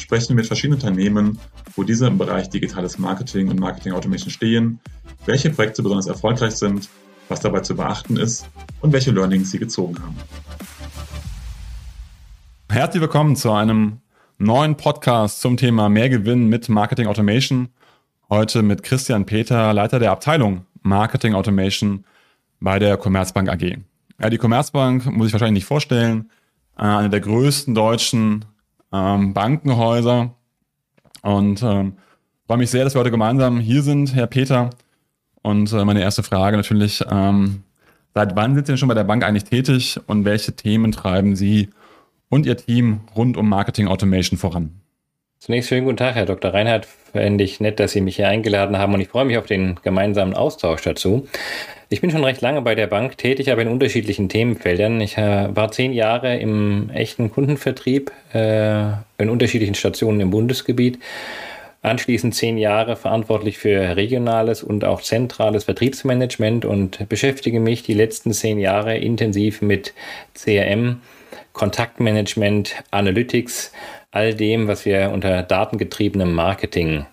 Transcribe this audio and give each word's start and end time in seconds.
sprechen 0.00 0.30
wir 0.30 0.36
mit 0.36 0.46
verschiedenen 0.46 0.80
Unternehmen, 0.80 1.38
wo 1.76 1.82
diese 1.82 2.06
im 2.06 2.18
Bereich 2.18 2.48
digitales 2.48 2.98
Marketing 2.98 3.48
und 3.48 3.60
Marketing 3.60 3.92
Automation 3.92 4.30
stehen, 4.30 4.80
welche 5.26 5.50
Projekte 5.50 5.82
besonders 5.82 6.06
erfolgreich 6.06 6.54
sind, 6.54 6.88
was 7.28 7.40
dabei 7.40 7.60
zu 7.60 7.76
beachten 7.76 8.16
ist 8.16 8.48
und 8.80 8.92
welche 8.92 9.10
Learnings 9.10 9.50
sie 9.50 9.58
gezogen 9.58 9.96
haben. 10.00 10.16
Herzlich 12.70 13.00
willkommen 13.00 13.36
zu 13.36 13.52
einem 13.52 13.98
neuen 14.38 14.76
Podcast 14.76 15.40
zum 15.40 15.56
Thema 15.56 15.88
Mehr 15.88 16.08
Gewinn 16.08 16.48
mit 16.48 16.68
Marketing 16.68 17.06
Automation. 17.06 17.68
Heute 18.30 18.62
mit 18.62 18.82
Christian 18.82 19.26
Peter, 19.26 19.72
Leiter 19.72 19.98
der 19.98 20.12
Abteilung 20.12 20.66
Marketing 20.82 21.34
Automation 21.34 22.04
bei 22.60 22.78
der 22.78 22.96
Commerzbank 22.96 23.48
AG. 23.48 23.78
Ja, 24.20 24.30
die 24.30 24.38
Commerzbank 24.38 25.06
muss 25.06 25.28
ich 25.28 25.32
wahrscheinlich 25.32 25.62
nicht 25.62 25.68
vorstellen, 25.68 26.30
äh, 26.76 26.82
eine 26.82 27.10
der 27.10 27.20
größten 27.20 27.74
deutschen 27.74 28.44
ähm, 28.92 29.34
Bankenhäuser. 29.34 30.34
Und 31.22 31.62
ähm, 31.62 31.94
freue 32.46 32.58
mich 32.58 32.70
sehr, 32.70 32.84
dass 32.84 32.94
wir 32.94 33.00
heute 33.00 33.10
gemeinsam 33.10 33.60
hier 33.60 33.82
sind, 33.82 34.14
Herr 34.14 34.26
Peter. 34.26 34.70
Und 35.42 35.72
äh, 35.72 35.84
meine 35.84 36.02
erste 36.02 36.22
Frage 36.22 36.56
natürlich, 36.56 37.04
ähm, 37.10 37.62
seit 38.14 38.36
wann 38.36 38.54
sind 38.54 38.66
Sie 38.66 38.72
denn 38.72 38.78
schon 38.78 38.88
bei 38.88 38.94
der 38.94 39.04
Bank 39.04 39.24
eigentlich 39.24 39.44
tätig 39.44 39.98
und 40.06 40.24
welche 40.24 40.52
Themen 40.52 40.92
treiben 40.92 41.36
Sie 41.36 41.70
und 42.28 42.46
Ihr 42.46 42.56
Team 42.56 43.00
rund 43.16 43.36
um 43.36 43.48
Marketing 43.48 43.88
Automation 43.88 44.38
voran? 44.38 44.80
Zunächst 45.38 45.68
schönen 45.68 45.84
guten 45.84 45.96
Tag, 45.96 46.16
Herr 46.16 46.26
Dr. 46.26 46.52
Reinhardt. 46.52 46.86
Fände 46.86 47.44
ich 47.44 47.60
nett, 47.60 47.78
dass 47.78 47.92
Sie 47.92 48.00
mich 48.00 48.16
hier 48.16 48.28
eingeladen 48.28 48.76
haben 48.76 48.92
und 48.92 49.00
ich 49.00 49.08
freue 49.08 49.24
mich 49.24 49.38
auf 49.38 49.46
den 49.46 49.76
gemeinsamen 49.82 50.34
Austausch 50.34 50.82
dazu. 50.82 51.28
Ich 51.90 52.02
bin 52.02 52.10
schon 52.10 52.22
recht 52.22 52.42
lange 52.42 52.60
bei 52.60 52.74
der 52.74 52.86
Bank 52.86 53.16
tätig, 53.16 53.50
aber 53.50 53.62
in 53.62 53.68
unterschiedlichen 53.68 54.28
Themenfeldern. 54.28 55.00
Ich 55.00 55.16
äh, 55.16 55.56
war 55.56 55.72
zehn 55.72 55.94
Jahre 55.94 56.36
im 56.36 56.90
echten 56.90 57.32
Kundenvertrieb 57.32 58.12
äh, 58.34 58.88
in 59.16 59.30
unterschiedlichen 59.30 59.74
Stationen 59.74 60.20
im 60.20 60.30
Bundesgebiet. 60.30 60.98
Anschließend 61.80 62.34
zehn 62.34 62.58
Jahre 62.58 62.96
verantwortlich 62.96 63.56
für 63.56 63.96
regionales 63.96 64.62
und 64.62 64.84
auch 64.84 65.00
zentrales 65.00 65.64
Vertriebsmanagement 65.64 66.66
und 66.66 67.08
beschäftige 67.08 67.58
mich 67.58 67.84
die 67.84 67.94
letzten 67.94 68.34
zehn 68.34 68.58
Jahre 68.58 68.98
intensiv 68.98 69.62
mit 69.62 69.94
CRM, 70.34 71.00
Kontaktmanagement, 71.54 72.74
Analytics, 72.90 73.72
all 74.10 74.34
dem, 74.34 74.68
was 74.68 74.84
wir 74.84 75.10
unter 75.10 75.42
datengetriebenem 75.42 76.34
Marketing 76.34 77.06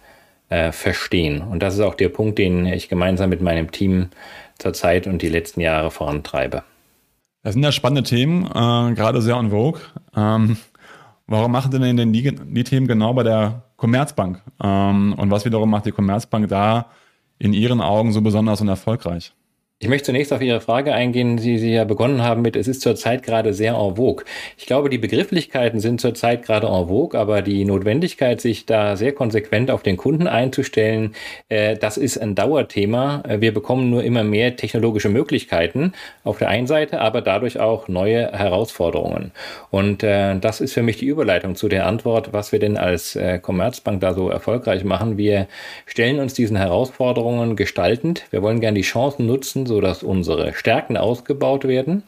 äh, 0.49 0.73
verstehen. 0.73 1.41
Und 1.41 1.63
das 1.63 1.75
ist 1.75 1.79
auch 1.79 1.95
der 1.95 2.09
Punkt, 2.09 2.39
den 2.39 2.65
ich 2.65 2.89
gemeinsam 2.89 3.29
mit 3.29 3.41
meinem 3.41 3.71
Team 3.71 4.09
zurzeit 4.57 5.07
und 5.07 5.21
die 5.21 5.29
letzten 5.29 5.61
Jahre 5.61 5.91
vorantreibe. 5.91 6.63
Das 7.43 7.53
sind 7.53 7.63
ja 7.63 7.71
spannende 7.71 8.03
Themen, 8.03 8.45
äh, 8.45 8.95
gerade 8.95 9.21
sehr 9.21 9.35
en 9.35 9.51
vogue. 9.51 9.79
Ähm, 10.15 10.57
warum 11.27 11.51
machen 11.51 11.71
Sie 11.71 11.79
denn 11.79 12.11
die, 12.11 12.35
die, 12.35 12.63
Themen 12.63 12.87
genau 12.87 13.13
bei 13.13 13.23
der 13.23 13.63
Commerzbank? 13.77 14.41
Ähm, 14.63 15.13
und 15.13 15.29
was 15.29 15.45
wiederum 15.45 15.69
macht 15.69 15.85
die 15.85 15.91
Commerzbank 15.91 16.47
da 16.47 16.87
in 17.37 17.53
Ihren 17.53 17.81
Augen 17.81 18.13
so 18.13 18.21
besonders 18.21 18.61
und 18.61 18.67
erfolgreich? 18.67 19.33
Ich 19.77 19.89
möchte 19.89 20.05
zunächst 20.05 20.31
auf 20.31 20.41
Ihre 20.41 20.61
Frage 20.61 20.93
eingehen, 20.93 21.35
die 21.35 21.57
Sie 21.57 21.73
ja 21.73 21.83
begonnen 21.83 22.23
haben 22.23 22.41
mit, 22.41 22.55
es 22.55 22.69
ist 22.69 22.79
zurzeit 22.79 23.23
gerade 23.23 23.53
sehr 23.53 23.73
en 23.73 23.97
vogue. 23.97 24.23
Ich 24.57 24.67
glaube, 24.67 24.89
die 24.89 24.97
Begrifflichkeiten 24.97 25.81
sind 25.81 25.99
zurzeit 25.99 26.43
gerade 26.43 26.67
en 26.67 26.87
vogue, 26.87 27.19
aber 27.19 27.41
die 27.41 27.65
Notwendigkeit, 27.65 28.39
sich 28.39 28.65
da 28.65 28.95
sehr 28.95 29.11
konsequent 29.11 29.69
auf 29.69 29.83
den 29.83 29.97
Kunden 29.97 30.27
einzustellen, 30.27 31.13
äh, 31.49 31.75
das 31.75 31.97
ist 31.97 32.17
ein 32.17 32.35
Dauerthema. 32.35 33.23
Wir 33.27 33.53
bekommen 33.53 33.89
nur 33.89 34.01
immer 34.05 34.23
mehr 34.23 34.55
technologische 34.55 35.09
Möglichkeiten 35.09 35.91
auf 36.23 36.37
der 36.37 36.47
einen 36.47 36.67
Seite, 36.67 37.01
aber 37.01 37.19
dadurch 37.21 37.59
auch 37.59 37.89
neue 37.89 38.31
Herausforderungen. 38.31 39.33
Und 39.71 40.03
äh, 40.03 40.39
das 40.39 40.61
ist 40.61 40.71
für 40.71 40.83
mich 40.83 40.99
die 40.99 41.07
Überleitung 41.07 41.55
zu 41.55 41.67
der 41.67 41.85
Antwort, 41.85 42.31
was 42.31 42.53
wir 42.53 42.59
denn 42.59 42.77
als 42.77 43.17
äh, 43.17 43.39
Commerzbank 43.39 43.99
da 43.99 44.13
so 44.13 44.29
erfolgreich 44.29 44.85
machen. 44.85 45.17
Wir 45.17 45.47
stellen 45.85 46.21
uns 46.21 46.33
diesen 46.33 46.55
Herausforderungen 46.55 47.57
gestaltend. 47.57 48.23
Wir 48.31 48.41
wollen 48.41 48.61
gerne 48.61 48.77
die 48.77 48.83
Chancen 48.83 49.25
nutzen, 49.25 49.64
sodass 49.65 50.03
unsere 50.03 50.53
Stärken 50.53 50.97
ausgebaut 50.97 51.67
werden. 51.67 52.03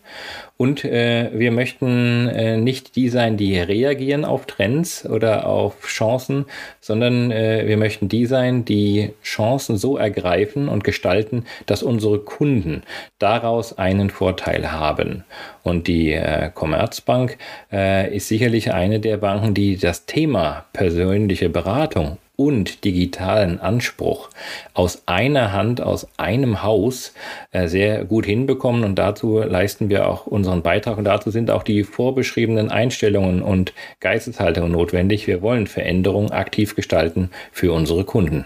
Und 0.58 0.84
äh, 0.84 1.30
wir 1.34 1.52
möchten 1.52 2.28
äh, 2.28 2.58
nicht 2.58 2.96
die 2.96 3.10
sein, 3.10 3.38
die 3.38 3.60
reagieren 3.60 4.26
auf 4.26 4.48
Trends 4.48 5.06
oder 5.06 5.46
auf 5.46 5.86
Chancen, 5.86 6.46
sondern 6.82 7.32
äh, 7.32 7.68
wir 7.68 7.78
möchten 7.78 8.10
die 8.10 8.26
sein, 8.26 8.66
die 8.66 9.14
Chancen 9.24 9.78
so 9.78 9.98
ergreifen 9.98 10.68
und 10.68 10.84
gestalten, 10.84 11.46
dass 11.68 11.84
unsere 11.84 12.20
Kunden 12.20 12.82
daraus 13.20 13.78
einen 13.78 14.10
Vorteil 14.10 14.72
haben. 14.72 15.24
Und 15.62 15.88
die 15.88 16.14
äh, 16.14 16.50
Commerzbank 16.52 17.38
äh, 17.72 18.16
ist 18.16 18.28
sicherlich 18.28 18.74
eine 18.74 19.00
der 19.00 19.18
Banken, 19.18 19.54
die 19.54 19.78
das 19.78 20.08
Thema 20.08 20.66
persönliche 20.74 21.50
Beratung 21.50 22.18
und 22.38 22.86
digitalen 22.86 23.60
Anspruch 23.60 24.30
aus 24.74 25.02
einer 25.08 25.52
Hand, 25.52 25.82
aus 25.82 26.08
einem 26.18 26.64
Haus 26.64 27.14
äh, 27.52 27.68
sehr 27.68 28.06
gut 28.06 28.26
hinbekommen. 28.26 28.84
Und 28.84 28.96
dazu 28.96 29.40
leisten 29.40 29.90
wir 29.90 30.08
auch 30.08 30.28
unseren 30.48 30.64
Beitrag. 30.64 30.98
Und 30.98 31.04
dazu 31.04 31.30
sind 31.30 31.52
auch 31.52 31.64
die 31.64 31.84
vorbeschriebenen 31.84 32.72
Einstellungen 32.72 33.42
und 33.42 33.74
Geisteshaltungen 34.00 34.72
notwendig. 34.72 35.28
Wir 35.28 35.42
wollen 35.42 35.68
Veränderungen 35.68 36.32
aktiv 36.32 36.76
gestalten 36.76 37.30
für 37.52 37.74
unsere 37.74 38.06
Kunden. 38.06 38.46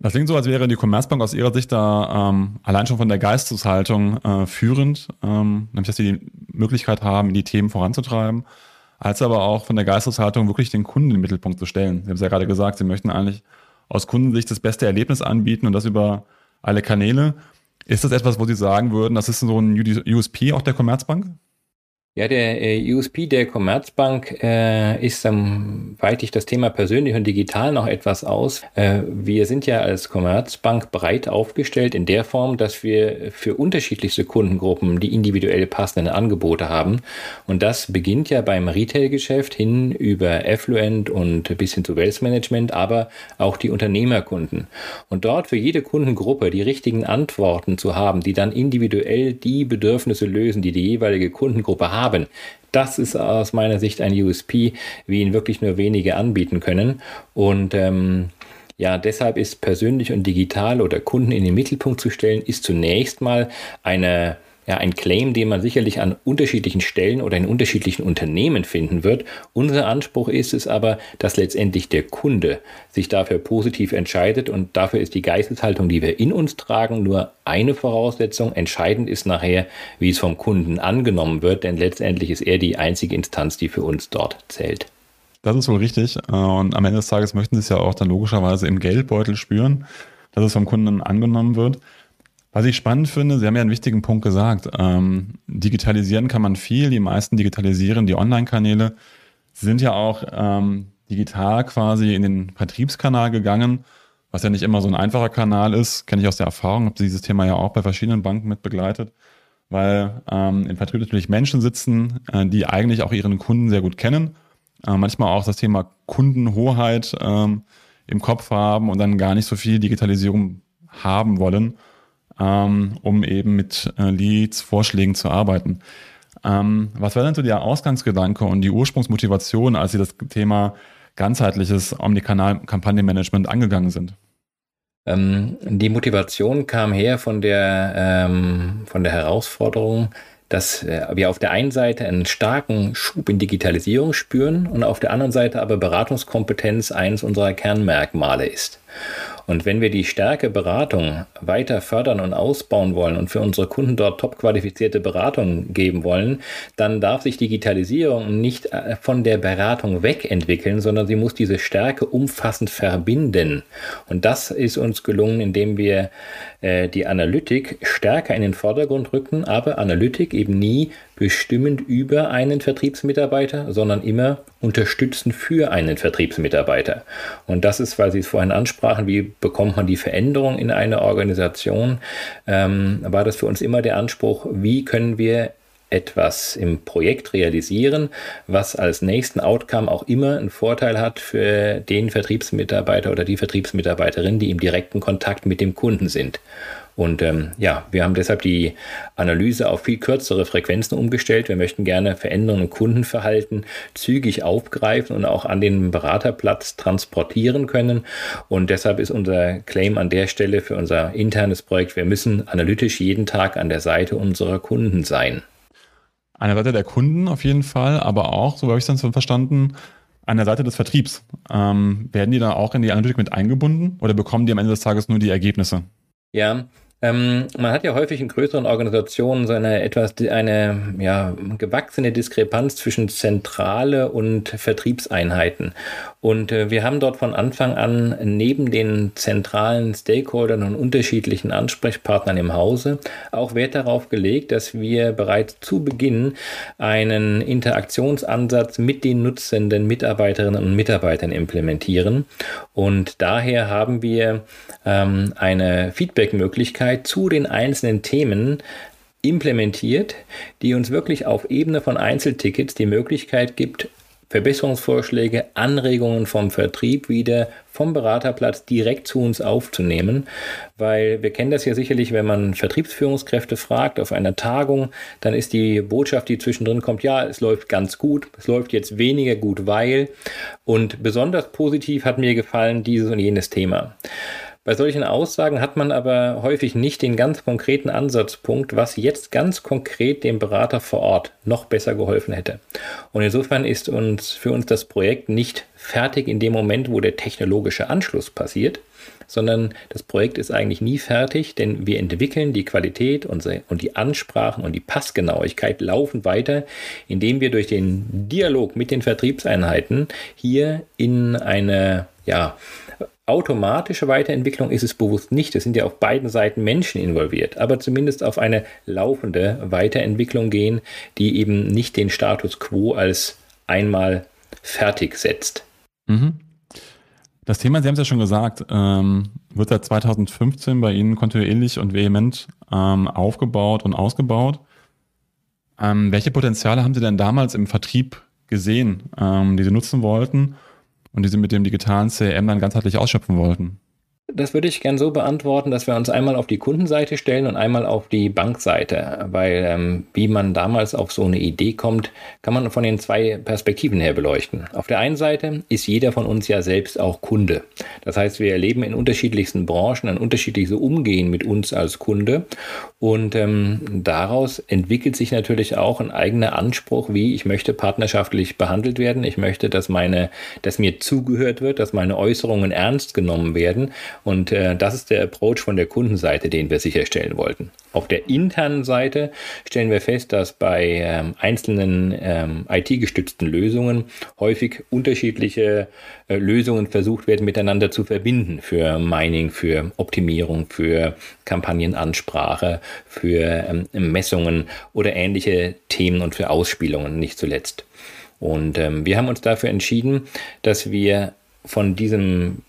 Das 0.00 0.12
klingt 0.12 0.28
so, 0.28 0.36
als 0.36 0.46
wäre 0.46 0.68
die 0.68 0.74
Commerzbank 0.74 1.22
aus 1.22 1.32
Ihrer 1.32 1.54
Sicht 1.54 1.72
da 1.72 2.30
ähm, 2.30 2.56
allein 2.62 2.86
schon 2.86 2.98
von 2.98 3.08
der 3.08 3.18
Geisteshaltung 3.18 4.18
äh, 4.18 4.46
führend, 4.46 5.08
ähm, 5.22 5.68
nämlich 5.72 5.86
dass 5.86 5.96
Sie 5.96 6.12
die 6.12 6.26
Möglichkeit 6.52 7.02
haben, 7.02 7.32
die 7.32 7.44
Themen 7.44 7.70
voranzutreiben 7.70 8.44
als 8.98 9.20
aber 9.22 9.42
auch 9.42 9.66
von 9.66 9.76
der 9.76 9.84
Geisteshaltung 9.84 10.46
wirklich 10.46 10.70
den 10.70 10.84
Kunden 10.84 11.10
in 11.10 11.16
den 11.16 11.20
Mittelpunkt 11.20 11.58
zu 11.58 11.66
stellen. 11.66 12.02
Sie 12.02 12.08
haben 12.08 12.14
es 12.14 12.22
ja 12.22 12.28
gerade 12.28 12.46
gesagt, 12.46 12.78
Sie 12.78 12.84
möchten 12.84 13.10
eigentlich 13.10 13.42
aus 13.88 14.06
Kundensicht 14.06 14.50
das 14.50 14.60
beste 14.60 14.86
Erlebnis 14.86 15.20
anbieten 15.20 15.66
und 15.66 15.74
das 15.74 15.84
über 15.84 16.24
alle 16.62 16.80
Kanäle. 16.80 17.34
Ist 17.86 18.04
das 18.04 18.12
etwas, 18.12 18.38
wo 18.38 18.46
Sie 18.46 18.54
sagen 18.54 18.92
würden, 18.92 19.14
das 19.14 19.28
ist 19.28 19.40
so 19.40 19.60
ein 19.60 19.78
USP 20.06 20.52
auch 20.52 20.62
der 20.62 20.74
Commerzbank? 20.74 21.26
Ja, 22.16 22.28
der 22.28 22.62
äh, 22.62 22.94
USP 22.94 23.26
der 23.26 23.44
Commerzbank 23.46 24.38
äh, 24.40 25.04
ist, 25.04 25.24
ähm, 25.24 25.96
weite 25.98 26.24
ich 26.24 26.30
das 26.30 26.46
Thema 26.46 26.70
persönlich 26.70 27.16
und 27.16 27.26
digital 27.26 27.72
noch 27.72 27.88
etwas 27.88 28.22
aus. 28.22 28.62
Äh, 28.76 29.00
wir 29.08 29.46
sind 29.46 29.66
ja 29.66 29.80
als 29.80 30.10
Commerzbank 30.10 30.92
breit 30.92 31.26
aufgestellt 31.26 31.92
in 31.92 32.06
der 32.06 32.22
Form, 32.22 32.56
dass 32.56 32.84
wir 32.84 33.32
für 33.32 33.56
unterschiedlichste 33.56 34.24
Kundengruppen 34.24 35.00
die 35.00 35.12
individuell 35.12 35.66
passenden 35.66 36.06
Angebote 36.06 36.68
haben. 36.68 37.00
Und 37.48 37.64
das 37.64 37.90
beginnt 37.90 38.30
ja 38.30 38.42
beim 38.42 38.68
Retail-Geschäft 38.68 39.52
hin 39.52 39.90
über 39.90 40.44
Affluent 40.46 41.10
und 41.10 41.58
bis 41.58 41.74
hin 41.74 41.82
zu 41.82 41.96
Wealth 41.96 42.22
Management, 42.22 42.72
aber 42.72 43.08
auch 43.38 43.56
die 43.56 43.70
Unternehmerkunden. 43.70 44.68
Und 45.08 45.24
dort 45.24 45.48
für 45.48 45.56
jede 45.56 45.82
Kundengruppe 45.82 46.50
die 46.50 46.62
richtigen 46.62 47.02
Antworten 47.04 47.76
zu 47.76 47.96
haben, 47.96 48.20
die 48.20 48.34
dann 48.34 48.52
individuell 48.52 49.32
die 49.32 49.64
Bedürfnisse 49.64 50.26
lösen, 50.26 50.62
die 50.62 50.70
die 50.70 50.90
jeweilige 50.90 51.30
Kundengruppe 51.30 51.90
haben, 51.90 52.03
haben. 52.04 52.26
Das 52.72 52.98
ist 52.98 53.16
aus 53.16 53.52
meiner 53.52 53.78
Sicht 53.78 54.00
ein 54.00 54.12
USP, 54.12 54.72
wie 55.06 55.22
ihn 55.22 55.32
wirklich 55.32 55.62
nur 55.62 55.76
wenige 55.76 56.16
anbieten 56.16 56.60
können. 56.60 57.00
Und 57.32 57.72
ähm, 57.72 58.30
ja, 58.76 58.98
deshalb 58.98 59.36
ist 59.36 59.60
persönlich 59.60 60.12
und 60.12 60.24
digital 60.24 60.80
oder 60.80 60.98
Kunden 60.98 61.32
in 61.32 61.44
den 61.44 61.54
Mittelpunkt 61.54 62.00
zu 62.00 62.10
stellen, 62.10 62.42
ist 62.42 62.64
zunächst 62.64 63.20
mal 63.20 63.48
eine 63.84 64.36
ja, 64.66 64.78
ein 64.78 64.94
Claim, 64.94 65.34
den 65.34 65.48
man 65.48 65.60
sicherlich 65.60 66.00
an 66.00 66.16
unterschiedlichen 66.24 66.80
Stellen 66.80 67.20
oder 67.20 67.36
in 67.36 67.46
unterschiedlichen 67.46 68.02
Unternehmen 68.02 68.64
finden 68.64 69.04
wird. 69.04 69.24
Unser 69.52 69.86
Anspruch 69.86 70.28
ist 70.28 70.54
es 70.54 70.66
aber, 70.66 70.98
dass 71.18 71.36
letztendlich 71.36 71.88
der 71.88 72.04
Kunde 72.04 72.60
sich 72.90 73.08
dafür 73.08 73.38
positiv 73.38 73.92
entscheidet 73.92 74.48
und 74.48 74.76
dafür 74.76 75.00
ist 75.00 75.14
die 75.14 75.22
Geisteshaltung, 75.22 75.88
die 75.88 76.02
wir 76.02 76.18
in 76.18 76.32
uns 76.32 76.56
tragen, 76.56 77.02
nur 77.02 77.32
eine 77.44 77.74
Voraussetzung. 77.74 78.52
Entscheidend 78.52 79.08
ist 79.08 79.26
nachher, 79.26 79.66
wie 79.98 80.10
es 80.10 80.18
vom 80.18 80.38
Kunden 80.38 80.78
angenommen 80.78 81.42
wird, 81.42 81.64
denn 81.64 81.76
letztendlich 81.76 82.30
ist 82.30 82.40
er 82.40 82.58
die 82.58 82.76
einzige 82.76 83.14
Instanz, 83.14 83.56
die 83.56 83.68
für 83.68 83.82
uns 83.82 84.08
dort 84.08 84.38
zählt. 84.48 84.86
Das 85.42 85.54
ist 85.54 85.68
wohl 85.68 85.76
richtig. 85.76 86.16
Und 86.28 86.74
am 86.74 86.84
Ende 86.84 86.96
des 86.96 87.08
Tages 87.08 87.34
möchten 87.34 87.56
Sie 87.56 87.60
es 87.60 87.68
ja 87.68 87.76
auch 87.76 87.94
dann 87.94 88.08
logischerweise 88.08 88.66
im 88.66 88.80
Geldbeutel 88.80 89.36
spüren, 89.36 89.84
dass 90.32 90.42
es 90.42 90.54
vom 90.54 90.64
Kunden 90.64 91.02
angenommen 91.02 91.54
wird. 91.54 91.78
Was 92.54 92.66
ich 92.66 92.76
spannend 92.76 93.08
finde, 93.08 93.40
Sie 93.40 93.46
haben 93.48 93.56
ja 93.56 93.62
einen 93.62 93.70
wichtigen 93.72 94.00
Punkt 94.00 94.22
gesagt. 94.22 94.68
Ähm, 94.78 95.30
digitalisieren 95.48 96.28
kann 96.28 96.40
man 96.40 96.54
viel. 96.54 96.88
Die 96.88 97.00
meisten 97.00 97.36
digitalisieren 97.36 98.06
die 98.06 98.14
Online-Kanäle. 98.14 98.94
Sind 99.52 99.80
ja 99.80 99.92
auch 99.92 100.22
ähm, 100.30 100.92
digital 101.10 101.64
quasi 101.64 102.14
in 102.14 102.22
den 102.22 102.52
Vertriebskanal 102.54 103.32
gegangen. 103.32 103.84
was 104.30 104.44
ja 104.44 104.50
nicht 104.50 104.62
immer 104.62 104.80
so 104.80 104.86
ein 104.86 104.94
einfacher 104.94 105.30
Kanal 105.30 105.74
ist, 105.74 106.06
kenne 106.06 106.22
ich 106.22 106.28
aus 106.28 106.36
der 106.36 106.46
Erfahrung, 106.46 106.84
habe 106.86 106.94
dieses 106.94 107.22
Thema 107.22 107.44
ja 107.44 107.54
auch 107.54 107.72
bei 107.72 107.82
verschiedenen 107.82 108.22
Banken 108.22 108.48
mit 108.48 108.62
begleitet, 108.62 109.12
weil 109.68 110.22
ähm, 110.30 110.66
im 110.66 110.76
Vertrieb 110.76 111.00
natürlich 111.00 111.28
Menschen 111.28 111.60
sitzen, 111.60 112.20
äh, 112.32 112.46
die 112.46 112.66
eigentlich 112.66 113.02
auch 113.02 113.12
ihren 113.12 113.38
Kunden 113.38 113.68
sehr 113.68 113.80
gut 113.80 113.96
kennen, 113.96 114.36
äh, 114.86 114.96
manchmal 114.96 115.28
auch 115.36 115.44
das 115.44 115.56
Thema 115.56 115.90
Kundenhoheit 116.06 117.16
ähm, 117.20 117.62
im 118.06 118.20
Kopf 118.20 118.50
haben 118.50 118.90
und 118.90 118.98
dann 118.98 119.18
gar 119.18 119.34
nicht 119.34 119.46
so 119.46 119.56
viel 119.56 119.80
Digitalisierung 119.80 120.60
haben 120.88 121.38
wollen, 121.38 121.74
ähm, 122.40 122.98
um 123.02 123.24
eben 123.24 123.56
mit 123.56 123.92
äh, 123.98 124.10
Leads, 124.10 124.60
Vorschlägen 124.60 125.14
zu 125.14 125.30
arbeiten. 125.30 125.80
Ähm, 126.44 126.90
was 126.94 127.16
war 127.16 127.24
denn 127.24 127.34
so 127.34 127.42
der 127.42 127.62
Ausgangsgedanke 127.62 128.44
und 128.44 128.60
die 128.60 128.70
Ursprungsmotivation, 128.70 129.76
als 129.76 129.92
Sie 129.92 129.98
das 129.98 130.16
Thema 130.28 130.74
ganzheitliches 131.16 131.98
Omnikanal-Kampagnenmanagement 131.98 133.48
angegangen 133.48 133.90
sind? 133.90 134.14
Ähm, 135.06 135.58
die 135.62 135.88
Motivation 135.88 136.66
kam 136.66 136.92
her 136.92 137.18
von 137.18 137.40
der, 137.40 137.94
ähm, 137.96 138.82
von 138.86 139.04
der 139.04 139.12
Herausforderung, 139.12 140.08
dass 140.48 140.82
äh, 140.82 141.06
wir 141.14 141.30
auf 141.30 141.38
der 141.38 141.50
einen 141.50 141.70
Seite 141.70 142.06
einen 142.06 142.26
starken 142.26 142.94
Schub 142.94 143.28
in 143.28 143.38
Digitalisierung 143.38 144.12
spüren 144.12 144.66
und 144.66 144.82
auf 144.84 145.00
der 145.00 145.10
anderen 145.10 145.32
Seite 145.32 145.60
aber 145.60 145.76
Beratungskompetenz 145.76 146.92
eines 146.92 147.22
unserer 147.22 147.52
Kernmerkmale 147.54 148.46
ist. 148.46 148.80
Und 149.46 149.66
wenn 149.66 149.80
wir 149.80 149.90
die 149.90 150.04
Stärke 150.04 150.50
Beratung 150.50 151.26
weiter 151.40 151.80
fördern 151.80 152.20
und 152.20 152.32
ausbauen 152.34 152.94
wollen 152.94 153.16
und 153.16 153.28
für 153.28 153.40
unsere 153.40 153.66
Kunden 153.66 153.96
dort 153.96 154.20
top 154.20 154.38
qualifizierte 154.38 155.00
Beratung 155.00 155.72
geben 155.72 156.04
wollen, 156.04 156.40
dann 156.76 157.00
darf 157.00 157.22
sich 157.22 157.36
Digitalisierung 157.36 158.40
nicht 158.40 158.72
äh, 158.72 158.96
von 159.00 159.24
der 159.24 159.38
Beratung 159.38 160.02
wegentwickeln, 160.02 160.80
sondern 160.80 161.06
sie 161.06 161.16
muss 161.16 161.34
diese 161.34 161.58
Stärke 161.58 162.06
umfassend 162.06 162.70
verbinden. 162.70 163.62
Und 164.08 164.24
das 164.24 164.50
ist 164.50 164.76
uns 164.76 165.02
gelungen, 165.02 165.40
indem 165.40 165.76
wir 165.76 166.10
äh, 166.60 166.88
die 166.88 167.06
Analytik 167.06 167.78
stärker 167.82 168.34
in 168.34 168.42
den 168.42 168.54
Vordergrund 168.54 169.12
rückten, 169.12 169.44
aber 169.44 169.78
Analytik 169.78 170.32
eben 170.32 170.58
nie 170.58 170.92
bestimmend 171.16 171.80
über 171.82 172.30
einen 172.30 172.60
Vertriebsmitarbeiter, 172.60 173.72
sondern 173.72 174.02
immer 174.02 174.38
unterstützend 174.64 175.34
für 175.34 175.70
einen 175.70 175.96
Vertriebsmitarbeiter. 175.96 177.04
Und 177.46 177.64
das 177.64 177.80
ist, 177.80 177.98
weil 177.98 178.10
Sie 178.10 178.20
es 178.20 178.26
vorhin 178.26 178.50
ansprachen, 178.50 179.06
wie 179.06 179.32
bekommt 179.40 179.76
man 179.76 179.86
die 179.86 179.96
Veränderung 179.96 180.58
in 180.58 180.70
eine 180.70 181.02
Organisation, 181.02 181.98
ähm, 182.46 183.00
war 183.02 183.24
das 183.24 183.36
für 183.36 183.46
uns 183.46 183.60
immer 183.60 183.82
der 183.82 183.96
Anspruch, 183.96 184.46
wie 184.50 184.84
können 184.84 185.18
wir 185.18 185.52
etwas 185.90 186.56
im 186.56 186.84
Projekt 186.84 187.32
realisieren, 187.32 188.08
was 188.46 188.74
als 188.74 189.00
nächsten 189.00 189.38
Outcome 189.38 189.90
auch 189.90 190.02
immer 190.08 190.38
einen 190.38 190.50
Vorteil 190.50 191.00
hat 191.00 191.20
für 191.20 191.80
den 191.80 192.10
Vertriebsmitarbeiter 192.10 193.12
oder 193.12 193.24
die 193.24 193.36
Vertriebsmitarbeiterin, 193.36 194.38
die 194.38 194.50
im 194.50 194.58
direkten 194.58 195.00
Kontakt 195.00 195.46
mit 195.46 195.60
dem 195.60 195.74
Kunden 195.74 196.08
sind. 196.08 196.40
Und 196.96 197.22
ähm, 197.22 197.52
ja, 197.58 197.86
wir 197.90 198.04
haben 198.04 198.14
deshalb 198.14 198.42
die 198.42 198.74
Analyse 199.16 199.68
auf 199.68 199.82
viel 199.82 199.98
kürzere 199.98 200.44
Frequenzen 200.44 200.96
umgestellt. 200.96 201.48
Wir 201.48 201.56
möchten 201.56 201.84
gerne 201.84 202.16
Veränderungen 202.16 202.64
im 202.64 202.70
Kundenverhalten 202.70 203.64
zügig 203.94 204.44
aufgreifen 204.44 205.16
und 205.16 205.24
auch 205.24 205.44
an 205.44 205.60
den 205.60 205.90
Beraterplatz 205.90 206.76
transportieren 206.76 207.66
können. 207.66 208.04
Und 208.48 208.70
deshalb 208.70 209.00
ist 209.00 209.10
unser 209.10 209.60
Claim 209.60 209.98
an 209.98 210.08
der 210.08 210.28
Stelle 210.28 210.60
für 210.60 210.76
unser 210.76 211.12
internes 211.14 211.62
Projekt, 211.62 211.96
wir 211.96 212.04
müssen 212.04 212.46
analytisch 212.46 213.00
jeden 213.00 213.26
Tag 213.26 213.56
an 213.56 213.68
der 213.68 213.80
Seite 213.80 214.16
unserer 214.16 214.60
Kunden 214.60 215.02
sein. 215.02 215.42
An 216.38 216.48
der 216.48 216.56
Seite 216.56 216.72
der 216.72 216.84
Kunden 216.84 217.28
auf 217.28 217.44
jeden 217.44 217.62
Fall, 217.62 218.00
aber 218.00 218.32
auch, 218.32 218.58
so 218.58 218.68
habe 218.68 218.78
ich 218.78 218.88
es 218.88 219.00
dann 219.00 219.12
verstanden, 219.12 219.74
an 220.26 220.36
der 220.36 220.46
Seite 220.46 220.64
des 220.64 220.76
Vertriebs. 220.76 221.24
Ähm, 221.50 222.08
werden 222.12 222.30
die 222.30 222.38
da 222.38 222.52
auch 222.52 222.74
in 222.74 222.82
die 222.82 222.92
Analytik 222.92 223.18
mit 223.18 223.32
eingebunden 223.32 223.98
oder 224.00 224.14
bekommen 224.14 224.46
die 224.46 224.52
am 224.52 224.58
Ende 224.58 224.70
des 224.70 224.80
Tages 224.80 225.08
nur 225.08 225.18
die 225.18 225.30
Ergebnisse? 225.30 225.84
Ja, 226.32 226.64
ähm, 227.04 227.48
man 227.58 227.70
hat 227.70 227.84
ja 227.84 227.94
häufig 227.94 228.22
in 228.22 228.28
größeren 228.28 228.64
Organisationen 228.64 229.46
so 229.46 229.52
eine 229.52 229.82
etwas 229.82 230.14
eine 230.18 230.94
ja, 230.98 231.34
gewachsene 231.58 232.12
Diskrepanz 232.12 232.76
zwischen 232.76 233.10
Zentrale 233.10 234.08
und 234.08 234.48
Vertriebseinheiten. 234.48 235.74
Und 236.22 236.50
äh, 236.50 236.70
wir 236.70 236.82
haben 236.82 237.00
dort 237.00 237.18
von 237.18 237.34
Anfang 237.34 237.74
an 237.74 238.16
neben 238.22 238.70
den 238.70 239.12
zentralen 239.16 239.92
Stakeholdern 239.92 240.62
und 240.62 240.76
unterschiedlichen 240.76 241.52
Ansprechpartnern 241.52 242.38
im 242.38 242.54
Hause 242.54 242.98
auch 243.32 243.54
Wert 243.54 243.74
darauf 243.74 244.08
gelegt, 244.08 244.50
dass 244.50 244.72
wir 244.72 245.12
bereits 245.12 245.60
zu 245.60 245.84
Beginn 245.84 246.32
einen 246.78 247.42
Interaktionsansatz 247.42 248.78
mit 248.78 249.04
den 249.04 249.22
nutzenden 249.22 249.86
Mitarbeiterinnen 249.86 250.64
und 250.64 250.74
Mitarbeitern 250.74 251.32
implementieren. 251.32 252.24
Und 252.72 253.20
daher 253.20 253.68
haben 253.68 254.00
wir 254.00 254.44
ähm, 254.86 255.34
eine 255.36 255.92
Feedback-Möglichkeit 255.92 256.93
zu 257.02 257.28
den 257.28 257.46
einzelnen 257.46 258.02
Themen 258.02 258.62
implementiert, 259.22 260.14
die 260.62 260.74
uns 260.74 260.90
wirklich 260.90 261.26
auf 261.26 261.50
Ebene 261.50 261.80
von 261.80 261.96
Einzeltickets 261.96 262.74
die 262.74 262.86
Möglichkeit 262.86 263.56
gibt, 263.56 263.88
Verbesserungsvorschläge, 264.34 265.44
Anregungen 265.54 266.26
vom 266.26 266.50
Vertrieb 266.50 267.08
wieder 267.08 267.48
vom 267.70 267.92
Beraterplatz 267.92 268.64
direkt 268.64 269.06
zu 269.06 269.20
uns 269.20 269.40
aufzunehmen, 269.40 270.26
weil 270.76 271.22
wir 271.22 271.32
kennen 271.32 271.52
das 271.52 271.64
ja 271.64 271.74
sicherlich, 271.74 272.12
wenn 272.12 272.26
man 272.26 272.54
Vertriebsführungskräfte 272.54 273.56
fragt 273.56 274.00
auf 274.00 274.10
einer 274.10 274.34
Tagung, 274.34 274.90
dann 275.20 275.34
ist 275.34 275.52
die 275.52 275.80
Botschaft, 275.82 276.28
die 276.28 276.38
zwischendrin 276.38 276.82
kommt, 276.82 277.04
ja, 277.04 277.24
es 277.24 277.40
läuft 277.40 277.68
ganz 277.68 277.96
gut, 277.96 278.26
es 278.36 278.48
läuft 278.48 278.72
jetzt 278.72 278.98
weniger 278.98 279.36
gut, 279.36 279.66
weil 279.66 280.08
und 280.64 281.02
besonders 281.02 281.52
positiv 281.52 282.04
hat 282.04 282.18
mir 282.18 282.34
gefallen 282.34 282.82
dieses 282.82 283.12
und 283.12 283.20
jenes 283.20 283.50
Thema. 283.50 283.94
Bei 284.66 284.74
solchen 284.74 285.04
Aussagen 285.04 285.60
hat 285.60 285.76
man 285.76 285.92
aber 285.92 286.40
häufig 286.42 286.74
nicht 286.74 287.02
den 287.02 287.16
ganz 287.16 287.44
konkreten 287.44 287.90
Ansatzpunkt, 287.90 288.74
was 288.74 288.96
jetzt 288.96 289.30
ganz 289.30 289.62
konkret 289.62 290.24
dem 290.24 290.38
Berater 290.38 290.80
vor 290.80 291.00
Ort 291.00 291.32
noch 291.44 291.66
besser 291.66 291.94
geholfen 291.94 292.32
hätte. 292.32 292.60
Und 293.12 293.20
insofern 293.20 293.66
ist 293.66 293.90
uns 293.90 294.30
für 294.30 294.52
uns 294.52 294.64
das 294.64 294.86
Projekt 294.86 295.28
nicht 295.28 295.66
fertig 295.76 296.28
in 296.28 296.40
dem 296.40 296.54
Moment, 296.54 296.90
wo 296.90 297.00
der 297.00 297.16
technologische 297.16 297.90
Anschluss 297.90 298.30
passiert, 298.30 298.80
sondern 299.26 299.74
das 299.90 300.02
Projekt 300.02 300.38
ist 300.38 300.50
eigentlich 300.50 300.80
nie 300.80 300.96
fertig, 300.96 301.54
denn 301.54 301.86
wir 301.86 301.98
entwickeln 301.98 302.54
die 302.54 302.64
Qualität 302.64 303.26
und 303.26 303.44
die 303.82 303.96
Ansprachen 303.96 304.64
und 304.64 304.72
die 304.72 304.80
Passgenauigkeit 304.80 305.82
laufen 305.82 306.24
weiter, 306.24 306.64
indem 307.06 307.42
wir 307.42 307.50
durch 307.50 307.66
den 307.66 308.06
Dialog 308.30 308.76
mit 308.76 308.90
den 308.90 309.02
Vertriebseinheiten 309.02 310.08
hier 310.36 310.84
in 310.96 311.36
eine 311.36 312.06
ja, 312.24 312.56
automatische 313.26 314.06
Weiterentwicklung 314.06 314.70
ist 314.70 314.82
es 314.82 314.94
bewusst 314.94 315.32
nicht. 315.32 315.54
Es 315.54 315.64
sind 315.64 315.76
ja 315.76 315.84
auf 315.84 315.98
beiden 315.98 316.28
Seiten 316.28 316.62
Menschen 316.62 317.00
involviert, 317.00 317.56
aber 317.56 317.80
zumindest 317.80 318.22
auf 318.22 318.38
eine 318.38 318.64
laufende 318.84 319.58
Weiterentwicklung 319.62 320.50
gehen, 320.50 320.80
die 321.16 321.38
eben 321.38 321.66
nicht 321.68 321.96
den 321.96 322.10
Status 322.10 322.58
quo 322.58 322.92
als 322.92 323.38
einmal 323.66 324.26
fertig 324.62 325.16
setzt. 325.16 325.64
Mhm. 326.06 326.34
Das 327.46 327.58
Thema, 327.58 327.82
Sie 327.82 327.88
haben 327.88 327.94
es 327.94 327.98
ja 327.98 328.04
schon 328.04 328.18
gesagt, 328.18 328.64
ähm, 328.70 329.24
wird 329.54 329.68
seit 329.68 329.84
2015 329.84 330.80
bei 330.80 330.92
Ihnen 330.92 331.14
kontinuierlich 331.14 331.78
und 331.78 331.92
vehement 331.92 332.48
ähm, 332.72 333.06
aufgebaut 333.08 333.84
und 333.84 333.94
ausgebaut. 333.94 334.60
Ähm, 335.78 336.12
welche 336.12 336.30
Potenziale 336.30 336.82
haben 336.82 336.94
Sie 336.94 337.00
denn 337.00 337.18
damals 337.18 337.54
im 337.54 337.66
Vertrieb 337.66 338.22
gesehen, 338.46 339.04
ähm, 339.18 339.56
die 339.56 339.64
Sie 339.64 339.70
nutzen 339.70 340.02
wollten? 340.02 340.56
Und 341.14 341.22
die 341.22 341.28
sie 341.30 341.38
mit 341.38 341.52
dem 341.52 341.64
digitalen 341.64 342.10
CRM 342.10 342.46
dann 342.46 342.58
ganzheitlich 342.58 342.98
ausschöpfen 342.98 343.38
wollten. 343.38 343.80
Das 344.32 344.54
würde 344.54 344.68
ich 344.68 344.80
gern 344.80 344.96
so 344.96 345.10
beantworten, 345.10 345.70
dass 345.70 345.86
wir 345.86 345.94
uns 345.94 346.08
einmal 346.08 346.34
auf 346.34 346.46
die 346.46 346.56
Kundenseite 346.56 347.18
stellen 347.18 347.46
und 347.46 347.56
einmal 347.56 347.84
auf 347.84 348.08
die 348.08 348.30
Bankseite, 348.30 349.28
weil 349.30 349.66
ähm, 349.68 350.06
wie 350.14 350.28
man 350.28 350.54
damals 350.54 350.94
auf 350.94 351.12
so 351.12 351.24
eine 351.24 351.38
Idee 351.38 351.74
kommt, 351.74 352.10
kann 352.40 352.54
man 352.54 352.70
von 352.70 352.84
den 352.84 352.98
zwei 352.98 353.36
Perspektiven 353.36 354.00
her 354.00 354.14
beleuchten. 354.14 354.64
Auf 354.72 354.86
der 354.86 354.98
einen 354.98 355.16
Seite 355.16 355.62
ist 355.68 355.86
jeder 355.86 356.10
von 356.10 356.24
uns 356.24 356.48
ja 356.48 356.62
selbst 356.62 356.98
auch 356.98 357.20
Kunde. 357.20 357.64
Das 358.02 358.16
heißt, 358.16 358.40
wir 358.40 358.52
erleben 358.52 358.82
in 358.82 358.94
unterschiedlichsten 358.94 359.66
Branchen 359.66 360.08
ein 360.08 360.16
unterschiedliches 360.16 360.72
Umgehen 360.72 361.28
mit 361.28 361.44
uns 361.44 361.74
als 361.74 361.98
Kunde 361.98 362.46
und 363.00 363.34
ähm, 363.34 363.82
daraus 363.92 364.58
entwickelt 364.58 365.16
sich 365.16 365.32
natürlich 365.32 365.76
auch 365.76 366.00
ein 366.00 366.10
eigener 366.10 366.58
Anspruch, 366.58 367.10
wie 367.12 367.34
ich 367.34 367.44
möchte 367.44 367.74
partnerschaftlich 367.74 368.56
behandelt 368.56 368.98
werden. 368.98 369.22
Ich 369.22 369.36
möchte, 369.36 369.68
dass 369.68 369.90
meine, 369.90 370.30
dass 370.62 370.78
mir 370.78 370.98
zugehört 370.98 371.60
wird, 371.60 371.78
dass 371.78 371.92
meine 371.92 372.16
Äußerungen 372.16 372.70
ernst 372.70 373.12
genommen 373.12 373.54
werden 373.54 373.92
und 374.24 374.50
äh, 374.52 374.74
das 374.74 374.94
ist 374.94 375.10
der 375.10 375.22
Approach 375.22 375.58
von 375.58 375.76
der 375.76 375.86
Kundenseite, 375.86 376.48
den 376.48 376.70
wir 376.70 376.80
sicherstellen 376.80 377.36
wollten. 377.36 377.70
Auf 377.92 378.08
der 378.08 378.28
internen 378.28 378.82
Seite 378.82 379.30
stellen 379.68 379.90
wir 379.90 380.00
fest, 380.00 380.32
dass 380.32 380.54
bei 380.54 381.02
ähm, 381.04 381.34
einzelnen 381.38 382.14
ähm, 382.18 382.66
IT-gestützten 382.68 383.46
Lösungen 383.46 384.06
häufig 384.40 384.82
unterschiedliche 384.90 385.88
äh, 386.28 386.36
Lösungen 386.36 386.88
versucht 386.88 387.26
werden, 387.26 387.44
miteinander 387.44 387.90
zu 387.90 388.04
verbinden 388.04 388.60
für 388.60 388.98
Mining, 388.98 389.50
für 389.50 389.92
Optimierung, 389.96 390.66
für 390.70 391.14
Kampagnenansprache, 391.44 392.80
für 393.06 393.42
ähm, 393.68 393.88
Messungen 393.92 394.66
oder 394.92 395.14
ähnliche 395.14 395.74
Themen 395.88 396.22
und 396.22 396.34
für 396.34 396.50
Ausspielungen 396.50 397.18
nicht 397.18 397.38
zuletzt. 397.38 397.84
Und 398.40 398.78
ähm, 398.78 399.06
wir 399.06 399.16
haben 399.16 399.28
uns 399.28 399.40
dafür 399.40 399.70
entschieden, 399.70 400.22
dass 400.62 400.90
wir 400.90 401.34
von 401.64 401.94
diesem 401.94 402.62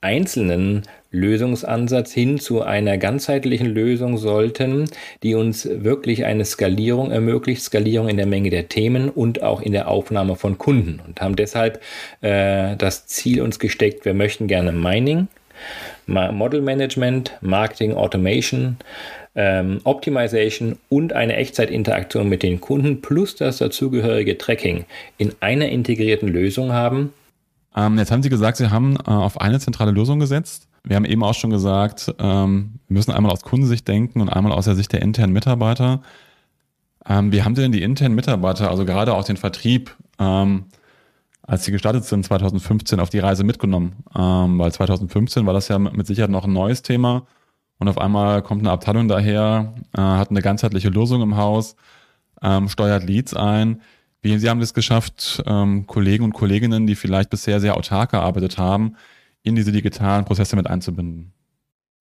einzelnen 0.00 0.82
Lösungsansatz 1.12 2.12
hin 2.12 2.40
zu 2.40 2.62
einer 2.62 2.98
ganzheitlichen 2.98 3.68
Lösung 3.68 4.18
sollten, 4.18 4.86
die 5.22 5.34
uns 5.34 5.68
wirklich 5.70 6.24
eine 6.24 6.44
Skalierung 6.44 7.10
ermöglicht, 7.10 7.62
Skalierung 7.62 8.08
in 8.08 8.16
der 8.16 8.26
Menge 8.26 8.50
der 8.50 8.68
Themen 8.68 9.08
und 9.08 9.42
auch 9.42 9.60
in 9.60 9.72
der 9.72 9.88
Aufnahme 9.88 10.36
von 10.36 10.58
Kunden 10.58 11.00
und 11.06 11.20
haben 11.20 11.36
deshalb 11.36 11.80
äh, 12.22 12.76
das 12.76 13.06
Ziel 13.06 13.42
uns 13.42 13.58
gesteckt, 13.58 14.04
wir 14.04 14.14
möchten 14.14 14.46
gerne 14.46 14.72
Mining, 14.72 15.28
Model 16.06 16.62
Management, 16.62 17.38
Marketing 17.40 17.94
Automation, 17.94 18.78
ähm, 19.34 19.80
Optimization 19.84 20.78
und 20.88 21.12
eine 21.12 21.36
Echtzeitinteraktion 21.36 22.28
mit 22.28 22.42
den 22.42 22.60
Kunden 22.60 23.00
plus 23.00 23.36
das 23.36 23.58
dazugehörige 23.58 24.36
Tracking 24.36 24.84
in 25.18 25.32
einer 25.40 25.68
integrierten 25.68 26.28
Lösung 26.28 26.72
haben. 26.72 27.12
Ähm, 27.74 27.98
jetzt 27.98 28.10
haben 28.10 28.22
Sie 28.22 28.28
gesagt, 28.28 28.58
Sie 28.58 28.70
haben 28.70 28.96
äh, 28.96 29.10
auf 29.10 29.40
eine 29.40 29.58
zentrale 29.60 29.92
Lösung 29.92 30.20
gesetzt. 30.20 30.68
Wir 30.84 30.96
haben 30.96 31.04
eben 31.04 31.22
auch 31.22 31.34
schon 31.34 31.50
gesagt, 31.50 32.12
ähm, 32.18 32.80
wir 32.88 32.94
müssen 32.94 33.12
einmal 33.12 33.32
aus 33.32 33.42
Kundensicht 33.42 33.86
denken 33.86 34.20
und 34.20 34.28
einmal 34.28 34.52
aus 34.52 34.64
der 34.64 34.74
Sicht 34.74 34.92
der 34.92 35.02
internen 35.02 35.32
Mitarbeiter. 35.32 36.02
Ähm, 37.06 37.32
wie 37.32 37.42
haben 37.42 37.54
denn 37.54 37.72
die 37.72 37.82
internen 37.82 38.14
Mitarbeiter, 38.14 38.70
also 38.70 38.84
gerade 38.84 39.14
auch 39.14 39.24
den 39.24 39.36
Vertrieb, 39.36 39.96
ähm, 40.18 40.66
als 41.42 41.64
Sie 41.64 41.72
gestartet 41.72 42.04
sind 42.04 42.24
2015 42.24 43.00
auf 43.00 43.10
die 43.10 43.18
Reise 43.18 43.44
mitgenommen? 43.44 44.04
Weil 44.12 44.72
2015 44.72 45.44
war 45.44 45.54
das 45.54 45.68
ja 45.68 45.78
mit 45.78 46.06
Sicherheit 46.06 46.30
noch 46.30 46.44
ein 46.44 46.52
neues 46.52 46.82
Thema 46.82 47.26
und 47.78 47.88
auf 47.88 47.98
einmal 47.98 48.42
kommt 48.42 48.62
eine 48.62 48.70
Abteilung 48.70 49.08
daher, 49.08 49.74
äh, 49.96 50.00
hat 50.00 50.30
eine 50.30 50.40
ganzheitliche 50.40 50.88
Lösung 50.88 51.22
im 51.22 51.36
Haus, 51.36 51.76
steuert 52.66 53.04
Leads 53.04 53.34
ein. 53.34 53.82
Wie 54.20 54.36
Sie 54.36 54.50
haben 54.50 54.60
es 54.60 54.74
geschafft, 54.74 55.40
Kollegen 55.86 56.24
und 56.24 56.32
Kolleginnen, 56.32 56.88
die 56.88 56.96
vielleicht 56.96 57.30
bisher 57.30 57.60
sehr 57.60 57.76
autark 57.76 58.10
gearbeitet 58.10 58.58
haben, 58.58 58.96
in 59.42 59.54
diese 59.54 59.72
digitalen 59.72 60.24
Prozesse 60.24 60.56
mit 60.56 60.68
einzubinden? 60.68 61.32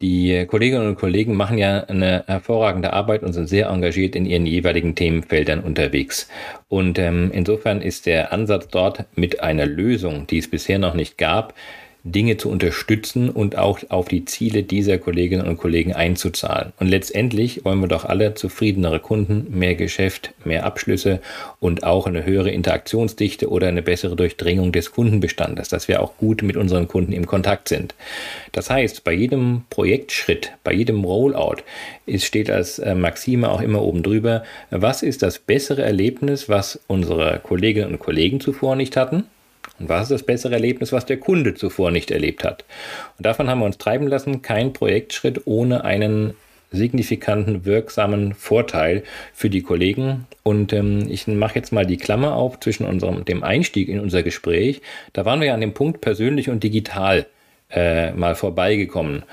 Die 0.02 0.48
Kolleginnen 0.48 0.88
und 0.88 0.96
Kollegen 0.96 1.36
machen 1.36 1.60
ja 1.60 1.84
eine 1.84 2.24
hervorragende 2.26 2.92
Arbeit 2.92 3.22
und 3.22 3.34
sind 3.34 3.48
sehr 3.48 3.68
engagiert 3.68 4.16
in 4.16 4.26
ihren 4.26 4.48
jeweiligen 4.48 4.96
Themenfeldern 4.96 5.60
unterwegs. 5.60 6.28
Und 6.70 6.98
ähm, 6.98 7.30
insofern 7.32 7.84
ist 7.84 8.08
der 8.08 8.34
Ansatz 8.34 8.68
dort 8.70 9.06
mit 9.16 9.42
einer 9.42 9.68
Lösung, 9.68 10.26
die 10.26 10.40
es 10.40 10.50
bisher 10.50 10.80
noch 10.80 10.96
nicht 10.96 11.20
gab, 11.20 11.54
Dinge 12.04 12.38
zu 12.38 12.50
unterstützen 12.50 13.30
und 13.30 13.58
auch 13.58 13.80
auf 13.90 14.08
die 14.08 14.26
Ziele 14.26 14.64
dieser 14.64 14.98
Kolleginnen 14.98 15.48
und 15.48 15.58
Kollegen 15.58 15.94
einzuzahlen. 15.94 16.74
Und 16.80 16.88
letztendlich 16.88 17.64
wollen 17.64 17.80
wir 17.80 17.88
doch 17.88 18.06
alle 18.06 18.34
zufriedenere 18.34 19.00
Kunden, 19.00 19.48
mehr 19.52 19.76
Geschäft, 19.76 20.34
mehr 20.44 20.66
Abschlüsse 20.66 21.20
und 21.60 21.84
auch 21.84 22.08
eine 22.08 22.26
höhere 22.26 22.50
Interaktionsdichte 22.50 23.50
oder 23.50 23.68
eine 23.68 23.84
bessere 23.84 24.16
Durchdringung 24.16 24.72
des 24.72 24.92
Kundenbestandes, 24.92 25.70
dass 25.70 25.88
wir 25.88 26.02
auch 26.02 26.18
gut 26.18 26.42
mit 26.42 26.58
unseren 26.58 26.88
Kunden 26.88 27.12
im 27.12 27.28
Kontakt 27.28 27.70
sind. 27.70 27.94
Das 28.52 28.72
heißt, 28.72 29.04
bei 29.04 29.14
jedem 29.14 29.64
Projektschritt, 29.70 30.54
bei 30.64 30.74
jedem 30.74 31.04
Rollout 31.04 31.58
ist, 32.08 32.26
steht 32.26 32.50
als 32.50 32.80
äh, 32.80 32.96
Maxime 32.96 33.50
auch 33.50 33.62
immer 33.62 33.82
oben 33.82 34.02
drüber, 34.02 34.44
was 34.72 35.04
ist 35.04 35.22
das 35.22 35.38
bessere 35.38 35.84
Erlebnis, 35.84 36.50
was 36.50 36.80
unsere 36.88 37.40
Kolleginnen 37.44 37.92
und 37.92 38.00
Kollegen 38.00 38.40
zuvor 38.40 38.76
nicht 38.76 38.98
hatten? 38.98 39.26
Und 39.80 39.90
was 39.90 40.04
ist 40.04 40.12
das 40.12 40.24
bessere 40.24 40.54
Erlebnis, 40.54 40.92
was 40.92 41.06
der 41.06 41.18
Kunde 41.18 41.56
zuvor 41.56 41.92
nicht 41.92 42.12
erlebt 42.12 42.44
hat? 42.44 42.66
Und 43.18 43.26
davon 43.26 43.50
haben 43.50 43.60
wir 43.60 43.66
uns 43.66 43.78
treiben 43.78 44.08
lassen, 44.08 44.42
kein 44.42 44.74
Projektschritt 44.74 45.42
ohne 45.46 45.84
einen 45.84 46.36
signifikanten, 46.72 47.66
wirksamen 47.66 48.34
Vorteil 48.34 49.04
für 49.34 49.50
die 49.50 49.62
Kollegen. 49.62 50.28
Und 50.44 50.72
ähm, 50.74 51.08
ich 51.10 51.28
mache 51.28 51.56
jetzt 51.56 51.72
mal 51.72 51.86
die 51.86 51.98
Klammer 51.98 52.36
auf 52.36 52.60
zwischen 52.60 52.86
unserem, 52.86 53.26
dem 53.26 53.44
Einstieg 53.44 53.90
in 53.90 54.00
unser 54.00 54.24
Gespräch. 54.24 54.82
Da 55.14 55.26
waren 55.26 55.42
wir 55.42 55.48
ja 55.48 55.54
an 55.54 55.62
dem 55.62 55.74
Punkt 55.74 56.02
persönlich 56.02 56.50
und 56.50 56.64
digital 56.64 57.26
äh, 57.70 58.12
mal 58.12 58.36
vorbeigekommen. 58.36 59.24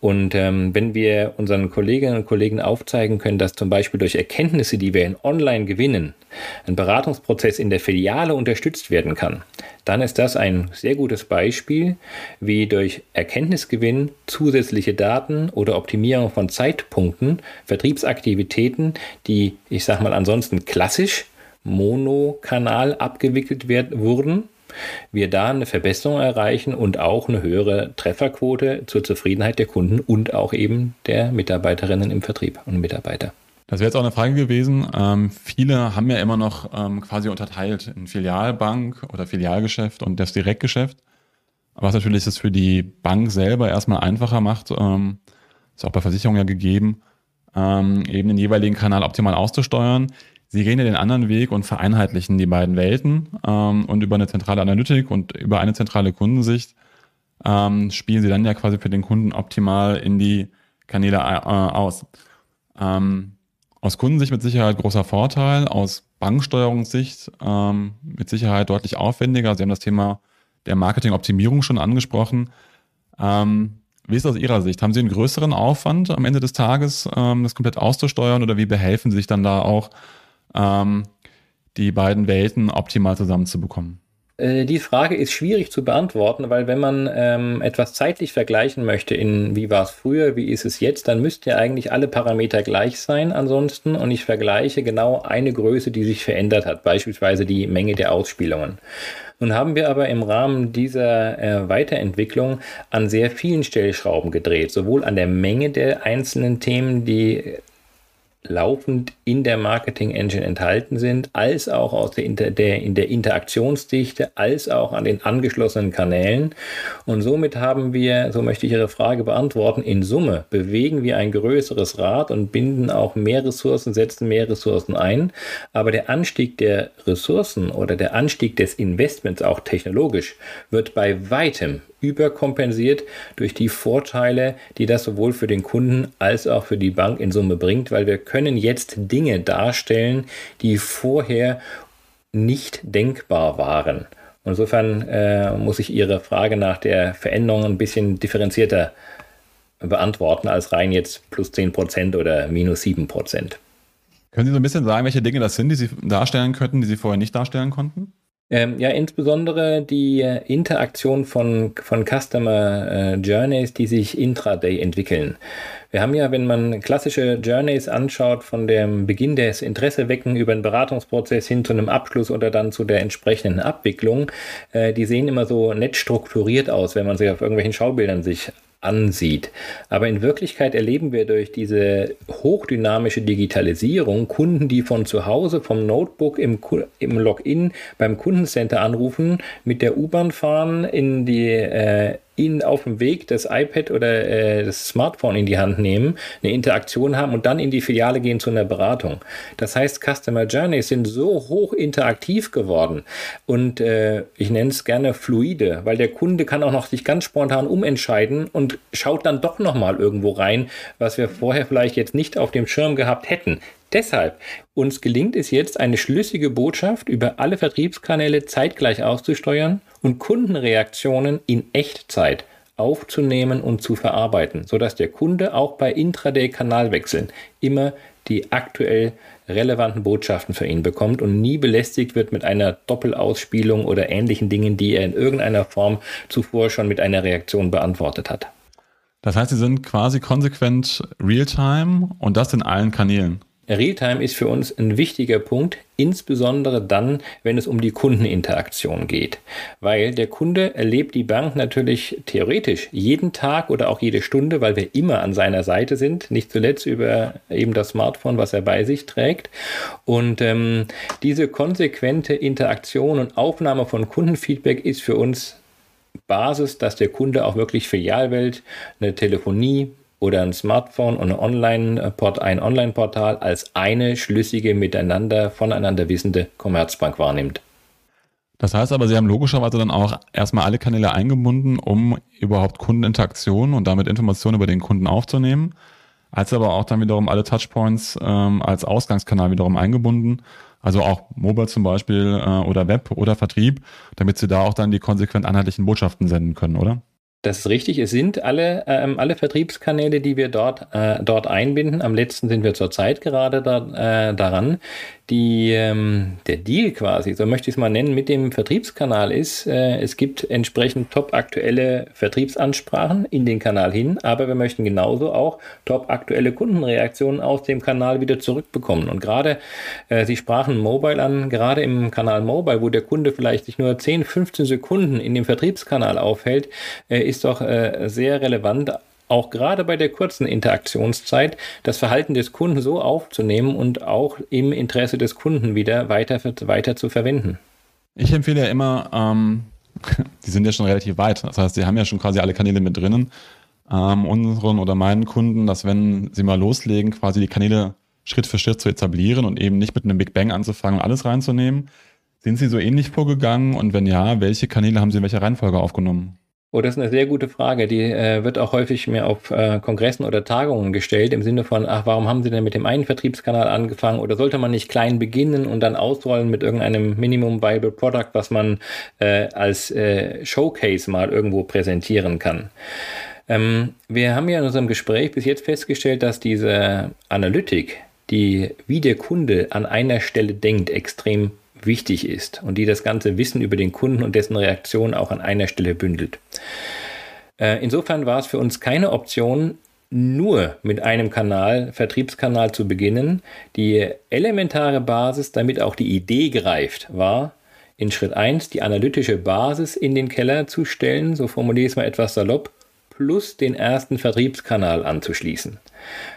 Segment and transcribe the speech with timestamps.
[0.00, 4.78] Und ähm, wenn wir unseren Kolleginnen und Kollegen aufzeigen können, dass zum Beispiel durch Erkenntnisse,
[4.78, 6.14] die wir in Online gewinnen,
[6.68, 9.42] ein Beratungsprozess in der Filiale unterstützt werden kann,
[9.84, 11.96] dann ist das ein sehr gutes Beispiel,
[12.38, 18.94] wie durch Erkenntnisgewinn zusätzliche Daten oder Optimierung von Zeitpunkten Vertriebsaktivitäten,
[19.26, 21.26] die, ich sag mal, ansonsten klassisch
[21.64, 24.44] monokanal abgewickelt werden, wurden,
[25.12, 30.34] wir da eine Verbesserung erreichen und auch eine höhere Trefferquote zur Zufriedenheit der Kunden und
[30.34, 33.32] auch eben der Mitarbeiterinnen im Vertrieb und Mitarbeiter.
[33.68, 34.86] Das wäre jetzt auch eine Frage gewesen.
[34.96, 40.32] Ähm, viele haben ja immer noch ähm, quasi unterteilt in Filialbank oder Filialgeschäft und das
[40.32, 40.98] Direktgeschäft.
[41.74, 45.18] Was natürlich das für die Bank selber erstmal einfacher macht, ähm,
[45.76, 47.02] ist auch bei Versicherungen ja gegeben,
[47.54, 50.08] ähm, eben den jeweiligen Kanal optimal auszusteuern.
[50.48, 54.26] Sie gehen ja den anderen Weg und vereinheitlichen die beiden Welten ähm, und über eine
[54.26, 56.74] zentrale Analytik und über eine zentrale Kundensicht
[57.44, 60.48] ähm, spielen Sie dann ja quasi für den Kunden optimal in die
[60.86, 62.06] Kanäle äh, aus.
[62.78, 63.32] Ähm,
[63.80, 69.54] aus Kundensicht mit Sicherheit großer Vorteil, aus Banksteuerungssicht ähm, mit Sicherheit deutlich aufwendiger.
[69.54, 70.20] Sie haben das Thema
[70.66, 72.50] der Marketingoptimierung schon angesprochen.
[73.18, 73.78] Ähm,
[74.08, 74.82] wie ist das aus Ihrer Sicht?
[74.82, 78.66] Haben Sie einen größeren Aufwand am Ende des Tages, ähm, das komplett auszusteuern oder wie
[78.66, 79.90] behelfen Sie sich dann da auch
[80.54, 81.04] ähm,
[81.76, 84.00] die beiden Welten optimal zusammenzubekommen?
[84.38, 89.14] Äh, die Frage ist schwierig zu beantworten, weil wenn man ähm, etwas zeitlich vergleichen möchte,
[89.14, 92.62] in wie war es früher, wie ist es jetzt, dann müssten ja eigentlich alle Parameter
[92.62, 97.66] gleich sein ansonsten und ich vergleiche genau eine Größe, die sich verändert hat, beispielsweise die
[97.66, 98.78] Menge der Ausspielungen.
[99.40, 102.58] Nun haben wir aber im Rahmen dieser äh, Weiterentwicklung
[102.90, 107.54] an sehr vielen Stellschrauben gedreht, sowohl an der Menge der einzelnen Themen, die
[108.48, 113.08] laufend in der Marketing Engine enthalten sind, als auch aus der, Inter der, in der
[113.08, 116.54] Interaktionsdichte, als auch an den angeschlossenen Kanälen.
[117.06, 121.32] Und somit haben wir, so möchte ich Ihre Frage beantworten, in Summe bewegen wir ein
[121.32, 125.32] größeres Rad und binden auch mehr Ressourcen, setzen mehr Ressourcen ein.
[125.72, 130.36] Aber der Anstieg der Ressourcen oder der Anstieg des Investments, auch technologisch,
[130.70, 133.02] wird bei weitem überkompensiert
[133.36, 137.32] durch die Vorteile, die das sowohl für den Kunden als auch für die Bank in
[137.32, 140.26] Summe bringt, weil wir können jetzt Dinge darstellen,
[140.60, 141.60] die vorher
[142.32, 144.06] nicht denkbar waren.
[144.44, 148.92] Insofern äh, muss ich Ihre Frage nach der Veränderung ein bisschen differenzierter
[149.78, 153.52] beantworten als rein jetzt plus 10% oder minus 7%.
[154.30, 156.86] Können Sie so ein bisschen sagen, welche Dinge das sind, die Sie darstellen könnten, die
[156.86, 158.12] Sie vorher nicht darstellen konnten?
[158.50, 165.36] Ähm, ja, insbesondere die Interaktion von, von Customer äh, Journeys, die sich intraday entwickeln.
[165.90, 170.52] Wir haben ja, wenn man klassische Journeys anschaut, von dem Beginn des Interesse wecken über
[170.52, 174.32] einen Beratungsprozess hin zu einem Abschluss oder dann zu der entsprechenden Abwicklung,
[174.72, 178.50] äh, die sehen immer so nett strukturiert aus, wenn man sie auf irgendwelchen Schaubildern sich
[178.80, 179.50] ansieht.
[179.88, 185.86] Aber in Wirklichkeit erleben wir durch diese hochdynamische Digitalisierung Kunden, die von zu Hause vom
[185.86, 186.58] Notebook im,
[186.98, 193.00] im Login beim Kundencenter anrufen, mit der U-Bahn fahren, in die äh, ihnen auf dem
[193.00, 197.46] Weg das iPad oder äh, das Smartphone in die Hand nehmen, eine Interaktion haben und
[197.46, 199.20] dann in die Filiale gehen zu einer Beratung.
[199.56, 203.04] Das heißt, Customer Journeys sind so hoch interaktiv geworden
[203.46, 207.24] und äh, ich nenne es gerne fluide, weil der Kunde kann auch noch sich ganz
[207.24, 212.14] spontan umentscheiden und schaut dann doch noch mal irgendwo rein, was wir vorher vielleicht jetzt
[212.14, 213.60] nicht auf dem Schirm gehabt hätten.
[213.92, 214.38] Deshalb,
[214.74, 221.64] uns gelingt es jetzt, eine schlüssige Botschaft über alle Vertriebskanäle zeitgleich auszusteuern und Kundenreaktionen in
[221.72, 222.44] Echtzeit
[222.76, 227.28] aufzunehmen und zu verarbeiten, sodass der Kunde auch bei Intraday-Kanalwechseln
[227.60, 227.92] immer
[228.28, 229.12] die aktuell
[229.48, 234.76] relevanten Botschaften für ihn bekommt und nie belästigt wird mit einer Doppelausspielung oder ähnlichen Dingen,
[234.76, 238.48] die er in irgendeiner Form zuvor schon mit einer Reaktion beantwortet hat.
[239.22, 243.40] Das heißt, Sie sind quasi konsequent Realtime und das in allen Kanälen.
[243.68, 249.38] Realtime ist für uns ein wichtiger Punkt, insbesondere dann, wenn es um die Kundeninteraktion geht.
[249.80, 254.76] Weil der Kunde erlebt die Bank natürlich theoretisch jeden Tag oder auch jede Stunde, weil
[254.76, 258.84] wir immer an seiner Seite sind, nicht zuletzt über eben das Smartphone, was er bei
[258.84, 259.50] sich trägt.
[260.04, 260.86] Und ähm,
[261.22, 265.56] diese konsequente Interaktion und Aufnahme von Kundenfeedback ist für uns
[266.26, 268.62] Basis, dass der Kunde auch wirklich Filialwelt,
[269.00, 276.08] eine Telefonie, oder ein Smartphone und ein Online-Port, ein Online-Portal als eine schlüssige, miteinander, voneinander
[276.08, 277.60] wissende Commerzbank wahrnimmt.
[278.58, 283.72] Das heißt aber, Sie haben logischerweise dann auch erstmal alle Kanäle eingebunden, um überhaupt Kundeninteraktion
[283.72, 285.74] und damit Informationen über den Kunden aufzunehmen,
[286.32, 290.42] als aber auch dann wiederum alle Touchpoints ähm, als Ausgangskanal wiederum eingebunden,
[290.80, 293.80] also auch Mobile zum Beispiel äh, oder Web oder Vertrieb,
[294.16, 297.02] damit Sie da auch dann die konsequent einheitlichen Botschaften senden können, oder?
[297.42, 297.98] Das ist richtig.
[297.98, 302.02] Es sind alle, ähm, alle Vertriebskanäle, die wir dort, äh, dort einbinden.
[302.02, 304.80] Am letzten sind wir zurzeit gerade da, äh, daran
[305.30, 309.66] die, ähm, der Deal quasi, so möchte ich es mal nennen, mit dem Vertriebskanal ist,
[309.66, 315.32] äh, es gibt entsprechend top aktuelle Vertriebsansprachen in den Kanal hin, aber wir möchten genauso
[315.32, 319.08] auch top aktuelle Kundenreaktionen aus dem Kanal wieder zurückbekommen.
[319.08, 319.58] Und gerade,
[320.08, 323.98] äh, Sie sprachen Mobile an, gerade im Kanal Mobile, wo der Kunde vielleicht sich nur
[323.98, 326.68] 10, 15 Sekunden in dem Vertriebskanal aufhält,
[327.10, 328.92] äh, ist doch äh, sehr relevant,
[329.28, 334.72] auch gerade bei der kurzen Interaktionszeit das Verhalten des Kunden so aufzunehmen und auch im
[334.72, 337.58] Interesse des Kunden wieder weiter, weiter zu verwenden.
[338.14, 339.64] Ich empfehle ja immer, ähm,
[340.46, 341.44] die sind ja schon relativ weit.
[341.44, 343.30] Das heißt, sie haben ja schon quasi alle Kanäle mit drinnen.
[343.90, 348.58] Ähm, unseren oder meinen Kunden, dass wenn sie mal loslegen, quasi die Kanäle Schritt für
[348.58, 351.88] Schritt zu etablieren und eben nicht mit einem Big Bang anzufangen und alles reinzunehmen.
[352.40, 355.78] Sind Sie so ähnlich vorgegangen und wenn ja, welche Kanäle haben Sie in welcher Reihenfolge
[355.78, 356.38] aufgenommen?
[356.70, 357.86] Oh, das ist eine sehr gute Frage.
[357.86, 361.86] Die äh, wird auch häufig mir auf äh, Kongressen oder Tagungen gestellt, im Sinne von,
[361.86, 364.20] ach, warum haben Sie denn mit dem einen Vertriebskanal angefangen?
[364.20, 368.50] Oder sollte man nicht klein beginnen und dann ausrollen mit irgendeinem Minimum Viable Product, was
[368.50, 368.80] man
[369.18, 372.68] äh, als äh, Showcase mal irgendwo präsentieren kann?
[373.48, 377.96] Ähm, wir haben ja in unserem Gespräch bis jetzt festgestellt, dass diese Analytik,
[378.28, 381.52] die wie der Kunde an einer Stelle denkt, extrem
[381.86, 385.40] wichtig ist und die das ganze Wissen über den Kunden und dessen Reaktion auch an
[385.40, 386.38] einer Stelle bündelt.
[387.58, 389.78] Äh, insofern war es für uns keine Option,
[390.10, 393.42] nur mit einem Kanal, Vertriebskanal zu beginnen.
[393.76, 397.52] Die elementare Basis, damit auch die Idee greift, war,
[397.98, 401.96] in Schritt 1 die analytische Basis in den Keller zu stellen, so formuliere ich es
[401.96, 402.70] mal etwas salopp,
[403.10, 405.78] plus den ersten Vertriebskanal anzuschließen.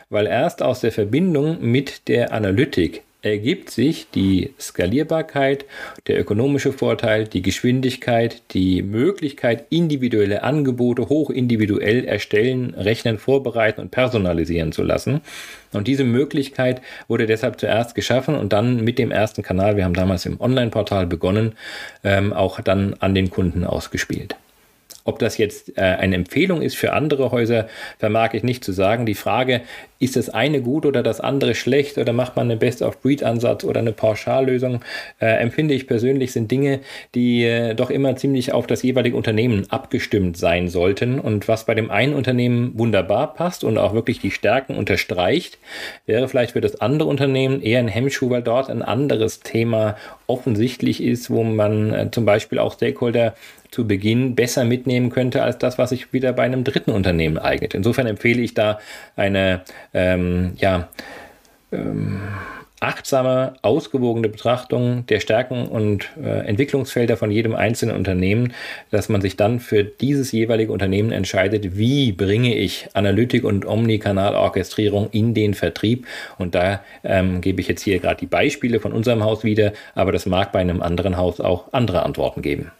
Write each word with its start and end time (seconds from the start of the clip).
Weil 0.09 0.25
erst 0.25 0.63
aus 0.63 0.81
der 0.81 0.91
Verbindung 0.91 1.61
mit 1.61 2.07
der 2.07 2.33
Analytik 2.33 3.03
ergibt 3.21 3.69
sich 3.69 4.09
die 4.09 4.53
Skalierbarkeit, 4.59 5.65
der 6.07 6.19
ökonomische 6.19 6.73
Vorteil, 6.73 7.27
die 7.27 7.41
Geschwindigkeit, 7.41 8.41
die 8.53 8.81
Möglichkeit, 8.81 9.65
individuelle 9.69 10.43
Angebote 10.43 11.07
hochindividuell 11.07 12.05
erstellen, 12.05 12.73
rechnen, 12.73 13.19
vorbereiten 13.19 13.81
und 13.81 13.91
personalisieren 13.91 14.71
zu 14.71 14.83
lassen. 14.83 15.21
Und 15.71 15.87
diese 15.87 16.03
Möglichkeit 16.03 16.81
wurde 17.07 17.27
deshalb 17.27 17.59
zuerst 17.59 17.95
geschaffen 17.95 18.35
und 18.35 18.53
dann 18.53 18.83
mit 18.83 18.97
dem 18.97 19.11
ersten 19.11 19.43
Kanal, 19.43 19.77
wir 19.77 19.85
haben 19.85 19.93
damals 19.93 20.25
im 20.25 20.41
Online-Portal 20.41 21.05
begonnen, 21.07 21.53
ähm, 22.03 22.33
auch 22.33 22.59
dann 22.61 22.95
an 22.99 23.13
den 23.13 23.29
Kunden 23.29 23.63
ausgespielt. 23.63 24.35
Ob 25.03 25.19
das 25.19 25.37
jetzt 25.37 25.77
äh, 25.77 25.81
eine 25.81 26.15
Empfehlung 26.15 26.61
ist 26.61 26.75
für 26.75 26.93
andere 26.93 27.31
Häuser, 27.31 27.67
vermag 27.99 28.33
ich 28.33 28.43
nicht 28.43 28.63
zu 28.63 28.71
sagen. 28.71 29.05
Die 29.05 29.15
Frage, 29.15 29.61
ist 30.01 30.15
das 30.15 30.29
eine 30.29 30.61
gut 30.61 30.85
oder 30.85 31.03
das 31.03 31.19
andere 31.19 31.53
schlecht 31.53 31.99
oder 31.99 32.11
macht 32.11 32.35
man 32.35 32.49
einen 32.49 32.59
Best-of-Breed-Ansatz 32.59 33.63
oder 33.63 33.79
eine 33.79 33.91
Pauschallösung, 33.91 34.81
äh, 35.19 35.27
empfinde 35.27 35.75
ich 35.75 35.85
persönlich, 35.85 36.31
sind 36.31 36.49
Dinge, 36.49 36.79
die 37.13 37.43
äh, 37.43 37.75
doch 37.75 37.91
immer 37.91 38.15
ziemlich 38.15 38.51
auf 38.51 38.65
das 38.65 38.81
jeweilige 38.81 39.15
Unternehmen 39.15 39.67
abgestimmt 39.69 40.37
sein 40.37 40.69
sollten. 40.69 41.19
Und 41.19 41.47
was 41.47 41.65
bei 41.65 41.75
dem 41.75 41.91
einen 41.91 42.15
Unternehmen 42.15 42.71
wunderbar 42.77 43.35
passt 43.35 43.63
und 43.63 43.77
auch 43.77 43.93
wirklich 43.93 44.19
die 44.19 44.31
Stärken 44.31 44.75
unterstreicht, 44.75 45.59
wäre 46.07 46.27
vielleicht 46.27 46.53
für 46.53 46.61
das 46.61 46.81
andere 46.81 47.07
Unternehmen 47.07 47.61
eher 47.61 47.79
ein 47.79 47.87
Hemmschuh, 47.87 48.31
weil 48.31 48.41
dort 48.41 48.71
ein 48.71 48.81
anderes 48.81 49.41
Thema 49.41 49.95
offensichtlich 50.25 51.03
ist, 51.03 51.29
wo 51.29 51.43
man 51.43 51.93
äh, 51.93 52.09
zum 52.09 52.25
Beispiel 52.25 52.57
auch 52.57 52.73
Stakeholder 52.73 53.35
zu 53.71 53.87
Beginn 53.87 54.35
besser 54.35 54.65
mitnehmen 54.65 55.09
könnte 55.09 55.41
als 55.41 55.57
das, 55.57 55.77
was 55.77 55.89
sich 55.89 56.13
wieder 56.13 56.33
bei 56.33 56.43
einem 56.43 56.63
dritten 56.63 56.91
Unternehmen 56.91 57.37
eignet. 57.37 57.73
Insofern 57.73 58.05
empfehle 58.05 58.41
ich 58.41 58.53
da 58.53 58.79
eine 59.15 59.61
ähm, 59.93 60.53
ja, 60.57 60.89
ähm, 61.71 62.19
achtsame, 62.81 63.53
ausgewogene 63.61 64.27
Betrachtung 64.27 65.05
der 65.05 65.19
Stärken 65.19 65.67
und 65.67 66.09
äh, 66.21 66.47
Entwicklungsfelder 66.47 67.15
von 67.15 67.29
jedem 67.29 67.55
einzelnen 67.55 67.95
Unternehmen, 67.95 68.53
dass 68.89 69.07
man 69.07 69.21
sich 69.21 69.37
dann 69.37 69.59
für 69.59 69.83
dieses 69.83 70.31
jeweilige 70.31 70.73
Unternehmen 70.73 71.11
entscheidet, 71.11 71.77
wie 71.77 72.11
bringe 72.11 72.55
ich 72.55 72.89
Analytik 72.93 73.43
und 73.43 73.65
Omnikanalorchestrierung 73.65 75.09
in 75.11 75.35
den 75.35 75.53
Vertrieb. 75.53 76.07
Und 76.39 76.55
da 76.55 76.83
ähm, 77.03 77.39
gebe 77.41 77.61
ich 77.61 77.67
jetzt 77.67 77.83
hier 77.83 77.99
gerade 77.99 78.19
die 78.19 78.25
Beispiele 78.25 78.79
von 78.79 78.93
unserem 78.93 79.23
Haus 79.23 79.43
wieder, 79.43 79.73
aber 79.93 80.11
das 80.11 80.25
mag 80.25 80.51
bei 80.51 80.59
einem 80.59 80.81
anderen 80.81 81.17
Haus 81.17 81.39
auch 81.39 81.71
andere 81.73 82.03
Antworten 82.03 82.41
geben. 82.41 82.71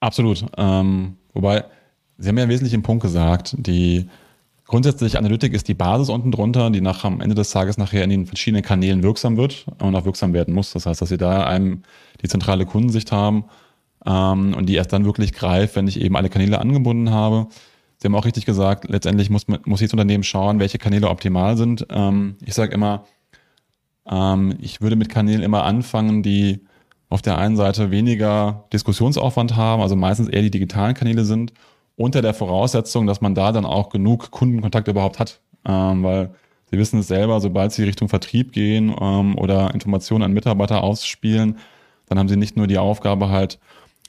Absolut. 0.00 0.44
Ähm, 0.56 1.16
wobei, 1.34 1.64
Sie 2.18 2.28
haben 2.28 2.36
ja 2.36 2.44
einen 2.44 2.50
wesentlichen 2.50 2.82
Punkt 2.82 3.02
gesagt, 3.02 3.54
die 3.58 4.08
grundsätzlich 4.64 5.18
Analytik 5.18 5.54
ist 5.54 5.68
die 5.68 5.74
Basis 5.74 6.08
unten 6.08 6.30
drunter, 6.30 6.70
die 6.70 6.80
nach 6.80 7.04
am 7.04 7.20
Ende 7.20 7.34
des 7.34 7.50
Tages 7.50 7.78
nachher 7.78 8.04
in 8.04 8.10
den 8.10 8.26
verschiedenen 8.26 8.62
Kanälen 8.62 9.02
wirksam 9.02 9.36
wird 9.36 9.66
und 9.80 9.94
auch 9.94 10.04
wirksam 10.04 10.32
werden 10.32 10.54
muss. 10.54 10.72
Das 10.72 10.86
heißt, 10.86 11.00
dass 11.00 11.08
Sie 11.08 11.16
da 11.16 11.44
einem 11.44 11.82
die 12.22 12.28
zentrale 12.28 12.66
Kundensicht 12.66 13.12
haben 13.12 13.44
ähm, 14.06 14.54
und 14.54 14.66
die 14.66 14.74
erst 14.74 14.92
dann 14.92 15.04
wirklich 15.04 15.32
greift, 15.32 15.76
wenn 15.76 15.88
ich 15.88 16.00
eben 16.00 16.16
alle 16.16 16.28
Kanäle 16.28 16.60
angebunden 16.60 17.10
habe. 17.10 17.48
Sie 17.96 18.06
haben 18.06 18.14
auch 18.14 18.24
richtig 18.24 18.46
gesagt, 18.46 18.88
letztendlich 18.88 19.30
muss, 19.30 19.46
muss 19.48 19.80
jedes 19.80 19.92
Unternehmen 19.92 20.22
schauen, 20.22 20.60
welche 20.60 20.78
Kanäle 20.78 21.08
optimal 21.08 21.56
sind. 21.56 21.86
Ähm, 21.90 22.36
ich 22.44 22.54
sage 22.54 22.72
immer, 22.72 23.04
ähm, 24.08 24.54
ich 24.60 24.80
würde 24.80 24.96
mit 24.96 25.08
Kanälen 25.08 25.42
immer 25.42 25.64
anfangen, 25.64 26.22
die 26.22 26.60
auf 27.08 27.22
der 27.22 27.38
einen 27.38 27.56
Seite 27.56 27.90
weniger 27.90 28.64
Diskussionsaufwand 28.72 29.56
haben, 29.56 29.82
also 29.82 29.96
meistens 29.96 30.28
eher 30.28 30.42
die 30.42 30.50
digitalen 30.50 30.94
Kanäle 30.94 31.24
sind, 31.24 31.52
unter 31.96 32.22
der 32.22 32.34
Voraussetzung, 32.34 33.06
dass 33.06 33.20
man 33.20 33.34
da 33.34 33.52
dann 33.52 33.64
auch 33.64 33.88
genug 33.88 34.30
Kundenkontakt 34.30 34.88
überhaupt 34.88 35.18
hat. 35.18 35.40
Ähm, 35.64 36.02
weil 36.02 36.30
Sie 36.70 36.78
wissen 36.78 37.00
es 37.00 37.08
selber, 37.08 37.40
sobald 37.40 37.72
Sie 37.72 37.84
Richtung 37.84 38.08
Vertrieb 38.08 38.52
gehen 38.52 38.94
ähm, 39.00 39.36
oder 39.38 39.72
Informationen 39.74 40.22
an 40.22 40.32
Mitarbeiter 40.32 40.82
ausspielen, 40.82 41.58
dann 42.06 42.18
haben 42.18 42.28
Sie 42.28 42.36
nicht 42.36 42.56
nur 42.56 42.66
die 42.66 42.78
Aufgabe 42.78 43.30
halt 43.30 43.58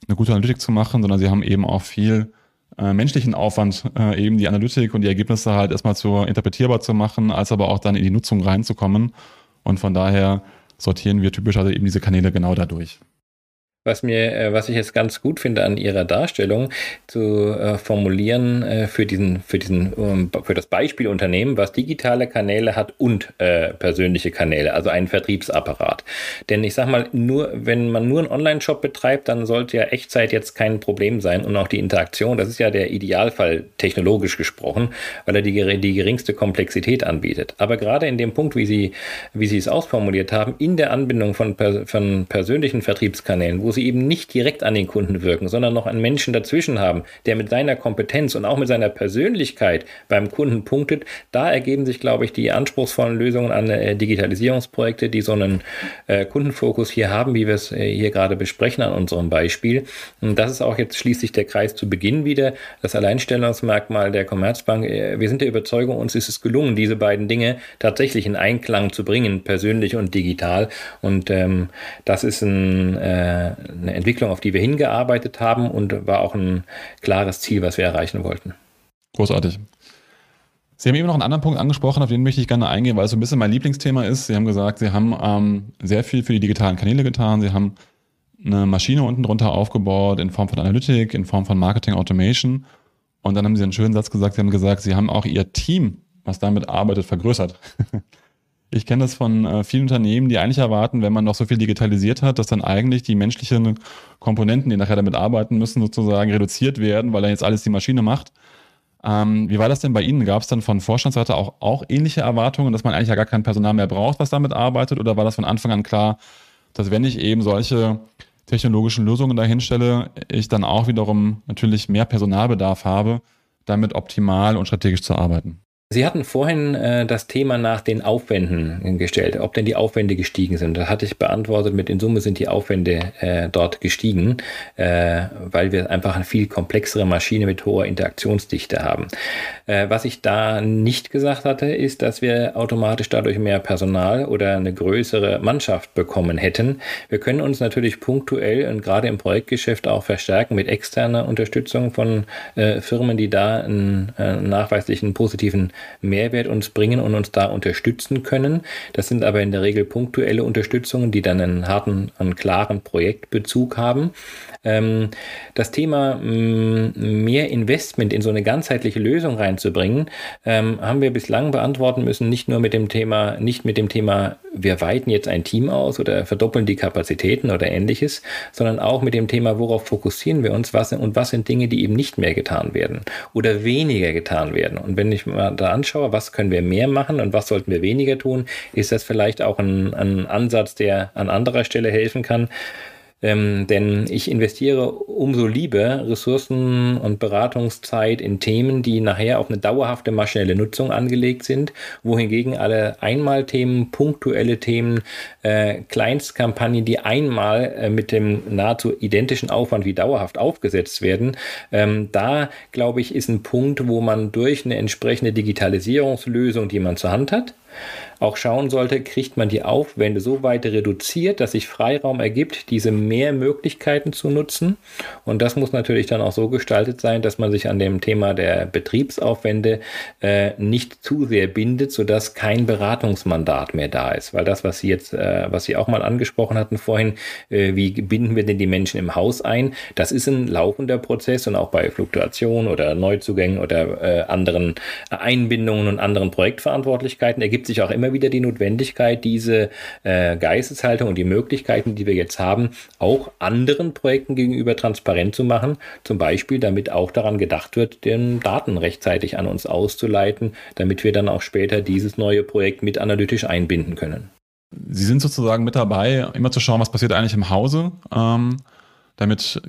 eine 0.07 0.15
gute 0.15 0.33
Analytik 0.33 0.61
zu 0.61 0.71
machen, 0.71 1.01
sondern 1.01 1.19
Sie 1.19 1.29
haben 1.29 1.41
eben 1.41 1.65
auch 1.65 1.81
viel 1.81 2.33
äh, 2.77 2.93
menschlichen 2.93 3.33
Aufwand, 3.33 3.83
äh, 3.97 4.23
eben 4.23 4.37
die 4.37 4.47
Analytik 4.47 4.93
und 4.93 5.01
die 5.01 5.07
Ergebnisse 5.07 5.53
halt 5.53 5.71
erstmal 5.71 5.95
zu 5.95 6.17
interpretierbar 6.17 6.81
zu 6.81 6.93
machen, 6.93 7.31
als 7.31 7.51
aber 7.51 7.69
auch 7.69 7.79
dann 7.79 7.95
in 7.95 8.03
die 8.03 8.11
Nutzung 8.11 8.41
reinzukommen. 8.41 9.13
Und 9.63 9.79
von 9.79 9.93
daher 9.93 10.43
sortieren 10.79 11.21
wir 11.21 11.31
typischerweise 11.31 11.75
eben 11.75 11.85
diese 11.85 11.99
Kanäle 11.99 12.31
genau 12.31 12.55
dadurch 12.55 12.99
was 13.85 14.03
mir, 14.03 14.35
äh, 14.35 14.53
was 14.53 14.67
ich 14.67 14.75
jetzt 14.75 14.93
ganz 14.93 15.21
gut 15.21 15.39
finde 15.39 15.63
an 15.63 15.77
ihrer 15.77 16.03
Darstellung, 16.03 16.69
zu 17.07 17.55
äh, 17.57 17.77
formulieren 17.77 18.61
äh, 18.61 18.87
für 18.87 19.05
diesen, 19.05 19.41
für 19.41 19.57
diesen, 19.57 19.93
um, 19.93 20.31
für 20.43 20.53
das 20.53 20.65
Beispielunternehmen, 20.65 21.55
was 21.55 21.71
digitale 21.71 22.27
Kanäle 22.27 22.75
hat 22.75 22.93
und 22.97 23.33
äh, 23.37 23.73
persönliche 23.73 24.31
Kanäle, 24.31 24.73
also 24.73 24.89
einen 24.89 25.07
Vertriebsapparat. 25.07 26.03
Denn 26.49 26.63
ich 26.63 26.73
sag 26.73 26.89
mal, 26.89 27.07
nur, 27.13 27.51
wenn 27.53 27.89
man 27.89 28.07
nur 28.07 28.19
einen 28.19 28.27
Online-Shop 28.27 28.81
betreibt, 28.81 29.29
dann 29.29 29.45
sollte 29.45 29.77
ja 29.77 29.83
Echtzeit 29.83 30.33
jetzt 30.33 30.55
kein 30.55 30.81
Problem 30.81 31.21
sein 31.21 31.45
und 31.45 31.55
auch 31.55 31.67
die 31.67 31.79
Interaktion, 31.79 32.37
das 32.37 32.49
ist 32.49 32.59
ja 32.59 32.71
der 32.71 32.91
Idealfall 32.91 33.63
technologisch 33.77 34.35
gesprochen, 34.35 34.89
weil 35.25 35.37
er 35.37 35.41
die, 35.41 35.79
die 35.79 35.93
geringste 35.93 36.33
Komplexität 36.33 37.05
anbietet. 37.05 37.55
Aber 37.57 37.77
gerade 37.77 38.07
in 38.07 38.17
dem 38.17 38.33
Punkt, 38.33 38.57
wie 38.57 38.65
Sie, 38.65 38.91
wie 39.33 39.47
Sie 39.47 39.57
es 39.57 39.69
ausformuliert 39.69 40.33
haben, 40.33 40.55
in 40.59 40.75
der 40.75 40.91
Anbindung 40.91 41.33
von, 41.33 41.55
von 41.85 42.25
persönlichen 42.27 42.81
Vertriebskanälen, 42.81 43.61
wo 43.61 43.68
wo 43.69 43.71
sie 43.71 43.85
eben 43.85 44.07
nicht 44.07 44.33
direkt 44.33 44.63
an 44.63 44.73
den 44.73 44.87
Kunden 44.87 45.21
wirken, 45.21 45.47
sondern 45.47 45.75
noch 45.75 45.85
einen 45.85 46.01
Menschen 46.01 46.33
dazwischen 46.33 46.79
haben, 46.79 47.03
der 47.27 47.35
mit 47.35 47.49
seiner 47.51 47.75
Kompetenz 47.75 48.33
und 48.33 48.43
auch 48.43 48.57
mit 48.57 48.67
seiner 48.67 48.89
Persönlichkeit 48.89 49.85
beim 50.07 50.31
Kunden 50.31 50.63
punktet, 50.63 51.05
da 51.31 51.51
ergeben 51.51 51.85
sich, 51.85 51.99
glaube 51.99 52.25
ich, 52.25 52.33
die 52.33 52.51
anspruchsvollen 52.51 53.19
Lösungen 53.19 53.51
an 53.51 53.69
äh, 53.69 53.95
Digitalisierungsprojekte, 53.95 55.09
die 55.09 55.21
so 55.21 55.33
einen 55.33 55.61
äh, 56.07 56.25
Kundenfokus 56.25 56.89
hier 56.89 57.11
haben, 57.11 57.35
wie 57.35 57.45
wir 57.45 57.53
es 57.53 57.71
äh, 57.71 57.93
hier 57.93 58.09
gerade 58.09 58.35
besprechen 58.35 58.83
an 58.83 58.91
unserem 58.91 59.29
Beispiel. 59.29 59.83
Und 60.19 60.39
das 60.39 60.49
ist 60.49 60.63
auch 60.63 60.79
jetzt 60.79 60.97
schließlich 60.97 61.31
der 61.31 61.45
Kreis 61.45 61.75
zu 61.75 61.87
Beginn 61.87 62.25
wieder, 62.25 62.55
das 62.81 62.95
Alleinstellungsmerkmal 62.95 64.11
der 64.11 64.25
Commerzbank. 64.25 64.83
Äh, 64.83 65.19
wir 65.19 65.29
sind 65.29 65.41
der 65.41 65.47
Überzeugung, 65.47 65.97
uns 65.97 66.15
ist 66.15 66.27
es 66.27 66.41
gelungen, 66.41 66.75
diese 66.75 66.95
beiden 66.95 67.27
Dinge 67.27 67.57
tatsächlich 67.77 68.25
in 68.25 68.35
Einklang 68.35 68.91
zu 68.93 69.05
bringen, 69.05 69.43
persönlich 69.43 69.95
und 69.95 70.15
digital. 70.15 70.69
Und 71.03 71.29
ähm, 71.29 71.69
das 72.03 72.23
ist 72.23 72.41
ein, 72.41 72.97
äh, 72.97 73.51
eine 73.67 73.93
Entwicklung, 73.93 74.29
auf 74.29 74.39
die 74.39 74.53
wir 74.53 74.61
hingearbeitet 74.61 75.39
haben 75.39 75.69
und 75.69 76.07
war 76.07 76.19
auch 76.19 76.35
ein 76.35 76.63
klares 77.01 77.41
Ziel, 77.41 77.61
was 77.61 77.77
wir 77.77 77.85
erreichen 77.85 78.23
wollten. 78.23 78.53
Großartig. 79.15 79.59
Sie 80.77 80.87
haben 80.87 80.95
eben 80.95 81.07
noch 81.07 81.13
einen 81.13 81.23
anderen 81.23 81.41
Punkt 81.41 81.59
angesprochen, 81.59 82.01
auf 82.01 82.09
den 82.09 82.23
möchte 82.23 82.39
ich 82.39 82.47
gerne 82.47 82.69
eingehen, 82.69 82.95
weil 82.95 83.03
es 83.03 83.11
so 83.11 83.17
ein 83.17 83.19
bisschen 83.19 83.37
mein 83.37 83.51
Lieblingsthema 83.51 84.05
ist. 84.05 84.27
Sie 84.27 84.35
haben 84.35 84.45
gesagt, 84.45 84.79
Sie 84.79 84.91
haben 84.91 85.13
ähm, 85.21 85.73
sehr 85.83 86.05
viel 86.05 86.23
für 86.23 86.31
die 86.31 86.39
digitalen 86.39 86.77
Kanäle 86.77 87.03
getan. 87.03 87.41
Sie 87.41 87.51
haben 87.51 87.75
eine 88.45 88.65
Maschine 88.65 89.03
unten 89.03 89.23
drunter 89.23 89.51
aufgebaut 89.51 90.21
in 90.21 90.29
Form 90.29 90.47
von 90.47 90.57
Analytik, 90.57 91.13
in 91.13 91.25
Form 91.25 91.45
von 91.45 91.57
Marketing 91.57 91.95
Automation. 91.95 92.65
Und 93.21 93.35
dann 93.35 93.43
haben 93.43 93.57
Sie 93.57 93.63
einen 93.63 93.73
schönen 93.73 93.93
Satz 93.93 94.09
gesagt. 94.09 94.35
Sie 94.35 94.39
haben 94.39 94.51
gesagt, 94.51 94.81
Sie 94.81 94.95
haben 94.95 95.09
auch 95.09 95.25
Ihr 95.25 95.51
Team, 95.51 95.97
was 96.23 96.39
damit 96.39 96.69
arbeitet, 96.69 97.05
vergrößert. 97.05 97.59
Ich 98.71 98.85
kenne 98.85 99.03
das 99.03 99.15
von 99.15 99.45
äh, 99.45 99.63
vielen 99.63 99.83
Unternehmen, 99.83 100.29
die 100.29 100.37
eigentlich 100.37 100.59
erwarten, 100.59 101.01
wenn 101.01 101.11
man 101.11 101.25
noch 101.25 101.33
so 101.33 101.45
viel 101.45 101.57
digitalisiert 101.57 102.21
hat, 102.21 102.37
dass 102.37 102.47
dann 102.47 102.63
eigentlich 102.63 103.01
die 103.01 103.15
menschlichen 103.15 103.79
Komponenten, 104.19 104.69
die 104.69 104.77
nachher 104.77 104.95
damit 104.95 105.15
arbeiten 105.15 105.57
müssen, 105.57 105.81
sozusagen 105.81 106.31
reduziert 106.31 106.77
werden, 106.77 107.11
weil 107.11 107.23
dann 107.23 107.31
jetzt 107.31 107.43
alles 107.43 107.63
die 107.63 107.71
Maschine 107.71 108.03
macht. 108.03 108.31
Ähm, 109.03 109.49
wie 109.49 109.57
war 109.59 109.69
das 109.69 109.79
denn 109.79 109.93
bei 109.93 110.01
Ihnen? 110.01 110.25
Gab 110.25 110.41
es 110.41 110.47
dann 110.47 110.61
von 110.61 110.81
Vorstandsseite 110.81 111.35
auch, 111.35 111.55
auch 111.61 111.83
ähnliche 111.89 112.21
Erwartungen, 112.21 112.71
dass 112.73 112.83
man 112.83 112.93
eigentlich 112.93 113.07
ja 113.09 113.15
gar 113.15 113.25
kein 113.25 113.43
Personal 113.43 113.73
mehr 113.73 113.87
braucht, 113.87 114.19
was 114.19 114.29
damit 114.29 114.53
arbeitet? 114.53 114.99
Oder 114.99 115.17
war 115.17 115.23
das 115.25 115.35
von 115.35 115.45
Anfang 115.45 115.71
an 115.71 115.83
klar, 115.83 116.19
dass 116.73 116.91
wenn 116.91 117.03
ich 117.03 117.17
eben 117.19 117.41
solche 117.41 117.99
technologischen 118.45 119.05
Lösungen 119.05 119.37
dahinstelle, 119.37 120.11
ich 120.29 120.47
dann 120.47 120.63
auch 120.63 120.87
wiederum 120.87 121.43
natürlich 121.47 121.89
mehr 121.89 122.05
Personalbedarf 122.05 122.85
habe, 122.85 123.21
damit 123.65 123.95
optimal 123.95 124.57
und 124.57 124.65
strategisch 124.67 125.01
zu 125.01 125.15
arbeiten? 125.15 125.61
Sie 125.91 126.05
hatten 126.05 126.23
vorhin 126.23 126.75
äh, 126.75 127.07
das 127.07 127.25
Thema 127.25 127.57
nach 127.57 127.81
den 127.81 128.03
Aufwänden 128.03 128.99
gestellt, 128.99 129.37
ob 129.39 129.55
denn 129.55 129.65
die 129.65 129.75
Aufwände 129.75 130.15
gestiegen 130.15 130.55
sind. 130.59 130.77
Da 130.77 130.87
hatte 130.87 131.03
ich 131.03 131.17
beantwortet, 131.17 131.73
mit 131.73 131.89
in 131.89 131.99
Summe 131.99 132.21
sind 132.21 132.37
die 132.37 132.47
Aufwände 132.47 133.11
äh, 133.21 133.49
dort 133.49 133.81
gestiegen, 133.81 134.37
äh, 134.75 135.23
weil 135.49 135.71
wir 135.71 135.89
einfach 135.89 136.13
eine 136.13 136.25
viel 136.25 136.45
komplexere 136.45 137.05
Maschine 137.05 137.47
mit 137.47 137.65
hoher 137.65 137.87
Interaktionsdichte 137.87 138.83
haben. 138.83 139.07
Äh, 139.65 139.89
was 139.89 140.05
ich 140.05 140.21
da 140.21 140.61
nicht 140.61 141.09
gesagt 141.09 141.43
hatte, 141.43 141.65
ist, 141.65 142.03
dass 142.03 142.21
wir 142.21 142.55
automatisch 142.55 143.09
dadurch 143.09 143.39
mehr 143.39 143.57
Personal 143.57 144.25
oder 144.25 144.57
eine 144.57 144.71
größere 144.71 145.39
Mannschaft 145.39 145.95
bekommen 145.95 146.37
hätten. 146.37 146.81
Wir 147.09 147.19
können 147.19 147.41
uns 147.41 147.61
natürlich 147.61 147.99
punktuell 147.99 148.71
und 148.71 148.83
gerade 148.83 149.07
im 149.07 149.17
Projektgeschäft 149.17 149.87
auch 149.87 150.03
verstärken 150.03 150.53
mit 150.53 150.67
externer 150.67 151.27
Unterstützung 151.27 151.89
von 151.93 152.25
äh, 152.53 152.79
Firmen, 152.79 153.17
die 153.17 153.31
da 153.31 153.61
einen, 153.61 154.13
einen 154.17 154.45
äh, 154.45 154.49
nachweislichen 154.49 155.15
positiven 155.15 155.73
Mehrwert 156.01 156.47
uns 156.47 156.69
bringen 156.69 156.99
und 156.99 157.15
uns 157.15 157.31
da 157.31 157.45
unterstützen 157.45 158.23
können. 158.23 158.61
Das 158.93 159.07
sind 159.07 159.23
aber 159.23 159.41
in 159.41 159.51
der 159.51 159.61
Regel 159.61 159.85
punktuelle 159.85 160.43
Unterstützungen, 160.43 161.11
die 161.11 161.21
dann 161.21 161.41
einen 161.41 161.67
harten, 161.67 162.11
einen 162.17 162.35
klaren 162.35 162.81
Projektbezug 162.81 163.77
haben. 163.77 164.11
Ähm, 164.63 165.09
das 165.55 165.71
Thema 165.71 166.15
mm, 166.15 167.23
mehr 167.23 167.49
Investment 167.49 168.11
in 168.11 168.21
so 168.21 168.29
eine 168.29 168.43
ganzheitliche 168.43 168.99
Lösung 168.99 169.37
reinzubringen, 169.37 170.09
ähm, 170.45 170.81
haben 170.81 171.01
wir 171.01 171.11
bislang 171.11 171.51
beantworten 171.51 172.03
müssen, 172.03 172.27
nicht 172.27 172.49
nur 172.49 172.59
mit 172.59 172.73
dem 172.73 172.89
Thema, 172.89 173.37
nicht 173.39 173.63
mit 173.63 173.77
dem 173.77 173.87
Thema, 173.87 174.35
wir 174.53 174.81
weiten 174.81 175.11
jetzt 175.11 175.29
ein 175.29 175.45
Team 175.45 175.69
aus 175.69 175.99
oder 175.99 176.25
verdoppeln 176.25 176.65
die 176.65 176.75
Kapazitäten 176.75 177.51
oder 177.51 177.67
ähnliches, 177.67 178.21
sondern 178.51 178.79
auch 178.79 179.01
mit 179.01 179.13
dem 179.13 179.29
Thema, 179.29 179.59
worauf 179.59 179.87
fokussieren 179.87 180.43
wir 180.43 180.51
uns 180.51 180.73
was, 180.73 180.91
und 180.91 181.15
was 181.15 181.29
sind 181.29 181.47
Dinge, 181.47 181.69
die 181.69 181.83
eben 181.83 181.93
nicht 181.93 182.17
mehr 182.17 182.33
getan 182.33 182.73
werden 182.73 183.01
oder 183.33 183.63
weniger 183.63 184.11
getan 184.11 184.53
werden. 184.53 184.77
Und 184.77 184.97
wenn 184.97 185.11
ich 185.11 185.25
mal 185.25 185.51
da 185.51 185.69
anschaue, 185.69 186.11
was 186.11 186.33
können 186.33 186.51
wir 186.51 186.61
mehr 186.61 186.89
machen 186.89 187.21
und 187.21 187.31
was 187.31 187.47
sollten 187.47 187.71
wir 187.71 187.81
weniger 187.81 188.17
tun, 188.17 188.45
ist 188.73 188.91
das 188.91 189.03
vielleicht 189.03 189.41
auch 189.41 189.57
ein, 189.57 189.93
ein 189.93 190.25
Ansatz, 190.27 190.75
der 190.75 191.11
an 191.13 191.29
anderer 191.29 191.63
Stelle 191.63 191.91
helfen 191.91 192.23
kann. 192.23 192.49
Ähm, 193.21 193.67
denn 193.67 194.05
ich 194.09 194.31
investiere 194.31 194.91
umso 194.91 195.45
lieber 195.45 196.07
Ressourcen 196.07 196.97
und 196.97 197.19
Beratungszeit 197.19 198.21
in 198.21 198.39
Themen, 198.39 198.81
die 198.81 199.01
nachher 199.01 199.39
auf 199.39 199.49
eine 199.49 199.57
dauerhafte 199.57 200.11
maschinelle 200.11 200.55
Nutzung 200.55 200.91
angelegt 200.91 201.43
sind, 201.43 201.73
wohingegen 202.03 202.55
alle 202.55 203.01
Einmalthemen, 203.01 203.91
punktuelle 203.91 204.59
Themen, 204.59 205.01
äh, 205.43 205.81
Kleinstkampagnen, 205.89 206.85
die 206.85 206.99
einmal 206.99 207.73
äh, 207.77 207.89
mit 207.89 208.11
dem 208.13 208.43
nahezu 208.55 208.93
identischen 208.97 209.49
Aufwand 209.49 209.83
wie 209.83 209.93
dauerhaft 209.93 210.37
aufgesetzt 210.37 211.01
werden, 211.01 211.35
ähm, 211.71 212.09
da 212.13 212.49
glaube 212.71 213.01
ich, 213.01 213.13
ist 213.13 213.27
ein 213.27 213.43
Punkt, 213.43 213.87
wo 213.87 213.99
man 213.99 214.31
durch 214.31 214.65
eine 214.65 214.77
entsprechende 214.77 215.33
Digitalisierungslösung, 215.33 216.69
die 216.69 216.79
man 216.79 216.95
zur 216.95 217.11
Hand 217.11 217.31
hat, 217.33 217.53
auch 218.19 218.35
schauen 218.35 218.69
sollte, 218.69 219.01
kriegt 219.01 219.37
man 219.37 219.49
die 219.49 219.63
Aufwände 219.63 220.19
so 220.19 220.43
weit 220.43 220.65
reduziert, 220.65 221.39
dass 221.39 221.53
sich 221.53 221.67
Freiraum 221.67 222.19
ergibt, 222.19 222.69
diese 222.69 222.91
mehr 222.91 223.31
Möglichkeiten 223.31 224.11
zu 224.11 224.29
nutzen. 224.29 224.77
Und 225.25 225.41
das 225.41 225.55
muss 225.55 225.71
natürlich 225.71 226.07
dann 226.07 226.21
auch 226.21 226.33
so 226.33 226.49
gestaltet 226.49 226.99
sein, 226.99 227.21
dass 227.21 227.37
man 227.37 227.51
sich 227.51 227.69
an 227.69 227.79
dem 227.79 228.01
Thema 228.01 228.33
der 228.33 228.65
Betriebsaufwände 228.65 229.79
äh, 230.21 230.51
nicht 230.57 231.03
zu 231.03 231.25
sehr 231.25 231.47
bindet, 231.47 231.93
sodass 231.93 232.33
kein 232.33 232.65
Beratungsmandat 232.65 233.73
mehr 233.73 233.87
da 233.87 234.11
ist. 234.11 234.33
Weil 234.33 234.43
das, 234.43 234.63
was 234.65 234.79
Sie 234.79 234.89
jetzt, 234.89 235.13
äh, 235.13 235.47
was 235.49 235.63
Sie 235.63 235.77
auch 235.77 235.87
mal 235.87 236.01
angesprochen 236.01 236.57
hatten 236.57 236.77
vorhin, 236.77 237.13
äh, 237.49 237.75
wie 237.75 237.91
binden 237.91 238.35
wir 238.35 238.45
denn 238.45 238.57
die 238.57 238.67
Menschen 238.67 238.99
im 238.99 239.15
Haus 239.15 239.41
ein, 239.41 239.73
das 239.95 240.11
ist 240.11 240.27
ein 240.27 240.47
laufender 240.47 240.97
Prozess 240.97 241.47
und 241.47 241.55
auch 241.55 241.69
bei 241.69 241.89
Fluktuation 241.89 242.67
oder 242.67 242.95
Neuzugängen 242.95 243.59
oder 243.59 244.01
äh, 244.01 244.21
anderen 244.23 244.75
Einbindungen 245.09 245.87
und 245.87 245.99
anderen 245.99 246.31
Projektverantwortlichkeiten 246.31 247.41
ergibt 247.41 247.58
sich 247.65 247.81
auch 247.81 247.91
immer 247.91 248.09
immer 248.09 248.13
wieder 248.13 248.29
die 248.29 248.39
Notwendigkeit, 248.39 249.23
diese 249.23 249.69
äh, 250.03 250.37
Geisteshaltung 250.37 251.09
und 251.09 251.15
die 251.15 251.23
Möglichkeiten, 251.23 251.95
die 251.95 252.05
wir 252.05 252.13
jetzt 252.13 252.39
haben, 252.39 252.71
auch 252.97 253.31
anderen 253.39 253.93
Projekten 253.93 254.35
gegenüber 254.35 254.75
transparent 254.75 255.35
zu 255.35 255.43
machen. 255.43 255.77
Zum 256.03 256.17
Beispiel, 256.17 256.59
damit 256.59 256.91
auch 256.91 257.11
daran 257.11 257.37
gedacht 257.37 257.75
wird, 257.75 258.05
den 258.05 258.39
Daten 258.39 258.77
rechtzeitig 258.77 259.37
an 259.37 259.45
uns 259.45 259.65
auszuleiten, 259.65 260.53
damit 260.75 261.03
wir 261.03 261.11
dann 261.11 261.29
auch 261.29 261.41
später 261.41 261.81
dieses 261.81 262.17
neue 262.17 262.43
Projekt 262.43 262.83
mit 262.83 262.97
analytisch 262.97 263.45
einbinden 263.45 263.95
können. 263.95 264.29
Sie 264.89 265.05
sind 265.05 265.21
sozusagen 265.21 265.63
mit 265.63 265.75
dabei, 265.75 266.27
immer 266.33 266.51
zu 266.51 266.59
schauen, 266.59 266.79
was 266.79 266.91
passiert 266.91 267.11
eigentlich 267.11 267.33
im 267.33 267.49
Hause, 267.49 267.91
ähm, 268.15 268.57
damit 269.15 269.61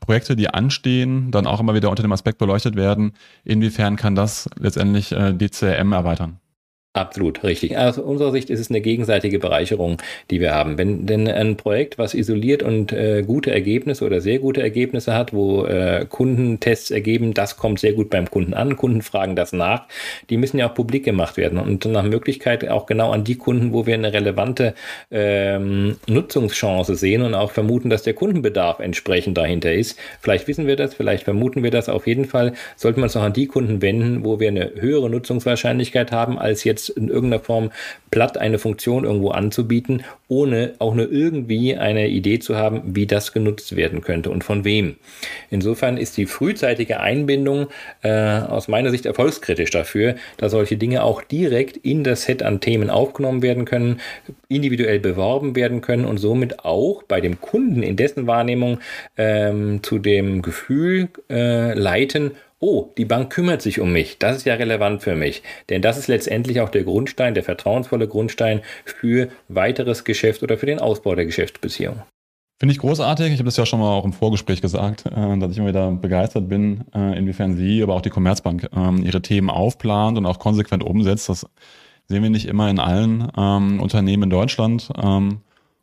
Projekte, 0.00 0.36
die 0.36 0.48
anstehen, 0.48 1.30
dann 1.30 1.46
auch 1.46 1.60
immer 1.60 1.74
wieder 1.74 1.88
unter 1.88 2.02
dem 2.02 2.12
Aspekt 2.12 2.38
beleuchtet 2.38 2.76
werden, 2.76 3.12
inwiefern 3.44 3.96
kann 3.96 4.14
das 4.14 4.50
letztendlich 4.58 5.12
äh, 5.12 5.32
DCM 5.32 5.92
erweitern. 5.92 6.40
Absolut, 6.96 7.42
richtig. 7.42 7.76
Aus 7.76 7.98
unserer 7.98 8.30
Sicht 8.30 8.50
ist 8.50 8.60
es 8.60 8.70
eine 8.70 8.80
gegenseitige 8.80 9.40
Bereicherung, 9.40 10.00
die 10.30 10.40
wir 10.40 10.54
haben. 10.54 10.78
Wenn 10.78 11.06
denn 11.06 11.26
ein 11.26 11.56
Projekt, 11.56 11.98
was 11.98 12.14
isoliert 12.14 12.62
und 12.62 12.92
äh, 12.92 13.24
gute 13.26 13.50
Ergebnisse 13.50 14.04
oder 14.04 14.20
sehr 14.20 14.38
gute 14.38 14.62
Ergebnisse 14.62 15.12
hat, 15.12 15.32
wo 15.32 15.64
äh, 15.64 16.06
Kundentests 16.08 16.92
ergeben, 16.92 17.34
das 17.34 17.56
kommt 17.56 17.80
sehr 17.80 17.94
gut 17.94 18.10
beim 18.10 18.30
Kunden 18.30 18.54
an, 18.54 18.76
Kunden 18.76 19.02
fragen 19.02 19.34
das 19.34 19.52
nach, 19.52 19.88
die 20.30 20.36
müssen 20.36 20.58
ja 20.58 20.70
auch 20.70 20.74
publik 20.74 21.04
gemacht 21.04 21.36
werden 21.36 21.58
und 21.58 21.84
nach 21.84 22.04
Möglichkeit 22.04 22.68
auch 22.68 22.86
genau 22.86 23.10
an 23.10 23.24
die 23.24 23.38
Kunden, 23.38 23.72
wo 23.72 23.86
wir 23.86 23.94
eine 23.94 24.12
relevante 24.12 24.74
ähm, 25.10 25.96
Nutzungschance 26.06 26.94
sehen 26.94 27.22
und 27.22 27.34
auch 27.34 27.50
vermuten, 27.50 27.90
dass 27.90 28.04
der 28.04 28.14
Kundenbedarf 28.14 28.78
entsprechend 28.78 29.36
dahinter 29.36 29.72
ist. 29.72 29.98
Vielleicht 30.20 30.46
wissen 30.46 30.68
wir 30.68 30.76
das, 30.76 30.94
vielleicht 30.94 31.24
vermuten 31.24 31.64
wir 31.64 31.72
das. 31.72 31.88
Auf 31.88 32.06
jeden 32.06 32.24
Fall 32.24 32.52
sollte 32.76 33.00
man 33.00 33.08
es 33.08 33.16
auch 33.16 33.22
an 33.22 33.32
die 33.32 33.48
Kunden 33.48 33.82
wenden, 33.82 34.24
wo 34.24 34.38
wir 34.38 34.46
eine 34.46 34.74
höhere 34.76 35.10
Nutzungswahrscheinlichkeit 35.10 36.12
haben 36.12 36.38
als 36.38 36.62
jetzt 36.62 36.83
jetzt 36.88 36.96
in 36.96 37.08
irgendeiner 37.08 37.42
Form 37.42 37.70
platt 38.10 38.38
eine 38.38 38.58
Funktion 38.58 39.04
irgendwo 39.04 39.30
anzubieten, 39.30 40.04
ohne 40.28 40.74
auch 40.78 40.94
nur 40.94 41.10
irgendwie 41.10 41.76
eine 41.76 42.08
Idee 42.08 42.38
zu 42.38 42.56
haben, 42.56 42.82
wie 42.94 43.06
das 43.06 43.32
genutzt 43.32 43.76
werden 43.76 44.02
könnte 44.02 44.30
und 44.30 44.44
von 44.44 44.64
wem. 44.64 44.96
Insofern 45.50 45.96
ist 45.96 46.16
die 46.16 46.26
frühzeitige 46.26 47.00
Einbindung 47.00 47.68
äh, 48.02 48.10
aus 48.10 48.68
meiner 48.68 48.90
Sicht 48.90 49.06
erfolgskritisch 49.06 49.70
dafür, 49.70 50.14
dass 50.36 50.52
solche 50.52 50.76
Dinge 50.76 51.02
auch 51.02 51.22
direkt 51.22 51.76
in 51.78 52.04
das 52.04 52.22
Set 52.22 52.42
an 52.42 52.60
Themen 52.60 52.90
aufgenommen 52.90 53.42
werden 53.42 53.64
können, 53.64 54.00
individuell 54.48 55.00
beworben 55.00 55.56
werden 55.56 55.80
können 55.80 56.04
und 56.04 56.18
somit 56.18 56.64
auch 56.64 57.02
bei 57.02 57.20
dem 57.20 57.40
Kunden 57.40 57.82
in 57.82 57.96
dessen 57.96 58.26
Wahrnehmung 58.26 58.78
ähm, 59.16 59.82
zu 59.82 59.98
dem 59.98 60.42
Gefühl 60.42 61.08
äh, 61.28 61.74
leiten, 61.74 62.32
oh, 62.64 62.90
die 62.96 63.04
Bank 63.04 63.30
kümmert 63.30 63.60
sich 63.60 63.78
um 63.78 63.92
mich, 63.92 64.18
das 64.18 64.38
ist 64.38 64.46
ja 64.46 64.54
relevant 64.54 65.02
für 65.02 65.14
mich. 65.14 65.42
Denn 65.68 65.82
das 65.82 65.98
ist 65.98 66.08
letztendlich 66.08 66.60
auch 66.62 66.70
der 66.70 66.84
Grundstein, 66.84 67.34
der 67.34 67.42
vertrauensvolle 67.42 68.08
Grundstein 68.08 68.62
für 68.86 69.28
weiteres 69.48 70.04
Geschäft 70.04 70.42
oder 70.42 70.56
für 70.56 70.64
den 70.64 70.78
Ausbau 70.78 71.14
der 71.14 71.26
Geschäftsbeziehung. 71.26 72.02
Finde 72.58 72.72
ich 72.72 72.78
großartig. 72.78 73.26
Ich 73.26 73.38
habe 73.38 73.44
das 73.44 73.58
ja 73.58 73.66
schon 73.66 73.80
mal 73.80 73.90
auch 73.90 74.06
im 74.06 74.14
Vorgespräch 74.14 74.62
gesagt, 74.62 75.04
äh, 75.04 75.38
dass 75.38 75.52
ich 75.52 75.58
immer 75.58 75.68
wieder 75.68 75.90
begeistert 75.90 76.48
bin, 76.48 76.84
äh, 76.94 77.18
inwiefern 77.18 77.54
Sie, 77.54 77.82
aber 77.82 77.94
auch 77.94 78.00
die 78.00 78.10
Commerzbank 78.10 78.70
ähm, 78.74 79.04
ihre 79.04 79.20
Themen 79.20 79.50
aufplant 79.50 80.16
und 80.16 80.24
auch 80.24 80.38
konsequent 80.38 80.82
umsetzt. 80.82 81.28
Das 81.28 81.46
sehen 82.08 82.22
wir 82.22 82.30
nicht 82.30 82.46
immer 82.46 82.70
in 82.70 82.78
allen 82.78 83.30
ähm, 83.36 83.80
Unternehmen 83.80 84.24
in 84.24 84.30
Deutschland. 84.30 84.88
Ähm, 84.96 85.40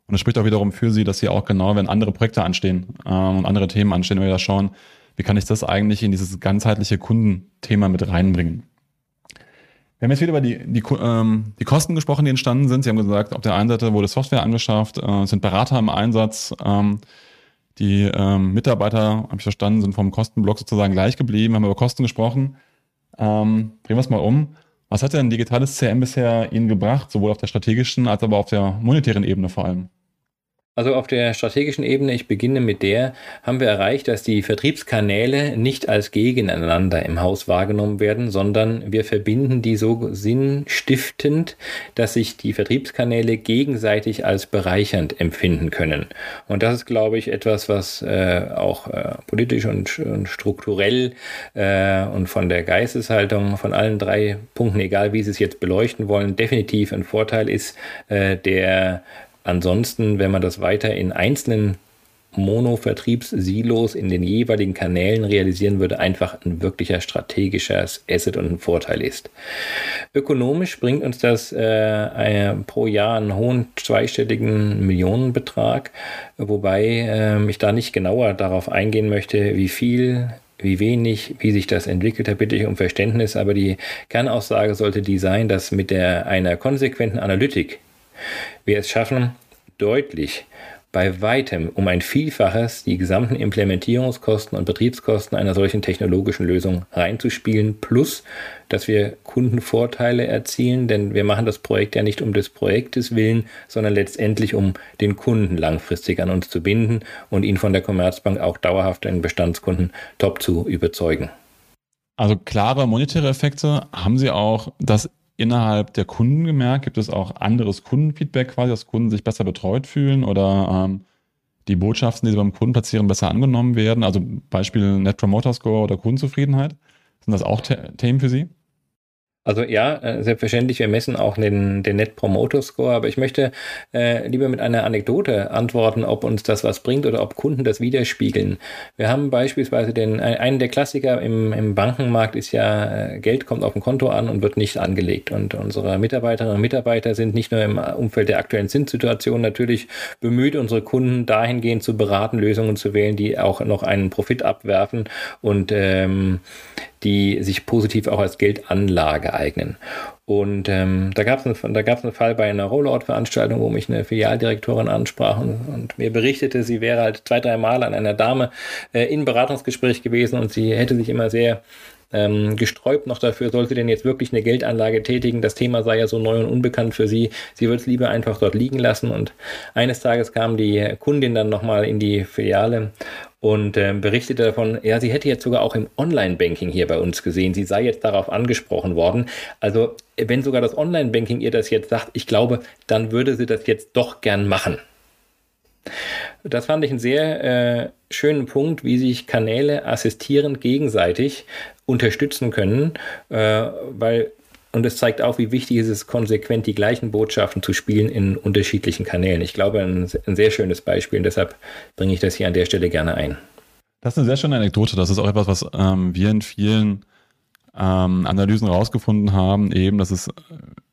und 0.08 0.14
es 0.14 0.20
spricht 0.20 0.36
auch 0.36 0.44
wiederum 0.44 0.72
für 0.72 0.90
Sie, 0.90 1.04
dass 1.04 1.20
Sie 1.20 1.28
auch 1.28 1.44
genau, 1.44 1.76
wenn 1.76 1.88
andere 1.88 2.10
Projekte 2.10 2.42
anstehen 2.42 2.86
und 3.04 3.46
andere 3.46 3.68
Themen 3.68 3.92
anstehen, 3.92 4.18
wenn 4.18 4.26
wir 4.26 4.32
da 4.32 4.38
schauen, 4.38 4.72
wie 5.16 5.22
kann 5.22 5.36
ich 5.36 5.44
das 5.44 5.64
eigentlich 5.64 6.02
in 6.02 6.10
dieses 6.10 6.40
ganzheitliche 6.40 6.98
Kundenthema 6.98 7.88
mit 7.88 8.06
reinbringen? 8.06 8.64
Wir 9.98 10.06
haben 10.06 10.10
jetzt 10.10 10.20
wieder 10.20 10.30
über 10.30 10.40
die, 10.40 10.58
die, 10.66 10.82
ähm, 11.00 11.52
die 11.60 11.64
Kosten 11.64 11.94
gesprochen, 11.94 12.24
die 12.24 12.30
entstanden 12.30 12.68
sind. 12.68 12.82
Sie 12.82 12.90
haben 12.90 12.96
gesagt, 12.96 13.34
auf 13.34 13.40
der 13.40 13.54
einen 13.54 13.68
Seite 13.68 13.92
wurde 13.92 14.08
Software 14.08 14.42
angeschafft, 14.42 14.98
äh, 14.98 15.26
sind 15.26 15.42
Berater 15.42 15.78
im 15.78 15.88
Einsatz. 15.88 16.52
Ähm, 16.64 16.98
die 17.78 18.10
ähm, 18.12 18.52
Mitarbeiter, 18.52 19.00
habe 19.00 19.36
ich 19.36 19.42
verstanden, 19.42 19.80
sind 19.80 19.94
vom 19.94 20.10
Kostenblock 20.10 20.58
sozusagen 20.58 20.92
gleich 20.92 21.16
geblieben, 21.16 21.54
haben 21.54 21.64
über 21.64 21.74
Kosten 21.74 22.02
gesprochen. 22.02 22.56
Ähm, 23.16 23.72
drehen 23.84 23.96
wir 23.96 24.00
es 24.00 24.10
mal 24.10 24.18
um. 24.18 24.56
Was 24.88 25.02
hat 25.02 25.12
denn 25.12 25.30
digitales 25.30 25.76
CM 25.76 26.00
bisher 26.00 26.52
Ihnen 26.52 26.68
gebracht, 26.68 27.10
sowohl 27.10 27.30
auf 27.30 27.38
der 27.38 27.46
strategischen 27.46 28.08
als 28.08 28.22
aber 28.22 28.38
auf 28.38 28.46
der 28.46 28.72
monetären 28.82 29.24
Ebene 29.24 29.48
vor 29.48 29.64
allem? 29.64 29.88
Also 30.74 30.94
auf 30.94 31.06
der 31.06 31.34
strategischen 31.34 31.84
Ebene, 31.84 32.14
ich 32.14 32.28
beginne 32.28 32.60
mit 32.60 32.82
der, 32.82 33.12
haben 33.42 33.60
wir 33.60 33.68
erreicht, 33.68 34.08
dass 34.08 34.22
die 34.22 34.40
Vertriebskanäle 34.40 35.54
nicht 35.58 35.90
als 35.90 36.12
gegeneinander 36.12 37.04
im 37.04 37.20
Haus 37.20 37.46
wahrgenommen 37.46 38.00
werden, 38.00 38.30
sondern 38.30 38.90
wir 38.90 39.04
verbinden 39.04 39.60
die 39.60 39.76
so 39.76 40.08
sinnstiftend, 40.14 41.58
dass 41.94 42.14
sich 42.14 42.38
die 42.38 42.54
Vertriebskanäle 42.54 43.36
gegenseitig 43.36 44.24
als 44.24 44.46
bereichernd 44.46 45.20
empfinden 45.20 45.68
können. 45.68 46.06
Und 46.48 46.62
das 46.62 46.72
ist, 46.76 46.86
glaube 46.86 47.18
ich, 47.18 47.30
etwas, 47.30 47.68
was 47.68 48.00
äh, 48.00 48.46
auch 48.54 48.88
äh, 48.88 49.16
politisch 49.26 49.66
und, 49.66 49.98
und 49.98 50.26
strukturell 50.26 51.12
äh, 51.52 52.04
und 52.04 52.28
von 52.28 52.48
der 52.48 52.62
Geisteshaltung 52.62 53.58
von 53.58 53.74
allen 53.74 53.98
drei 53.98 54.38
Punkten, 54.54 54.80
egal 54.80 55.12
wie 55.12 55.22
Sie 55.22 55.32
es 55.32 55.38
jetzt 55.38 55.60
beleuchten 55.60 56.08
wollen, 56.08 56.34
definitiv 56.34 56.94
ein 56.94 57.04
Vorteil 57.04 57.50
ist, 57.50 57.76
äh, 58.08 58.38
der 58.38 59.02
Ansonsten, 59.44 60.18
wenn 60.18 60.30
man 60.30 60.42
das 60.42 60.60
weiter 60.60 60.94
in 60.94 61.12
einzelnen 61.12 61.76
Mono-Vertriebssilos 62.36 63.94
in 63.94 64.08
den 64.08 64.22
jeweiligen 64.22 64.72
Kanälen 64.72 65.24
realisieren 65.24 65.80
würde, 65.80 65.98
einfach 65.98 66.38
ein 66.44 66.62
wirklicher 66.62 67.00
strategischer 67.00 67.84
Asset 68.10 68.36
und 68.36 68.50
ein 68.50 68.58
Vorteil 68.58 69.02
ist. 69.02 69.30
Ökonomisch 70.14 70.80
bringt 70.80 71.02
uns 71.02 71.18
das 71.18 71.52
äh, 71.52 72.54
pro 72.66 72.86
Jahr 72.86 73.18
einen 73.18 73.36
hohen 73.36 73.68
zweistelligen 73.76 74.86
Millionenbetrag, 74.86 75.90
wobei 76.38 76.84
äh, 76.84 77.50
ich 77.50 77.58
da 77.58 77.72
nicht 77.72 77.92
genauer 77.92 78.32
darauf 78.32 78.70
eingehen 78.70 79.08
möchte, 79.08 79.56
wie 79.56 79.68
viel 79.68 80.30
wie 80.58 80.78
wenig, 80.78 81.34
wie 81.40 81.50
sich 81.50 81.66
das 81.66 81.88
entwickelt 81.88 82.28
hat, 82.28 82.38
bitte 82.38 82.54
ich 82.54 82.66
um 82.66 82.76
Verständnis, 82.76 83.34
aber 83.34 83.52
die 83.52 83.78
Kernaussage 84.08 84.76
sollte 84.76 85.02
die 85.02 85.18
sein, 85.18 85.48
dass 85.48 85.72
mit 85.72 85.90
der, 85.90 86.26
einer 86.26 86.56
konsequenten 86.56 87.18
Analytik 87.18 87.80
wir 88.64 88.78
es 88.78 88.88
schaffen, 88.88 89.32
deutlich 89.78 90.46
bei 90.92 91.22
weitem 91.22 91.70
um 91.70 91.88
ein 91.88 92.02
Vielfaches 92.02 92.84
die 92.84 92.98
gesamten 92.98 93.34
Implementierungskosten 93.34 94.58
und 94.58 94.66
Betriebskosten 94.66 95.38
einer 95.38 95.54
solchen 95.54 95.80
technologischen 95.80 96.46
Lösung 96.46 96.84
reinzuspielen, 96.92 97.80
plus 97.80 98.22
dass 98.68 98.88
wir 98.88 99.16
Kundenvorteile 99.24 100.26
erzielen, 100.26 100.88
denn 100.88 101.14
wir 101.14 101.24
machen 101.24 101.46
das 101.46 101.58
Projekt 101.58 101.96
ja 101.96 102.02
nicht 102.02 102.20
um 102.20 102.34
des 102.34 102.50
Projektes 102.50 103.14
willen, 103.16 103.46
sondern 103.68 103.94
letztendlich 103.94 104.54
um 104.54 104.74
den 105.00 105.16
Kunden 105.16 105.56
langfristig 105.56 106.20
an 106.20 106.28
uns 106.28 106.50
zu 106.50 106.62
binden 106.62 107.00
und 107.30 107.44
ihn 107.44 107.56
von 107.56 107.72
der 107.72 107.82
Commerzbank 107.82 108.38
auch 108.38 108.58
dauerhaft 108.58 109.06
einen 109.06 109.22
Bestandskunden 109.22 109.92
top 110.18 110.42
zu 110.42 110.68
überzeugen. 110.68 111.30
Also 112.18 112.36
klare 112.36 112.86
monetäre 112.86 113.28
Effekte. 113.28 113.86
Haben 113.92 114.18
Sie 114.18 114.30
auch 114.30 114.72
das 114.78 115.08
innerhalb 115.42 115.94
der 115.94 116.04
Kunden 116.04 116.44
gemerkt? 116.44 116.84
Gibt 116.84 116.98
es 116.98 117.10
auch 117.10 117.36
anderes 117.36 117.84
Kundenfeedback 117.84 118.48
quasi, 118.54 118.70
dass 118.70 118.86
Kunden 118.86 119.10
sich 119.10 119.24
besser 119.24 119.44
betreut 119.44 119.86
fühlen 119.86 120.24
oder 120.24 120.86
ähm, 120.86 121.02
die 121.68 121.76
Botschaften, 121.76 122.26
die 122.26 122.32
sie 122.32 122.36
beim 122.36 122.52
Kunden 122.52 122.72
platzieren, 122.72 123.06
besser 123.06 123.30
angenommen 123.30 123.74
werden? 123.76 124.04
Also 124.04 124.20
Beispiel 124.50 124.98
Net 125.00 125.18
Promoter 125.18 125.52
Score 125.52 125.82
oder 125.84 125.96
Kundenzufriedenheit. 125.96 126.76
Sind 127.24 127.32
das 127.32 127.42
auch 127.42 127.64
The 127.64 127.76
Themen 127.96 128.20
für 128.20 128.28
Sie? 128.28 128.48
Also 129.44 129.64
ja, 129.64 129.96
äh, 129.96 130.22
selbstverständlich, 130.22 130.78
wir 130.78 130.86
messen 130.86 131.16
auch 131.16 131.34
den, 131.34 131.82
den 131.82 131.96
Net 131.96 132.14
Promoter 132.14 132.62
Score, 132.62 132.94
aber 132.94 133.08
ich 133.08 133.16
möchte 133.16 133.50
äh, 133.92 134.28
lieber 134.28 134.48
mit 134.48 134.60
einer 134.60 134.84
Anekdote 134.84 135.50
antworten, 135.50 136.04
ob 136.04 136.22
uns 136.22 136.44
das 136.44 136.62
was 136.62 136.80
bringt 136.80 137.06
oder 137.06 137.20
ob 137.20 137.34
Kunden 137.34 137.64
das 137.64 137.80
widerspiegeln. 137.80 138.58
Wir 138.96 139.08
haben 139.08 139.30
beispielsweise 139.30 139.92
den, 139.92 140.20
einen 140.20 140.60
der 140.60 140.68
Klassiker 140.68 141.20
im, 141.20 141.52
im 141.52 141.74
Bankenmarkt 141.74 142.36
ist 142.36 142.52
ja, 142.52 143.14
äh, 143.14 143.18
Geld 143.18 143.44
kommt 143.46 143.64
auf 143.64 143.72
dem 143.72 143.82
Konto 143.82 144.10
an 144.10 144.28
und 144.28 144.42
wird 144.42 144.56
nicht 144.56 144.78
angelegt. 144.78 145.32
Und 145.32 145.54
unsere 145.54 145.98
Mitarbeiterinnen 145.98 146.54
und 146.54 146.60
Mitarbeiter 146.60 147.16
sind 147.16 147.34
nicht 147.34 147.50
nur 147.50 147.62
im 147.62 147.78
Umfeld 147.78 148.28
der 148.28 148.38
aktuellen 148.38 148.68
Zinssituation 148.68 149.40
natürlich 149.40 149.88
bemüht, 150.20 150.54
unsere 150.54 150.82
Kunden 150.82 151.26
dahingehend 151.26 151.82
zu 151.82 151.96
beraten, 151.96 152.38
Lösungen 152.38 152.76
zu 152.76 152.94
wählen, 152.94 153.16
die 153.16 153.36
auch 153.38 153.60
noch 153.60 153.82
einen 153.82 154.10
Profit 154.10 154.44
abwerfen 154.44 155.08
und 155.40 155.72
ähm, 155.72 156.38
die 157.02 157.42
sich 157.42 157.66
positiv 157.66 158.08
auch 158.08 158.20
als 158.20 158.38
Geldanlage 158.38 159.34
eignen. 159.34 159.76
Und 160.24 160.68
ähm, 160.68 161.10
da 161.14 161.24
gab 161.24 161.40
es 161.40 161.46
einen, 161.64 161.74
einen 161.74 162.12
Fall 162.12 162.34
bei 162.34 162.48
einer 162.48 162.64
Rollout-Veranstaltung, 162.64 163.60
wo 163.60 163.68
mich 163.68 163.88
eine 163.88 164.04
Filialdirektorin 164.04 164.88
ansprach 164.88 165.40
und, 165.40 165.60
und, 165.68 165.98
mir 165.98 166.12
berichtete, 166.12 166.62
sie 166.62 166.80
wäre 166.80 167.02
halt 167.02 167.22
zwei, 167.24 167.40
drei 167.40 167.56
Mal 167.56 167.82
an 167.82 167.92
einer 167.92 168.14
Dame 168.14 168.50
äh, 168.92 169.04
in 169.12 169.24
Beratungsgespräch 169.24 170.02
gewesen 170.02 170.38
und 170.38 170.52
sie 170.52 170.74
hätte 170.74 170.94
sich 170.94 171.08
immer 171.08 171.28
sehr 171.28 171.62
ähm, 172.12 172.56
gesträubt 172.56 173.06
noch 173.06 173.18
dafür, 173.18 173.50
soll 173.50 173.66
sie 173.66 173.74
denn 173.74 173.88
jetzt 173.88 174.04
wirklich 174.04 174.32
eine 174.32 174.42
Geldanlage 174.42 175.02
tätigen? 175.02 175.42
Das 175.42 175.54
Thema 175.54 175.82
sei 175.82 175.98
ja 175.98 176.06
so 176.06 176.18
neu 176.18 176.40
und 176.40 176.46
unbekannt 176.46 176.94
für 176.94 177.08
sie. 177.08 177.30
Sie 177.54 177.68
wird 177.68 177.80
es 177.80 177.86
lieber 177.86 178.10
einfach 178.10 178.38
dort 178.38 178.54
liegen 178.54 178.78
lassen. 178.78 179.10
Und 179.10 179.32
eines 179.74 180.00
Tages 180.00 180.32
kam 180.32 180.56
die 180.56 180.94
Kundin 180.98 181.34
dann 181.34 181.48
nochmal 181.48 181.84
in 181.84 181.98
die 181.98 182.24
Filiale 182.24 182.92
und 183.42 183.76
äh, 183.76 183.92
berichtete 183.92 184.44
davon, 184.44 184.78
ja, 184.84 185.00
sie 185.00 185.10
hätte 185.10 185.28
jetzt 185.28 185.42
sogar 185.42 185.62
auch 185.62 185.74
im 185.74 185.88
Online-Banking 185.98 186.70
hier 186.70 186.86
bei 186.86 186.98
uns 187.00 187.24
gesehen. 187.24 187.54
Sie 187.54 187.64
sei 187.64 187.82
jetzt 187.82 188.04
darauf 188.04 188.30
angesprochen 188.30 188.94
worden. 188.94 189.28
Also, 189.58 189.96
wenn 190.16 190.44
sogar 190.44 190.60
das 190.60 190.78
Online-Banking 190.78 191.40
ihr 191.40 191.50
das 191.50 191.68
jetzt 191.68 191.90
sagt, 191.90 192.10
ich 192.12 192.28
glaube, 192.28 192.60
dann 192.86 193.10
würde 193.10 193.34
sie 193.34 193.44
das 193.44 193.66
jetzt 193.66 193.90
doch 193.94 194.20
gern 194.20 194.46
machen. 194.46 194.78
Das 196.44 196.66
fand 196.66 196.84
ich 196.84 196.90
einen 196.90 197.00
sehr 197.00 197.82
äh, 197.82 197.88
schönen 198.12 198.46
Punkt, 198.46 198.84
wie 198.84 198.96
sich 198.96 199.26
Kanäle 199.26 199.86
assistierend 199.86 200.60
gegenseitig 200.60 201.44
unterstützen 201.84 202.52
können, 202.52 202.92
äh, 203.28 203.64
weil 203.90 204.30
und 204.72 204.86
es 204.86 204.96
zeigt 204.96 205.20
auch, 205.20 205.38
wie 205.38 205.52
wichtig 205.52 205.76
es 205.78 205.88
ist, 205.88 206.06
konsequent 206.06 206.66
die 206.66 206.74
gleichen 206.74 207.10
Botschaften 207.10 207.62
zu 207.62 207.72
spielen 207.72 208.08
in 208.08 208.36
unterschiedlichen 208.36 209.04
Kanälen. 209.04 209.42
Ich 209.42 209.52
glaube, 209.52 209.82
ein, 209.82 210.08
ein 210.26 210.36
sehr 210.36 210.50
schönes 210.50 210.80
Beispiel 210.80 211.18
und 211.18 211.24
deshalb 211.24 211.54
bringe 211.96 212.14
ich 212.14 212.20
das 212.20 212.34
hier 212.34 212.46
an 212.46 212.54
der 212.54 212.64
Stelle 212.64 212.88
gerne 212.88 213.14
ein. 213.14 213.36
Das 214.00 214.14
ist 214.14 214.18
eine 214.18 214.26
sehr 214.26 214.36
schöne 214.36 214.56
Anekdote. 214.56 214.96
Das 214.96 215.10
ist 215.10 215.18
auch 215.18 215.28
etwas, 215.28 215.46
was 215.46 215.66
ähm, 215.74 216.14
wir 216.14 216.30
in 216.30 216.42
vielen 216.42 217.04
ähm, 217.74 218.26
Analysen 218.26 218.66
rausgefunden 218.66 219.32
haben, 219.32 219.72
eben, 219.72 219.98
dass 219.98 220.10
es, 220.10 220.28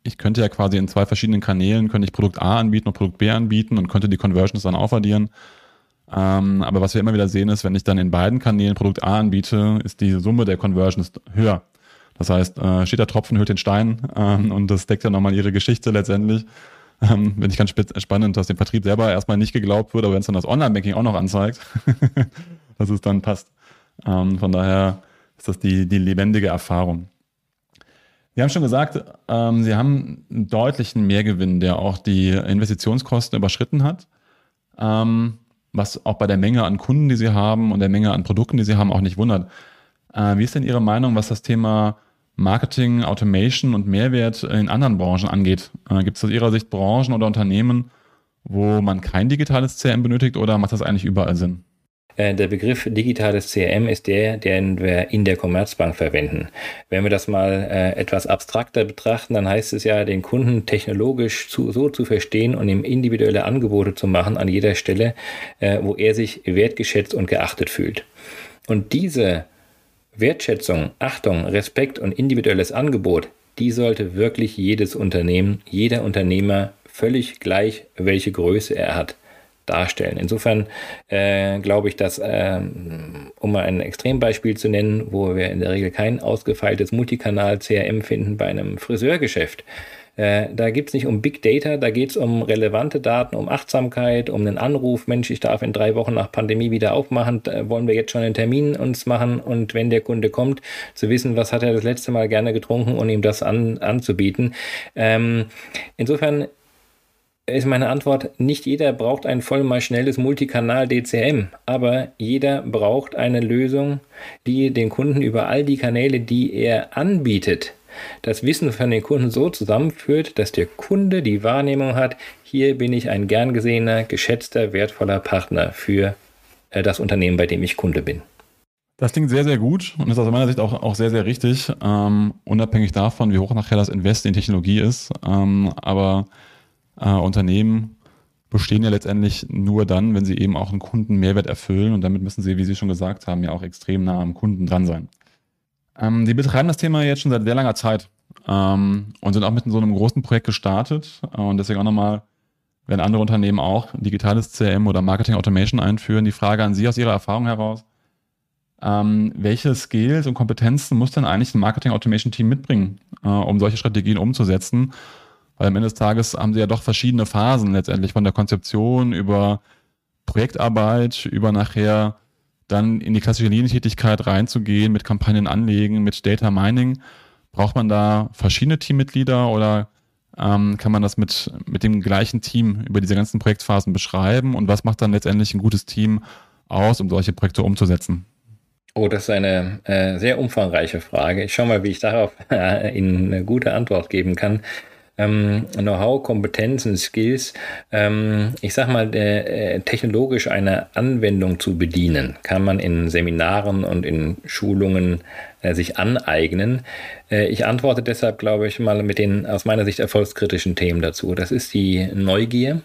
ich 0.03 0.17
könnte 0.17 0.41
ja 0.41 0.49
quasi 0.49 0.77
in 0.77 0.87
zwei 0.87 1.05
verschiedenen 1.05 1.41
Kanälen, 1.41 1.89
könnte 1.89 2.05
ich 2.05 2.13
Produkt 2.13 2.41
A 2.41 2.59
anbieten 2.59 2.87
und 2.87 2.93
Produkt 2.93 3.17
B 3.17 3.29
anbieten 3.29 3.77
und 3.77 3.87
könnte 3.87 4.09
die 4.09 4.17
Conversions 4.17 4.63
dann 4.63 4.75
aufaddieren. 4.75 5.29
Ähm, 6.11 6.63
aber 6.63 6.81
was 6.81 6.93
wir 6.93 7.01
immer 7.01 7.13
wieder 7.13 7.27
sehen 7.27 7.49
ist, 7.49 7.63
wenn 7.63 7.75
ich 7.75 7.83
dann 7.83 7.97
in 7.97 8.11
beiden 8.11 8.39
Kanälen 8.39 8.75
Produkt 8.75 9.03
A 9.03 9.19
anbiete, 9.19 9.79
ist 9.83 10.01
die 10.01 10.11
Summe 10.19 10.45
der 10.45 10.57
Conversions 10.57 11.11
höher. 11.33 11.63
Das 12.19 12.29
heißt, 12.29 12.59
äh, 12.59 12.85
steht 12.85 12.99
der 12.99 13.07
Tropfen, 13.07 13.37
hört 13.37 13.49
den 13.49 13.57
Stein 13.57 14.01
ähm, 14.15 14.51
und 14.51 14.67
das 14.67 14.85
deckt 14.85 15.03
ja 15.03 15.09
nochmal 15.09 15.33
ihre 15.33 15.51
Geschichte 15.51 15.89
letztendlich. 15.89 16.45
Ähm, 17.01 17.33
Finde 17.33 17.47
ich 17.47 17.57
ganz 17.57 17.73
spannend, 17.97 18.35
dass 18.35 18.47
dem 18.47 18.57
Vertrieb 18.57 18.83
selber 18.83 19.09
erstmal 19.09 19.37
nicht 19.37 19.53
geglaubt 19.53 19.93
wird, 19.93 20.03
aber 20.03 20.13
wenn 20.13 20.19
es 20.19 20.25
dann 20.25 20.35
das 20.35 20.45
Online-Banking 20.45 20.93
auch 20.93 21.03
noch 21.03 21.15
anzeigt, 21.15 21.59
dass 22.77 22.89
es 22.89 22.99
dann 23.01 23.21
passt. 23.21 23.47
Ähm, 24.05 24.37
von 24.37 24.51
daher 24.51 25.01
ist 25.37 25.47
das 25.47 25.59
die, 25.59 25.87
die 25.87 25.97
lebendige 25.97 26.47
Erfahrung. 26.47 27.07
Sie 28.35 28.41
haben 28.41 28.49
schon 28.49 28.61
gesagt, 28.61 29.01
ähm, 29.29 29.63
Sie 29.63 29.75
haben 29.75 30.25
einen 30.29 30.47
deutlichen 30.47 31.07
Mehrgewinn, 31.07 31.61
der 31.61 31.79
auch 31.79 31.97
die 31.97 32.29
Investitionskosten 32.29 33.37
überschritten 33.37 33.83
hat. 33.83 34.07
Ähm, 34.77 35.39
was 35.71 36.05
auch 36.05 36.15
bei 36.15 36.27
der 36.27 36.37
Menge 36.37 36.63
an 36.63 36.77
Kunden, 36.77 37.09
die 37.09 37.15
Sie 37.15 37.29
haben 37.29 37.71
und 37.71 37.79
der 37.79 37.89
Menge 37.89 38.11
an 38.11 38.23
Produkten, 38.23 38.57
die 38.57 38.63
Sie 38.63 38.75
haben, 38.75 38.91
auch 38.91 39.01
nicht 39.01 39.17
wundert. 39.17 39.49
Äh, 40.13 40.37
wie 40.37 40.43
ist 40.43 40.55
denn 40.55 40.63
Ihre 40.63 40.81
Meinung, 40.81 41.15
was 41.15 41.27
das 41.27 41.41
Thema 41.41 41.97
Marketing, 42.39 43.03
Automation 43.03 43.75
und 43.75 43.85
Mehrwert 43.85 44.43
in 44.43 44.69
anderen 44.69 44.97
Branchen 44.97 45.27
angeht? 45.27 45.71
Äh, 45.89 46.03
Gibt 46.03 46.17
es 46.17 46.23
aus 46.23 46.31
Ihrer 46.31 46.51
Sicht 46.51 46.69
Branchen 46.69 47.13
oder 47.13 47.27
Unternehmen, 47.27 47.91
wo 48.45 48.81
man 48.81 49.01
kein 49.01 49.29
digitales 49.29 49.77
CRM 49.77 50.01
benötigt 50.01 50.37
oder 50.37 50.57
macht 50.57 50.71
das 50.71 50.81
eigentlich 50.81 51.03
überall 51.03 51.35
Sinn? 51.35 51.65
Äh, 52.15 52.33
der 52.33 52.47
Begriff 52.47 52.87
digitales 52.89 53.51
CRM 53.51 53.89
ist 53.89 54.07
der, 54.07 54.37
den 54.37 54.79
wir 54.79 55.11
in 55.11 55.25
der 55.25 55.35
Commerzbank 55.35 55.97
verwenden. 55.97 56.47
Wenn 56.89 57.03
wir 57.03 57.09
das 57.09 57.27
mal 57.27 57.67
äh, 57.69 57.99
etwas 57.99 58.25
abstrakter 58.25 58.85
betrachten, 58.85 59.33
dann 59.33 59.47
heißt 59.47 59.73
es 59.73 59.83
ja, 59.83 60.05
den 60.05 60.21
Kunden 60.21 60.65
technologisch 60.65 61.49
zu, 61.49 61.73
so 61.73 61.89
zu 61.89 62.05
verstehen 62.05 62.55
und 62.55 62.69
ihm 62.69 62.85
individuelle 62.85 63.43
Angebote 63.43 63.95
zu 63.95 64.07
machen 64.07 64.37
an 64.37 64.47
jeder 64.47 64.75
Stelle, 64.75 65.13
wo 65.81 65.95
er 65.95 66.15
sich 66.15 66.41
wertgeschätzt 66.45 67.13
und 67.13 67.27
geachtet 67.27 67.69
fühlt. 67.69 68.05
Und 68.67 68.93
diese 68.93 69.45
Wertschätzung, 70.15 70.91
Achtung, 70.99 71.45
Respekt 71.45 71.99
und 71.99 72.11
individuelles 72.11 72.71
Angebot, 72.71 73.29
die 73.57 73.71
sollte 73.71 74.15
wirklich 74.15 74.57
jedes 74.57 74.95
Unternehmen, 74.95 75.61
jeder 75.69 76.03
Unternehmer 76.03 76.73
völlig 76.85 77.39
gleich, 77.39 77.85
welche 77.95 78.31
Größe 78.31 78.75
er 78.75 78.95
hat, 78.95 79.15
darstellen. 79.65 80.17
Insofern 80.17 80.67
äh, 81.07 81.59
glaube 81.59 81.89
ich, 81.89 81.95
dass, 81.95 82.17
äh, 82.17 82.59
um 83.39 83.51
mal 83.51 83.65
ein 83.65 83.81
Extrembeispiel 83.81 84.57
zu 84.57 84.67
nennen, 84.67 85.07
wo 85.11 85.35
wir 85.35 85.49
in 85.49 85.59
der 85.59 85.71
Regel 85.71 85.91
kein 85.91 86.19
ausgefeiltes 86.19 86.91
Multikanal-CRM 86.91 88.01
finden 88.01 88.37
bei 88.37 88.47
einem 88.47 88.77
Friseurgeschäft, 88.77 89.63
äh, 90.19 90.49
da 90.53 90.69
geht 90.69 90.89
es 90.89 90.93
nicht 90.93 91.07
um 91.07 91.21
Big 91.21 91.41
Data, 91.41 91.77
da 91.77 91.91
geht 91.91 92.09
es 92.09 92.17
um 92.17 92.41
relevante 92.41 92.99
Daten, 92.99 93.37
um 93.37 93.47
Achtsamkeit, 93.47 94.29
um 94.29 94.41
einen 94.41 94.57
Anruf. 94.57 95.07
Mensch, 95.07 95.29
ich 95.29 95.39
darf 95.39 95.61
in 95.61 95.71
drei 95.71 95.95
Wochen 95.95 96.13
nach 96.13 96.29
Pandemie 96.29 96.71
wieder 96.71 96.91
aufmachen. 96.91 97.41
Da 97.43 97.69
wollen 97.69 97.87
wir 97.87 97.95
jetzt 97.95 98.11
schon 98.11 98.23
einen 98.23 98.33
Termin 98.33 98.75
uns 98.75 99.05
machen 99.05 99.39
und 99.39 99.73
wenn 99.73 99.89
der 99.89 100.01
Kunde 100.01 100.29
kommt, 100.29 100.61
zu 100.93 101.07
wissen, 101.07 101.37
was 101.37 101.53
hat 101.53 101.63
er 101.63 101.71
das 101.71 101.83
letzte 101.83 102.11
Mal 102.11 102.27
gerne 102.27 102.51
getrunken 102.51 102.97
und 102.97 103.07
ihm 103.07 103.21
das 103.21 103.41
an, 103.41 103.77
anzubieten. 103.77 104.55
Ähm, 104.93 105.45
insofern 105.95 106.47
ist 107.45 107.65
meine 107.65 107.87
Antwort, 107.87 108.37
nicht 108.41 108.65
jeder 108.65 108.91
braucht 108.91 109.25
ein 109.25 109.41
voll 109.41 109.63
mal 109.63 109.79
schnelles 109.79 110.17
Multikanal-DCM, 110.17 111.47
aber 111.65 112.09
jeder 112.17 112.61
braucht 112.61 113.15
eine 113.15 113.39
Lösung, 113.39 114.01
die 114.45 114.71
den 114.71 114.89
Kunden 114.89 115.21
über 115.21 115.47
all 115.47 115.63
die 115.63 115.77
Kanäle, 115.77 116.19
die 116.19 116.53
er 116.53 116.97
anbietet, 116.97 117.73
das 118.21 118.43
Wissen 118.43 118.71
von 118.71 118.91
den 118.91 119.03
Kunden 119.03 119.31
so 119.31 119.49
zusammenführt, 119.49 120.37
dass 120.39 120.51
der 120.51 120.65
Kunde 120.65 121.21
die 121.21 121.43
Wahrnehmung 121.43 121.95
hat, 121.95 122.17
hier 122.43 122.77
bin 122.77 122.93
ich 122.93 123.09
ein 123.09 123.27
gern 123.27 123.53
gesehener, 123.53 124.03
geschätzter, 124.03 124.73
wertvoller 124.73 125.19
Partner 125.19 125.71
für 125.71 126.15
äh, 126.69 126.83
das 126.83 126.99
Unternehmen, 126.99 127.37
bei 127.37 127.45
dem 127.45 127.63
ich 127.63 127.77
Kunde 127.77 128.01
bin. 128.01 128.21
Das 128.97 129.13
klingt 129.13 129.29
sehr, 129.29 129.45
sehr 129.45 129.57
gut 129.57 129.95
und 129.97 130.11
ist 130.11 130.19
aus 130.19 130.29
meiner 130.29 130.47
Sicht 130.47 130.59
auch, 130.59 130.73
auch 130.73 130.95
sehr, 130.95 131.09
sehr 131.09 131.25
richtig, 131.25 131.71
ähm, 131.81 132.33
unabhängig 132.43 132.91
davon, 132.91 133.31
wie 133.31 133.39
hoch 133.39 133.53
nachher 133.53 133.77
das 133.77 133.87
Invest 133.87 134.25
in 134.25 134.33
Technologie 134.33 134.81
ist. 134.81 135.09
Ähm, 135.25 135.71
aber 135.81 136.25
äh, 136.99 137.09
Unternehmen 137.09 137.95
bestehen 138.49 138.83
ja 138.83 138.89
letztendlich 138.89 139.45
nur 139.49 139.85
dann, 139.85 140.15
wenn 140.15 140.25
sie 140.25 140.37
eben 140.37 140.57
auch 140.57 140.71
einen 140.71 140.79
Kunden 140.79 141.15
Mehrwert 141.15 141.47
erfüllen 141.47 141.93
und 141.93 142.01
damit 142.01 142.21
müssen 142.21 142.41
sie, 142.41 142.57
wie 142.57 142.65
Sie 142.65 142.75
schon 142.75 142.89
gesagt 142.89 143.27
haben, 143.27 143.43
ja 143.43 143.51
auch 143.51 143.63
extrem 143.63 144.03
nah 144.03 144.19
am 144.19 144.33
Kunden 144.33 144.65
dran 144.65 144.85
sein. 144.85 145.07
Ähm, 145.99 146.25
die 146.25 146.33
betreiben 146.33 146.67
das 146.67 146.77
Thema 146.77 147.03
jetzt 147.03 147.21
schon 147.21 147.31
seit 147.31 147.43
sehr 147.43 147.55
langer 147.55 147.75
Zeit 147.75 148.09
ähm, 148.47 149.13
und 149.21 149.33
sind 149.33 149.43
auch 149.43 149.51
mit 149.51 149.65
so 149.65 149.77
einem 149.77 149.93
großen 149.93 150.21
Projekt 150.21 150.45
gestartet 150.45 151.21
äh, 151.35 151.41
und 151.41 151.57
deswegen 151.57 151.79
auch 151.79 151.83
nochmal, 151.83 152.23
wenn 152.87 152.99
andere 152.99 153.21
Unternehmen 153.21 153.59
auch 153.59 153.89
digitales 153.93 154.51
CRM 154.53 154.87
oder 154.87 155.01
Marketing 155.01 155.35
Automation 155.35 155.79
einführen, 155.79 156.25
die 156.25 156.31
Frage 156.31 156.63
an 156.63 156.73
Sie 156.73 156.87
aus 156.87 156.97
Ihrer 156.97 157.11
Erfahrung 157.11 157.45
heraus, 157.45 157.83
ähm, 158.81 159.33
welche 159.35 159.75
Skills 159.75 160.25
und 160.25 160.33
Kompetenzen 160.35 160.97
muss 160.97 161.11
denn 161.11 161.25
eigentlich 161.25 161.53
ein 161.53 161.59
Marketing 161.59 161.91
Automation 161.91 162.31
Team 162.31 162.47
mitbringen, 162.47 162.99
äh, 163.23 163.27
um 163.27 163.59
solche 163.59 163.77
Strategien 163.77 164.17
umzusetzen? 164.17 164.93
Weil 165.57 165.67
am 165.67 165.75
Ende 165.75 165.87
des 165.87 165.95
Tages 165.95 166.33
haben 166.35 166.53
sie 166.53 166.61
ja 166.61 166.67
doch 166.67 166.81
verschiedene 166.81 167.25
Phasen 167.25 167.73
letztendlich 167.73 168.13
von 168.13 168.23
der 168.23 168.31
Konzeption 168.31 169.11
über 169.11 169.59
Projektarbeit, 170.25 171.25
über 171.25 171.51
nachher 171.51 172.15
dann 172.71 173.01
in 173.01 173.13
die 173.13 173.19
klassische 173.19 173.49
Linientätigkeit 173.49 174.25
reinzugehen, 174.25 174.91
mit 174.91 175.03
Kampagnen 175.03 175.47
anlegen, 175.47 176.03
mit 176.03 176.25
Data 176.25 176.51
Mining. 176.51 176.99
Braucht 177.51 177.75
man 177.75 177.89
da 177.89 178.29
verschiedene 178.33 178.79
Teammitglieder 178.79 179.49
oder 179.49 179.89
ähm, 180.37 180.77
kann 180.77 180.91
man 180.91 181.01
das 181.01 181.17
mit, 181.17 181.51
mit 181.65 181.83
dem 181.83 182.01
gleichen 182.01 182.41
Team 182.41 182.85
über 182.87 183.01
diese 183.01 183.15
ganzen 183.15 183.39
Projektphasen 183.39 183.91
beschreiben? 183.91 184.55
Und 184.55 184.67
was 184.67 184.83
macht 184.83 185.01
dann 185.01 185.11
letztendlich 185.11 185.53
ein 185.53 185.59
gutes 185.59 185.85
Team 185.85 186.23
aus, 186.67 187.01
um 187.01 187.09
solche 187.09 187.33
Projekte 187.33 187.63
umzusetzen? 187.63 188.25
Oh, 188.95 189.07
das 189.07 189.23
ist 189.23 189.29
eine 189.29 189.79
äh, 189.83 190.17
sehr 190.17 190.39
umfangreiche 190.39 190.99
Frage. 191.01 191.43
Ich 191.43 191.53
schaue 191.53 191.67
mal, 191.67 191.83
wie 191.83 191.89
ich 191.89 191.99
darauf 191.99 192.31
äh, 192.51 192.97
Ihnen 192.97 193.33
eine 193.33 193.43
gute 193.43 193.73
Antwort 193.73 194.09
geben 194.09 194.35
kann. 194.35 194.61
Ähm, 195.19 195.67
Know-how, 195.73 196.23
Kompetenzen, 196.23 196.97
Skills, 196.97 197.53
ähm, 197.91 198.53
ich 198.61 198.73
sag 198.73 198.87
mal, 198.87 199.13
äh, 199.13 199.81
technologisch 199.81 200.47
eine 200.47 200.87
Anwendung 200.95 201.59
zu 201.59 201.77
bedienen, 201.77 202.37
kann 202.41 202.63
man 202.63 202.79
in 202.79 203.09
Seminaren 203.09 203.83
und 203.83 204.05
in 204.05 204.37
Schulungen 204.45 205.19
äh, 205.61 205.75
sich 205.75 205.97
aneignen. 205.97 206.81
Äh, 207.29 207.47
ich 207.47 207.65
antworte 207.65 208.01
deshalb, 208.01 208.39
glaube 208.39 208.67
ich, 208.67 208.79
mal 208.79 209.03
mit 209.03 209.19
den 209.19 209.45
aus 209.45 209.65
meiner 209.65 209.85
Sicht 209.85 209.99
erfolgskritischen 209.99 210.75
Themen 210.75 211.01
dazu. 211.01 211.35
Das 211.35 211.51
ist 211.51 211.73
die 211.73 212.07
Neugier, 212.13 212.81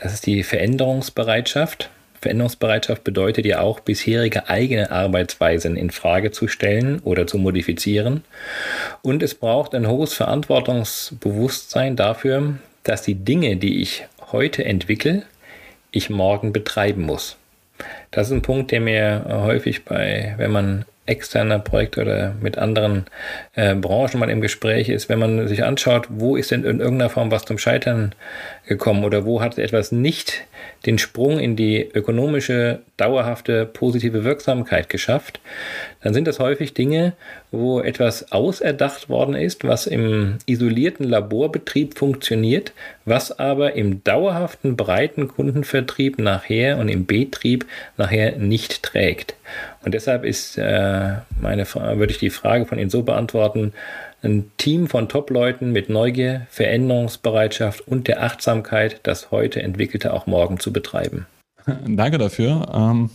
das 0.00 0.12
ist 0.12 0.26
die 0.26 0.42
Veränderungsbereitschaft. 0.42 1.90
Veränderungsbereitschaft 2.20 3.04
bedeutet 3.04 3.46
ja 3.46 3.60
auch, 3.60 3.80
bisherige 3.80 4.48
eigene 4.48 4.90
Arbeitsweisen 4.90 5.76
in 5.76 5.90
Frage 5.90 6.30
zu 6.30 6.48
stellen 6.48 7.00
oder 7.00 7.26
zu 7.26 7.38
modifizieren. 7.38 8.24
Und 9.02 9.22
es 9.22 9.34
braucht 9.34 9.74
ein 9.74 9.88
hohes 9.88 10.14
Verantwortungsbewusstsein 10.14 11.96
dafür, 11.96 12.54
dass 12.82 13.02
die 13.02 13.14
Dinge, 13.14 13.56
die 13.56 13.82
ich 13.82 14.06
heute 14.32 14.64
entwickle, 14.64 15.22
ich 15.90 16.10
morgen 16.10 16.52
betreiben 16.52 17.02
muss. 17.02 17.36
Das 18.10 18.28
ist 18.28 18.32
ein 18.32 18.42
Punkt, 18.42 18.70
der 18.70 18.80
mir 18.80 19.26
häufig 19.28 19.84
bei, 19.84 20.34
wenn 20.38 20.50
man 20.50 20.84
externer 21.06 21.58
Projekte 21.58 22.02
oder 22.02 22.34
mit 22.40 22.58
anderen 22.58 23.06
äh, 23.54 23.74
Branchen 23.74 24.20
mal 24.20 24.28
im 24.28 24.40
Gespräch 24.40 24.88
ist, 24.88 25.08
wenn 25.08 25.18
man 25.18 25.48
sich 25.48 25.64
anschaut, 25.64 26.06
wo 26.10 26.36
ist 26.36 26.50
denn 26.50 26.64
in 26.64 26.80
irgendeiner 26.80 27.10
Form 27.10 27.30
was 27.30 27.44
zum 27.44 27.58
Scheitern 27.58 28.14
gekommen 28.66 29.04
oder 29.04 29.24
wo 29.24 29.40
hat 29.40 29.58
etwas 29.58 29.92
nicht 29.92 30.44
den 30.84 30.98
Sprung 30.98 31.38
in 31.38 31.56
die 31.56 31.88
ökonomische, 31.94 32.80
dauerhafte, 32.96 33.66
positive 33.66 34.24
Wirksamkeit 34.24 34.88
geschafft, 34.88 35.40
dann 36.06 36.14
sind 36.14 36.28
das 36.28 36.38
häufig 36.38 36.72
Dinge, 36.72 37.14
wo 37.50 37.80
etwas 37.80 38.30
auserdacht 38.30 39.08
worden 39.08 39.34
ist, 39.34 39.64
was 39.64 39.88
im 39.88 40.38
isolierten 40.46 41.04
Laborbetrieb 41.04 41.98
funktioniert, 41.98 42.72
was 43.04 43.40
aber 43.40 43.72
im 43.72 44.04
dauerhaften, 44.04 44.76
breiten 44.76 45.26
Kundenvertrieb 45.26 46.20
nachher 46.20 46.78
und 46.78 46.88
im 46.88 47.06
Betrieb 47.06 47.66
nachher 47.96 48.36
nicht 48.36 48.84
trägt. 48.84 49.34
Und 49.84 49.94
deshalb 49.94 50.24
ist 50.24 50.56
äh, 50.58 51.14
meine, 51.40 51.66
würde 51.74 52.12
ich 52.12 52.18
die 52.18 52.30
Frage 52.30 52.66
von 52.66 52.78
Ihnen 52.78 52.90
so 52.90 53.02
beantworten, 53.02 53.72
ein 54.22 54.52
Team 54.58 54.86
von 54.86 55.08
Top-Leuten 55.08 55.72
mit 55.72 55.88
Neugier, 55.88 56.46
Veränderungsbereitschaft 56.50 57.80
und 57.88 58.06
der 58.06 58.22
Achtsamkeit, 58.22 59.00
das 59.02 59.32
heute 59.32 59.60
Entwickelte 59.60 60.12
auch 60.12 60.28
morgen 60.28 60.60
zu 60.60 60.72
betreiben. 60.72 61.26
Danke 61.84 62.18
dafür. 62.18 62.68
Ähm, 62.72 63.10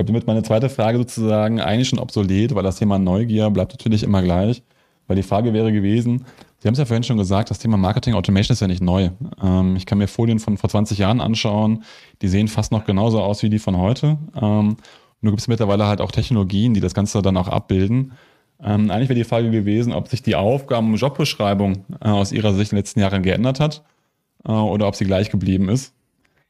glaube, 0.00 0.12
damit 0.12 0.26
meine 0.26 0.42
zweite 0.42 0.68
Frage 0.68 0.98
sozusagen 0.98 1.60
eigentlich 1.60 1.88
schon 1.88 1.98
obsolet, 1.98 2.54
weil 2.54 2.62
das 2.62 2.76
Thema 2.76 2.98
Neugier 2.98 3.50
bleibt 3.50 3.72
natürlich 3.72 4.02
immer 4.02 4.22
gleich. 4.22 4.62
Weil 5.06 5.16
die 5.16 5.22
Frage 5.22 5.52
wäre 5.52 5.72
gewesen, 5.72 6.24
Sie 6.58 6.68
haben 6.68 6.74
es 6.74 6.78
ja 6.78 6.84
vorhin 6.84 7.02
schon 7.02 7.16
gesagt, 7.16 7.50
das 7.50 7.58
Thema 7.58 7.78
Marketing 7.78 8.12
Automation 8.14 8.52
ist 8.52 8.60
ja 8.60 8.66
nicht 8.66 8.82
neu. 8.82 9.08
Ähm, 9.42 9.76
ich 9.76 9.86
kann 9.86 9.96
mir 9.96 10.08
Folien 10.08 10.38
von 10.38 10.58
vor 10.58 10.68
20 10.68 10.98
Jahren 10.98 11.22
anschauen, 11.22 11.84
die 12.20 12.28
sehen 12.28 12.48
fast 12.48 12.70
noch 12.70 12.84
genauso 12.84 13.22
aus 13.22 13.42
wie 13.42 13.48
die 13.48 13.58
von 13.58 13.78
heute. 13.78 14.18
Ähm, 14.40 14.76
nur 15.22 15.32
gibt 15.32 15.40
es 15.40 15.48
mittlerweile 15.48 15.86
halt 15.86 16.02
auch 16.02 16.12
Technologien, 16.12 16.74
die 16.74 16.80
das 16.80 16.92
Ganze 16.92 17.22
dann 17.22 17.38
auch 17.38 17.48
abbilden. 17.48 18.12
Ähm, 18.62 18.90
eigentlich 18.90 19.08
wäre 19.08 19.18
die 19.18 19.24
Frage 19.24 19.50
gewesen, 19.50 19.94
ob 19.94 20.08
sich 20.08 20.22
die 20.22 20.36
Aufgaben- 20.36 20.92
und 20.92 21.00
Jobbeschreibung 21.00 21.84
äh, 22.02 22.08
aus 22.08 22.30
Ihrer 22.30 22.52
Sicht 22.52 22.72
in 22.72 22.76
den 22.76 22.80
letzten 22.80 23.00
Jahren 23.00 23.22
geändert 23.22 23.58
hat 23.58 23.82
äh, 24.46 24.52
oder 24.52 24.86
ob 24.86 24.96
sie 24.96 25.06
gleich 25.06 25.30
geblieben 25.30 25.70
ist. 25.70 25.94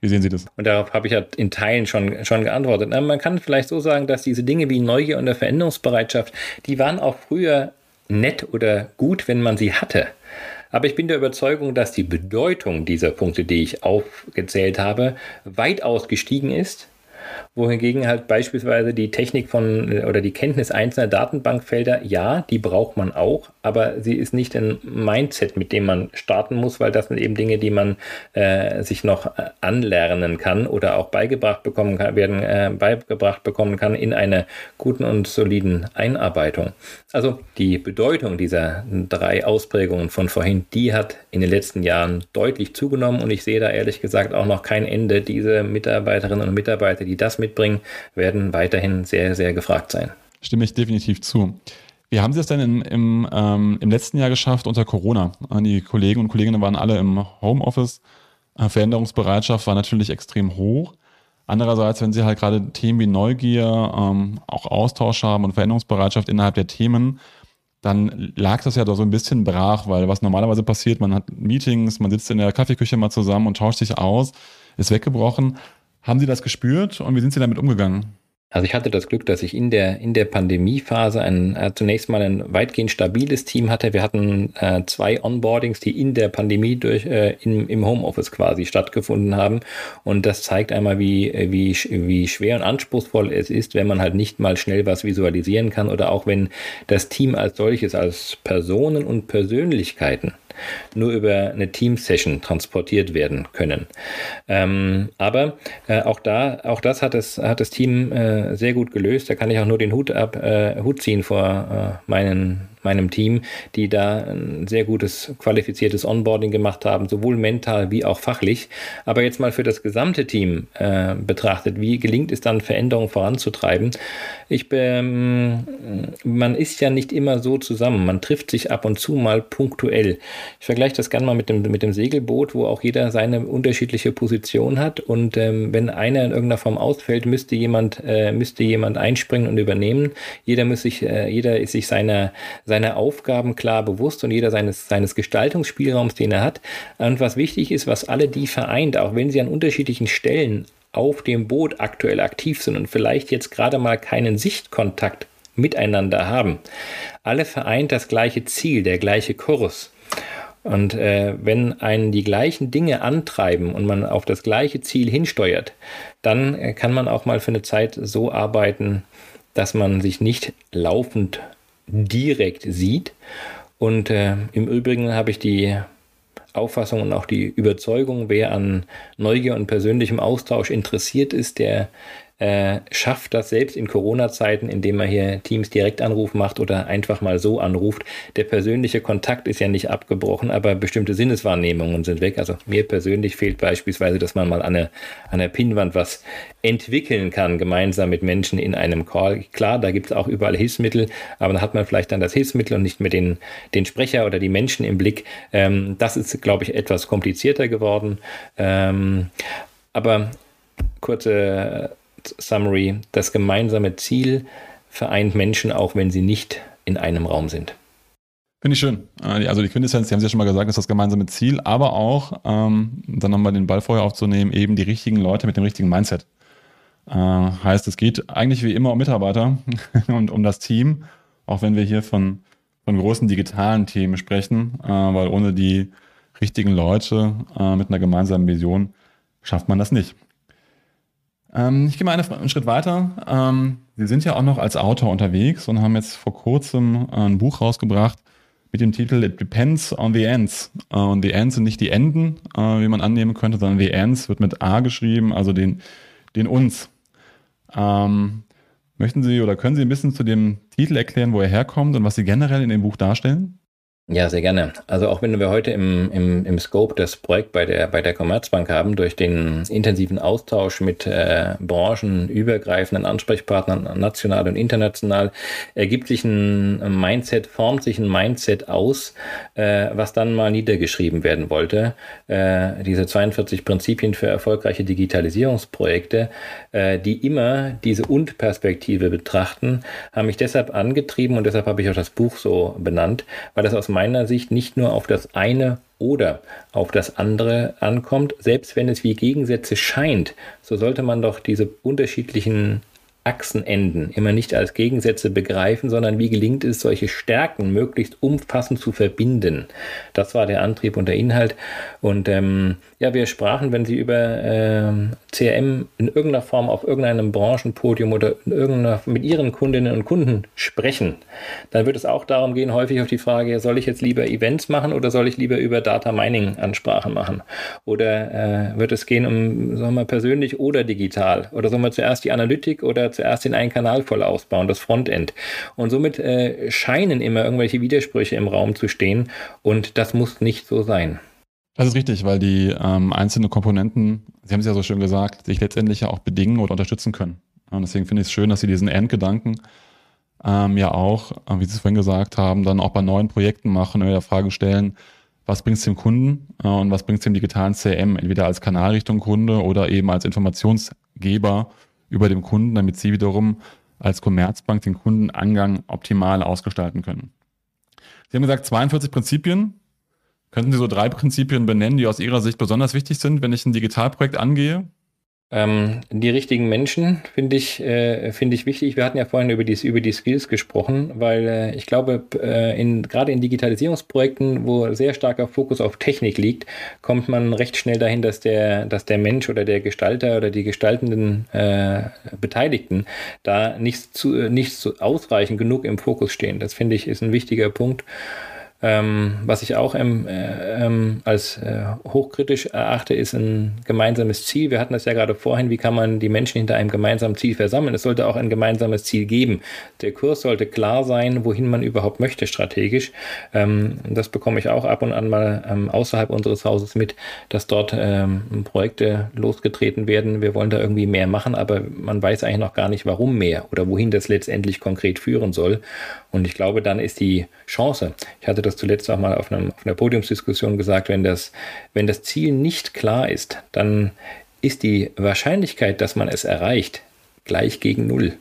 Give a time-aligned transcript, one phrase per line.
[0.01, 0.46] Wie sehen Sie das?
[0.57, 2.88] Und darauf habe ich ja in Teilen schon, schon geantwortet.
[2.88, 6.32] Man kann vielleicht so sagen, dass diese Dinge wie Neugier und der Veränderungsbereitschaft,
[6.66, 7.72] die waren auch früher
[8.09, 10.09] nett oder gut, wenn man sie hatte.
[10.70, 16.09] Aber ich bin der Überzeugung, dass die Bedeutung dieser Punkte, die ich aufgezählt habe, weitaus
[16.09, 16.88] gestiegen ist
[17.54, 22.96] wohingegen halt beispielsweise die Technik von äh, oder die Kenntnis einzelner Datenbankfelder, ja, die braucht
[22.96, 27.08] man auch, aber sie ist nicht ein Mindset, mit dem man starten muss, weil das
[27.08, 27.96] sind eben Dinge, die man
[28.32, 33.76] äh, sich noch äh, anlernen kann oder auch beigebracht bekommen kann, werden äh, beigebracht bekommen
[33.76, 34.46] kann in einer
[34.78, 36.72] guten und soliden Einarbeitung.
[37.12, 42.74] Also die Bedeutung dieser drei Ausprägungen von vorhin, die hat in den letzten Jahren deutlich
[42.74, 45.20] zugenommen und ich sehe da ehrlich gesagt auch noch kein Ende.
[45.20, 47.80] Diese Mitarbeiterinnen und Mitarbeiter, die das mitbringen,
[48.14, 50.10] werden weiterhin sehr, sehr gefragt sein.
[50.40, 51.58] Stimme ich definitiv zu.
[52.10, 55.32] Wie haben Sie es denn in, im, ähm, im letzten Jahr geschafft unter Corona?
[55.60, 58.00] Die Kollegen und Kolleginnen waren alle im Homeoffice.
[58.58, 60.94] Äh, Veränderungsbereitschaft war natürlich extrem hoch.
[61.46, 66.54] Andererseits, wenn Sie halt gerade Themen wie Neugier, ähm, auch Austausch haben und Veränderungsbereitschaft innerhalb
[66.54, 67.20] der Themen,
[67.80, 71.30] dann lag das ja doch so ein bisschen brach, weil was normalerweise passiert, man hat
[71.32, 74.32] Meetings, man sitzt in der Kaffeeküche mal zusammen und tauscht sich aus,
[74.76, 75.56] ist weggebrochen.
[76.03, 78.07] Haben Sie das gespürt und wie sind Sie damit umgegangen?
[78.53, 82.09] Also ich hatte das Glück, dass ich in der, in der Pandemiephase ein, äh, zunächst
[82.09, 83.92] mal ein weitgehend stabiles Team hatte.
[83.92, 88.66] Wir hatten äh, zwei Onboardings, die in der Pandemie durch, äh, in, im Homeoffice quasi
[88.66, 89.61] stattgefunden haben.
[90.03, 94.16] Und das zeigt einmal, wie, wie, wie schwer und anspruchsvoll es ist, wenn man halt
[94.16, 96.48] nicht mal schnell was visualisieren kann oder auch wenn
[96.88, 100.32] das Team als solches, als Personen und Persönlichkeiten
[100.94, 103.86] nur über eine Team-Session transportiert werden können.
[104.48, 105.56] Ähm, aber
[105.88, 109.30] äh, auch da, auch das hat das, hat das Team äh, sehr gut gelöst.
[109.30, 113.10] Da kann ich auch nur den Hut ab, äh, Hut ziehen vor äh, meinen meinem
[113.10, 113.42] Team,
[113.76, 118.68] die da ein sehr gutes, qualifiziertes Onboarding gemacht haben, sowohl mental wie auch fachlich.
[119.04, 123.90] Aber jetzt mal für das gesamte Team äh, betrachtet, wie gelingt es dann, Veränderungen voranzutreiben?
[124.48, 125.64] Ich, ähm,
[126.24, 128.04] man ist ja nicht immer so zusammen.
[128.04, 130.18] Man trifft sich ab und zu mal punktuell.
[130.58, 134.12] Ich vergleiche das gerne mal mit dem, mit dem Segelboot, wo auch jeder seine unterschiedliche
[134.12, 135.00] Position hat.
[135.00, 139.58] Und ähm, wenn einer in irgendeiner Form ausfällt, müsste jemand, äh, müsste jemand einspringen und
[139.58, 140.12] übernehmen.
[140.44, 142.32] Jeder muss sich, äh, jeder ist sich seiner,
[142.70, 146.60] seine Aufgaben klar bewusst und jeder seines, seines Gestaltungsspielraums, den er hat.
[146.96, 151.22] Und was wichtig ist, was alle die vereint, auch wenn sie an unterschiedlichen Stellen auf
[151.22, 156.58] dem Boot aktuell aktiv sind und vielleicht jetzt gerade mal keinen Sichtkontakt miteinander haben.
[157.22, 159.92] Alle vereint das gleiche Ziel, der gleiche Kurs.
[160.62, 165.72] Und äh, wenn einen die gleichen Dinge antreiben und man auf das gleiche Ziel hinsteuert,
[166.22, 169.02] dann äh, kann man auch mal für eine Zeit so arbeiten,
[169.54, 171.40] dass man sich nicht laufend
[171.93, 173.12] direkt sieht.
[173.78, 175.76] Und äh, im Übrigen habe ich die
[176.53, 178.84] Auffassung und auch die Überzeugung, wer an
[179.16, 181.88] Neugier und persönlichem Austausch interessiert ist, der
[182.41, 187.38] äh, schafft das selbst in Corona-Zeiten, indem man hier Teams Direktanruf macht oder einfach mal
[187.38, 188.03] so anruft.
[188.36, 192.38] Der persönliche Kontakt ist ja nicht abgebrochen, aber bestimmte Sinneswahrnehmungen sind weg.
[192.38, 194.91] Also mir persönlich fehlt beispielsweise, dass man mal an der,
[195.30, 196.24] an der Pinnwand was
[196.62, 199.45] entwickeln kann, gemeinsam mit Menschen in einem Call.
[199.53, 202.74] Klar, da gibt es auch überall Hilfsmittel, aber dann hat man vielleicht dann das Hilfsmittel
[202.74, 203.36] und nicht mehr den,
[203.74, 205.24] den Sprecher oder die Menschen im Blick.
[205.53, 208.18] Ähm, das ist, glaube ich, etwas komplizierter geworden.
[208.57, 209.26] Ähm,
[209.93, 210.30] aber
[211.01, 211.91] kurze
[212.38, 214.46] Summary, das gemeinsame Ziel
[214.88, 217.74] vereint Menschen auch, wenn sie nicht in einem Raum sind.
[218.60, 219.08] Finde ich schön.
[219.22, 221.60] Äh, also die Quintessenz, Sie haben es ja schon mal gesagt, ist das gemeinsame Ziel,
[221.60, 225.64] aber auch, ähm, dann nochmal den Ball vorher aufzunehmen, eben die richtigen Leute mit dem
[225.64, 226.26] richtigen Mindset.
[227.06, 229.58] Äh, heißt, es geht eigentlich wie immer um Mitarbeiter
[230.08, 231.04] und um das Team,
[231.46, 232.40] auch wenn wir hier von,
[232.84, 235.90] von großen digitalen Themen sprechen, äh, weil ohne die
[236.40, 238.92] richtigen Leute äh, mit einer gemeinsamen Vision
[239.42, 240.14] schafft man das nicht.
[241.53, 243.11] Ähm, ich gehe mal einen Schritt weiter.
[243.26, 247.38] Ähm, Sie sind ja auch noch als Autor unterwegs und haben jetzt vor kurzem ein
[247.38, 248.18] Buch rausgebracht
[248.72, 250.72] mit dem Titel It Depends on the Ends.
[250.90, 253.90] Äh, und die Ends sind nicht die Enden, äh, wie man annehmen könnte, sondern the
[253.90, 255.80] Ends wird mit A geschrieben, also den,
[256.36, 256.88] den uns.
[257.74, 258.44] Ähm,
[258.98, 262.05] möchten Sie oder können Sie ein bisschen zu dem Titel erklären, wo er herkommt und
[262.05, 263.59] was Sie generell in dem Buch darstellen?
[264.12, 264.72] Ja, sehr gerne.
[264.88, 268.12] Also auch wenn wir heute im, im, im Scope das Projekt bei der, bei der
[268.12, 275.30] Commerzbank haben, durch den intensiven Austausch mit äh, branchenübergreifenden Ansprechpartnern, national und international,
[275.76, 279.14] ergibt sich ein Mindset, formt sich ein Mindset aus,
[279.54, 281.94] äh, was dann mal niedergeschrieben werden wollte.
[282.26, 286.30] Äh, diese 42 Prinzipien für erfolgreiche Digitalisierungsprojekte,
[286.72, 291.94] äh, die immer diese Und-Perspektive betrachten, haben mich deshalb angetrieben und deshalb habe ich auch
[291.94, 295.76] das Buch so benannt, weil das aus meinem meiner Sicht nicht nur auf das eine
[295.98, 296.40] oder
[296.72, 298.34] auf das andere ankommt.
[298.38, 302.80] Selbst wenn es wie Gegensätze scheint, so sollte man doch diese unterschiedlichen
[303.30, 308.90] Achsenenden immer nicht als Gegensätze begreifen, sondern wie gelingt es, solche Stärken möglichst umfassend zu
[308.90, 309.66] verbinden.
[310.14, 311.54] Das war der Antrieb und der Inhalt.
[312.00, 317.30] Und ähm, ja, wir sprachen, wenn Sie über ähm, CRM in irgendeiner Form auf irgendeinem
[317.30, 321.14] Branchenpodium oder in irgendeiner, mit Ihren Kundinnen und Kunden sprechen,
[321.70, 324.68] dann wird es auch darum gehen, häufig auf die Frage, soll ich jetzt lieber Events
[324.68, 327.42] machen oder soll ich lieber über Data Mining Ansprachen machen?
[327.84, 331.48] Oder äh, wird es gehen um, sagen wir, persönlich oder digital?
[331.52, 335.32] Oder sollen wir zuerst die Analytik oder zuerst den einen Kanal voll ausbauen, das Frontend.
[335.76, 339.30] Und somit äh, scheinen immer irgendwelche Widersprüche im Raum zu stehen
[339.62, 341.20] und das muss nicht so sein.
[341.74, 345.46] Das ist richtig, weil die ähm, einzelnen Komponenten, Sie haben es ja so schön gesagt,
[345.46, 347.40] sich letztendlich ja auch bedingen oder unterstützen können.
[347.70, 349.60] Und deswegen finde ich es schön, dass Sie diesen Endgedanken
[350.44, 353.70] ähm, ja auch, äh, wie Sie es vorhin gesagt haben, dann auch bei neuen Projekten
[353.70, 354.96] machen der Frage stellen,
[355.46, 358.60] was bringt es dem Kunden äh, und was bringt es dem digitalen CM, entweder als
[358.60, 361.70] Kanalrichtung Kunde oder eben als Informationsgeber
[362.11, 363.56] über dem Kunden, damit sie wiederum
[363.98, 367.32] als Commerzbank den Kundenangang optimal ausgestalten können.
[368.28, 369.74] Sie haben gesagt, 42 Prinzipien.
[370.50, 373.64] Könnten Sie so drei Prinzipien benennen, die aus Ihrer Sicht besonders wichtig sind, wenn ich
[373.66, 374.88] ein Digitalprojekt angehe?
[375.53, 378.96] Ähm, die richtigen Menschen finde ich, äh, finde ich wichtig.
[378.96, 382.80] Wir hatten ja vorhin über die, über die Skills gesprochen, weil äh, ich glaube, äh,
[382.80, 386.66] in, gerade in Digitalisierungsprojekten, wo sehr starker Fokus auf Technik liegt,
[387.03, 390.62] kommt man recht schnell dahin, dass der, dass der Mensch oder der Gestalter oder die
[390.62, 392.03] gestaltenden äh,
[392.40, 393.07] Beteiligten
[393.42, 396.61] da nicht, zu, nicht zu ausreichend genug im Fokus stehen.
[396.61, 398.05] Das finde ich ist ein wichtiger Punkt.
[398.82, 404.70] Ähm, was ich auch ähm, äh, ähm, als äh, hochkritisch erachte, ist ein gemeinsames Ziel.
[404.70, 407.54] Wir hatten das ja gerade vorhin, wie kann man die Menschen hinter einem gemeinsamen Ziel
[407.54, 407.94] versammeln?
[407.94, 409.60] Es sollte auch ein gemeinsames Ziel geben.
[410.00, 413.12] Der Kurs sollte klar sein, wohin man überhaupt möchte strategisch.
[413.52, 417.14] Ähm, das bekomme ich auch ab und an mal ähm, außerhalb unseres Hauses mit,
[417.50, 420.40] dass dort ähm, Projekte losgetreten werden.
[420.40, 423.66] Wir wollen da irgendwie mehr machen, aber man weiß eigentlich noch gar nicht, warum mehr
[423.72, 425.82] oder wohin das letztendlich konkret führen soll.
[426.30, 429.72] Und ich glaube, dann ist die Chance, ich hatte das zuletzt auch mal auf, einem,
[429.72, 431.52] auf einer Podiumsdiskussion gesagt, wenn das,
[431.94, 434.10] wenn das Ziel nicht klar ist, dann
[434.62, 437.02] ist die Wahrscheinlichkeit, dass man es erreicht,
[437.44, 438.34] gleich gegen Null.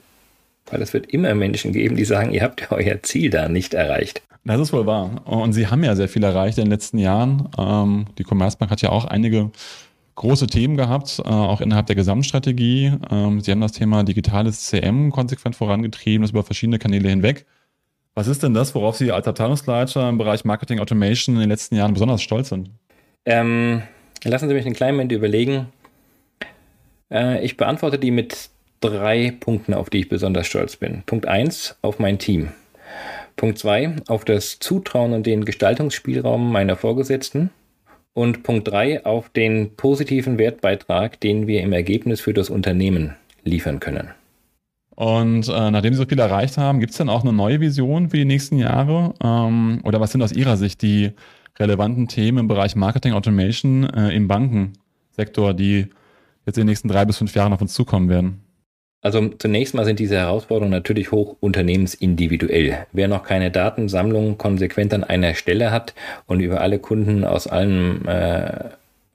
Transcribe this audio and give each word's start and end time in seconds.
Weil 0.69 0.82
es 0.82 0.93
wird 0.93 1.07
immer 1.07 1.34
Menschen 1.34 1.73
geben, 1.73 1.95
die 1.95 2.05
sagen, 2.05 2.32
ihr 2.32 2.43
habt 2.43 2.61
ja 2.61 2.67
euer 2.71 3.01
Ziel 3.03 3.30
da 3.30 3.49
nicht 3.49 3.73
erreicht. 3.73 4.21
Das 4.45 4.59
ist 4.59 4.73
wohl 4.73 4.86
wahr. 4.86 5.21
Und 5.25 5.53
Sie 5.53 5.67
haben 5.67 5.84
ja 5.84 5.95
sehr 5.95 6.09
viel 6.09 6.23
erreicht 6.23 6.57
in 6.57 6.65
den 6.65 6.71
letzten 6.71 6.97
Jahren. 6.97 7.49
Ähm, 7.57 8.07
die 8.17 8.23
Commerzbank 8.23 8.71
hat 8.71 8.82
ja 8.82 8.89
auch 8.89 9.05
einige 9.05 9.51
große 10.15 10.47
Themen 10.47 10.75
gehabt, 10.75 11.19
äh, 11.19 11.27
auch 11.27 11.61
innerhalb 11.61 11.88
der 11.88 11.95
Gesamtstrategie. 11.95 12.93
Ähm, 13.11 13.41
Sie 13.41 13.51
haben 13.51 13.61
das 13.61 13.73
Thema 13.73 14.03
digitales 14.03 14.65
CM 14.67 15.11
konsequent 15.11 15.55
vorangetrieben, 15.55 16.21
das 16.21 16.32
über 16.32 16.43
verschiedene 16.43 16.80
Kanäle 16.80 17.09
hinweg. 17.09 17.45
Was 18.20 18.28
ist 18.28 18.43
denn 18.43 18.53
das, 18.53 18.76
worauf 18.76 18.97
Sie 18.97 19.13
als 19.13 19.30
Abteilungsleiter 19.30 20.09
im 20.09 20.17
Bereich 20.17 20.43
Marketing 20.43 20.82
Automation 20.82 21.36
in 21.36 21.39
den 21.39 21.49
letzten 21.49 21.78
Jahren 21.78 21.93
besonders 21.93 22.22
stolz 22.22 22.49
sind? 22.49 22.70
Ähm, 23.24 23.82
lassen 24.26 24.49
Sie 24.49 24.53
mich 24.53 24.65
einen 24.65 24.76
kleinen 24.76 24.97
Moment 24.97 25.13
überlegen. 25.13 25.67
Äh, 27.09 27.41
ich 27.45 27.55
beantworte 27.55 27.97
die 27.97 28.11
mit 28.11 28.49
drei 28.82 29.34
Punkten, 29.39 29.74
auf 29.74 29.89
die 29.89 29.99
ich 29.99 30.09
besonders 30.09 30.47
stolz 30.47 30.76
bin. 30.76 31.03
Punkt 31.05 31.30
1 31.30 31.78
auf 31.82 31.97
mein 31.99 32.20
Team. 32.20 32.49
Punkt 33.38 33.57
2 33.57 33.95
auf 34.09 34.26
das 34.26 34.59
Zutrauen 34.59 35.13
und 35.13 35.26
den 35.26 35.45
Gestaltungsspielraum 35.45 36.51
meiner 36.51 36.76
Vorgesetzten. 36.76 37.51
Und 38.13 38.43
Punkt 38.43 38.67
3 38.67 39.05
auf 39.05 39.30
den 39.30 39.78
positiven 39.78 40.38
Wertbeitrag, 40.38 41.22
den 41.22 41.47
wir 41.47 41.61
im 41.61 41.72
Ergebnis 41.72 42.20
für 42.20 42.34
das 42.34 42.49
Unternehmen 42.49 43.15
liefern 43.45 43.80
können. 43.80 44.09
Und 45.00 45.47
äh, 45.47 45.72
nachdem 45.72 45.93
Sie 45.93 45.97
so 45.97 46.06
viel 46.06 46.20
erreicht 46.20 46.58
haben, 46.58 46.82
gibt 46.82 46.91
es 46.91 46.97
dann 46.97 47.08
auch 47.08 47.22
eine 47.22 47.32
neue 47.32 47.62
Vision 47.62 48.10
für 48.10 48.18
die 48.18 48.26
nächsten 48.26 48.58
Jahre? 48.58 49.14
Ähm, 49.24 49.80
oder 49.86 50.02
was 50.02 50.12
sind 50.12 50.22
aus 50.22 50.34
Ihrer 50.34 50.58
Sicht 50.58 50.82
die 50.82 51.12
relevanten 51.58 52.10
Themen 52.10 52.39
im 52.39 52.47
Bereich 52.50 52.76
Marketing 52.76 53.14
Automation 53.14 53.86
äh, 53.86 54.10
im 54.10 54.28
Bankensektor, 54.28 55.54
die 55.54 55.88
jetzt 56.45 56.58
in 56.58 56.64
den 56.64 56.66
nächsten 56.66 56.89
drei 56.89 57.06
bis 57.06 57.18
fünf 57.18 57.34
Jahren 57.34 57.54
auf 57.54 57.62
uns 57.62 57.74
zukommen 57.74 58.10
werden? 58.10 58.41
Also 59.00 59.30
zunächst 59.30 59.74
mal 59.74 59.86
sind 59.86 60.00
diese 60.00 60.18
Herausforderungen 60.18 60.74
natürlich 60.74 61.14
hoch 61.14 61.38
unternehmensindividuell. 61.39 62.86
Wer 62.91 63.08
noch 63.08 63.24
keine 63.24 63.52
Datensammlung 63.52 64.38
konsequent 64.38 64.93
an 64.93 65.06
einer 65.06 65.34
Stelle 65.34 65.72
hat 65.72 65.93
und 66.26 66.41
über 66.41 66.60
alle 66.60 66.78
Kunden 66.78 67.24
aus 67.24 67.47
allen 67.47 68.06
äh, 68.06 68.66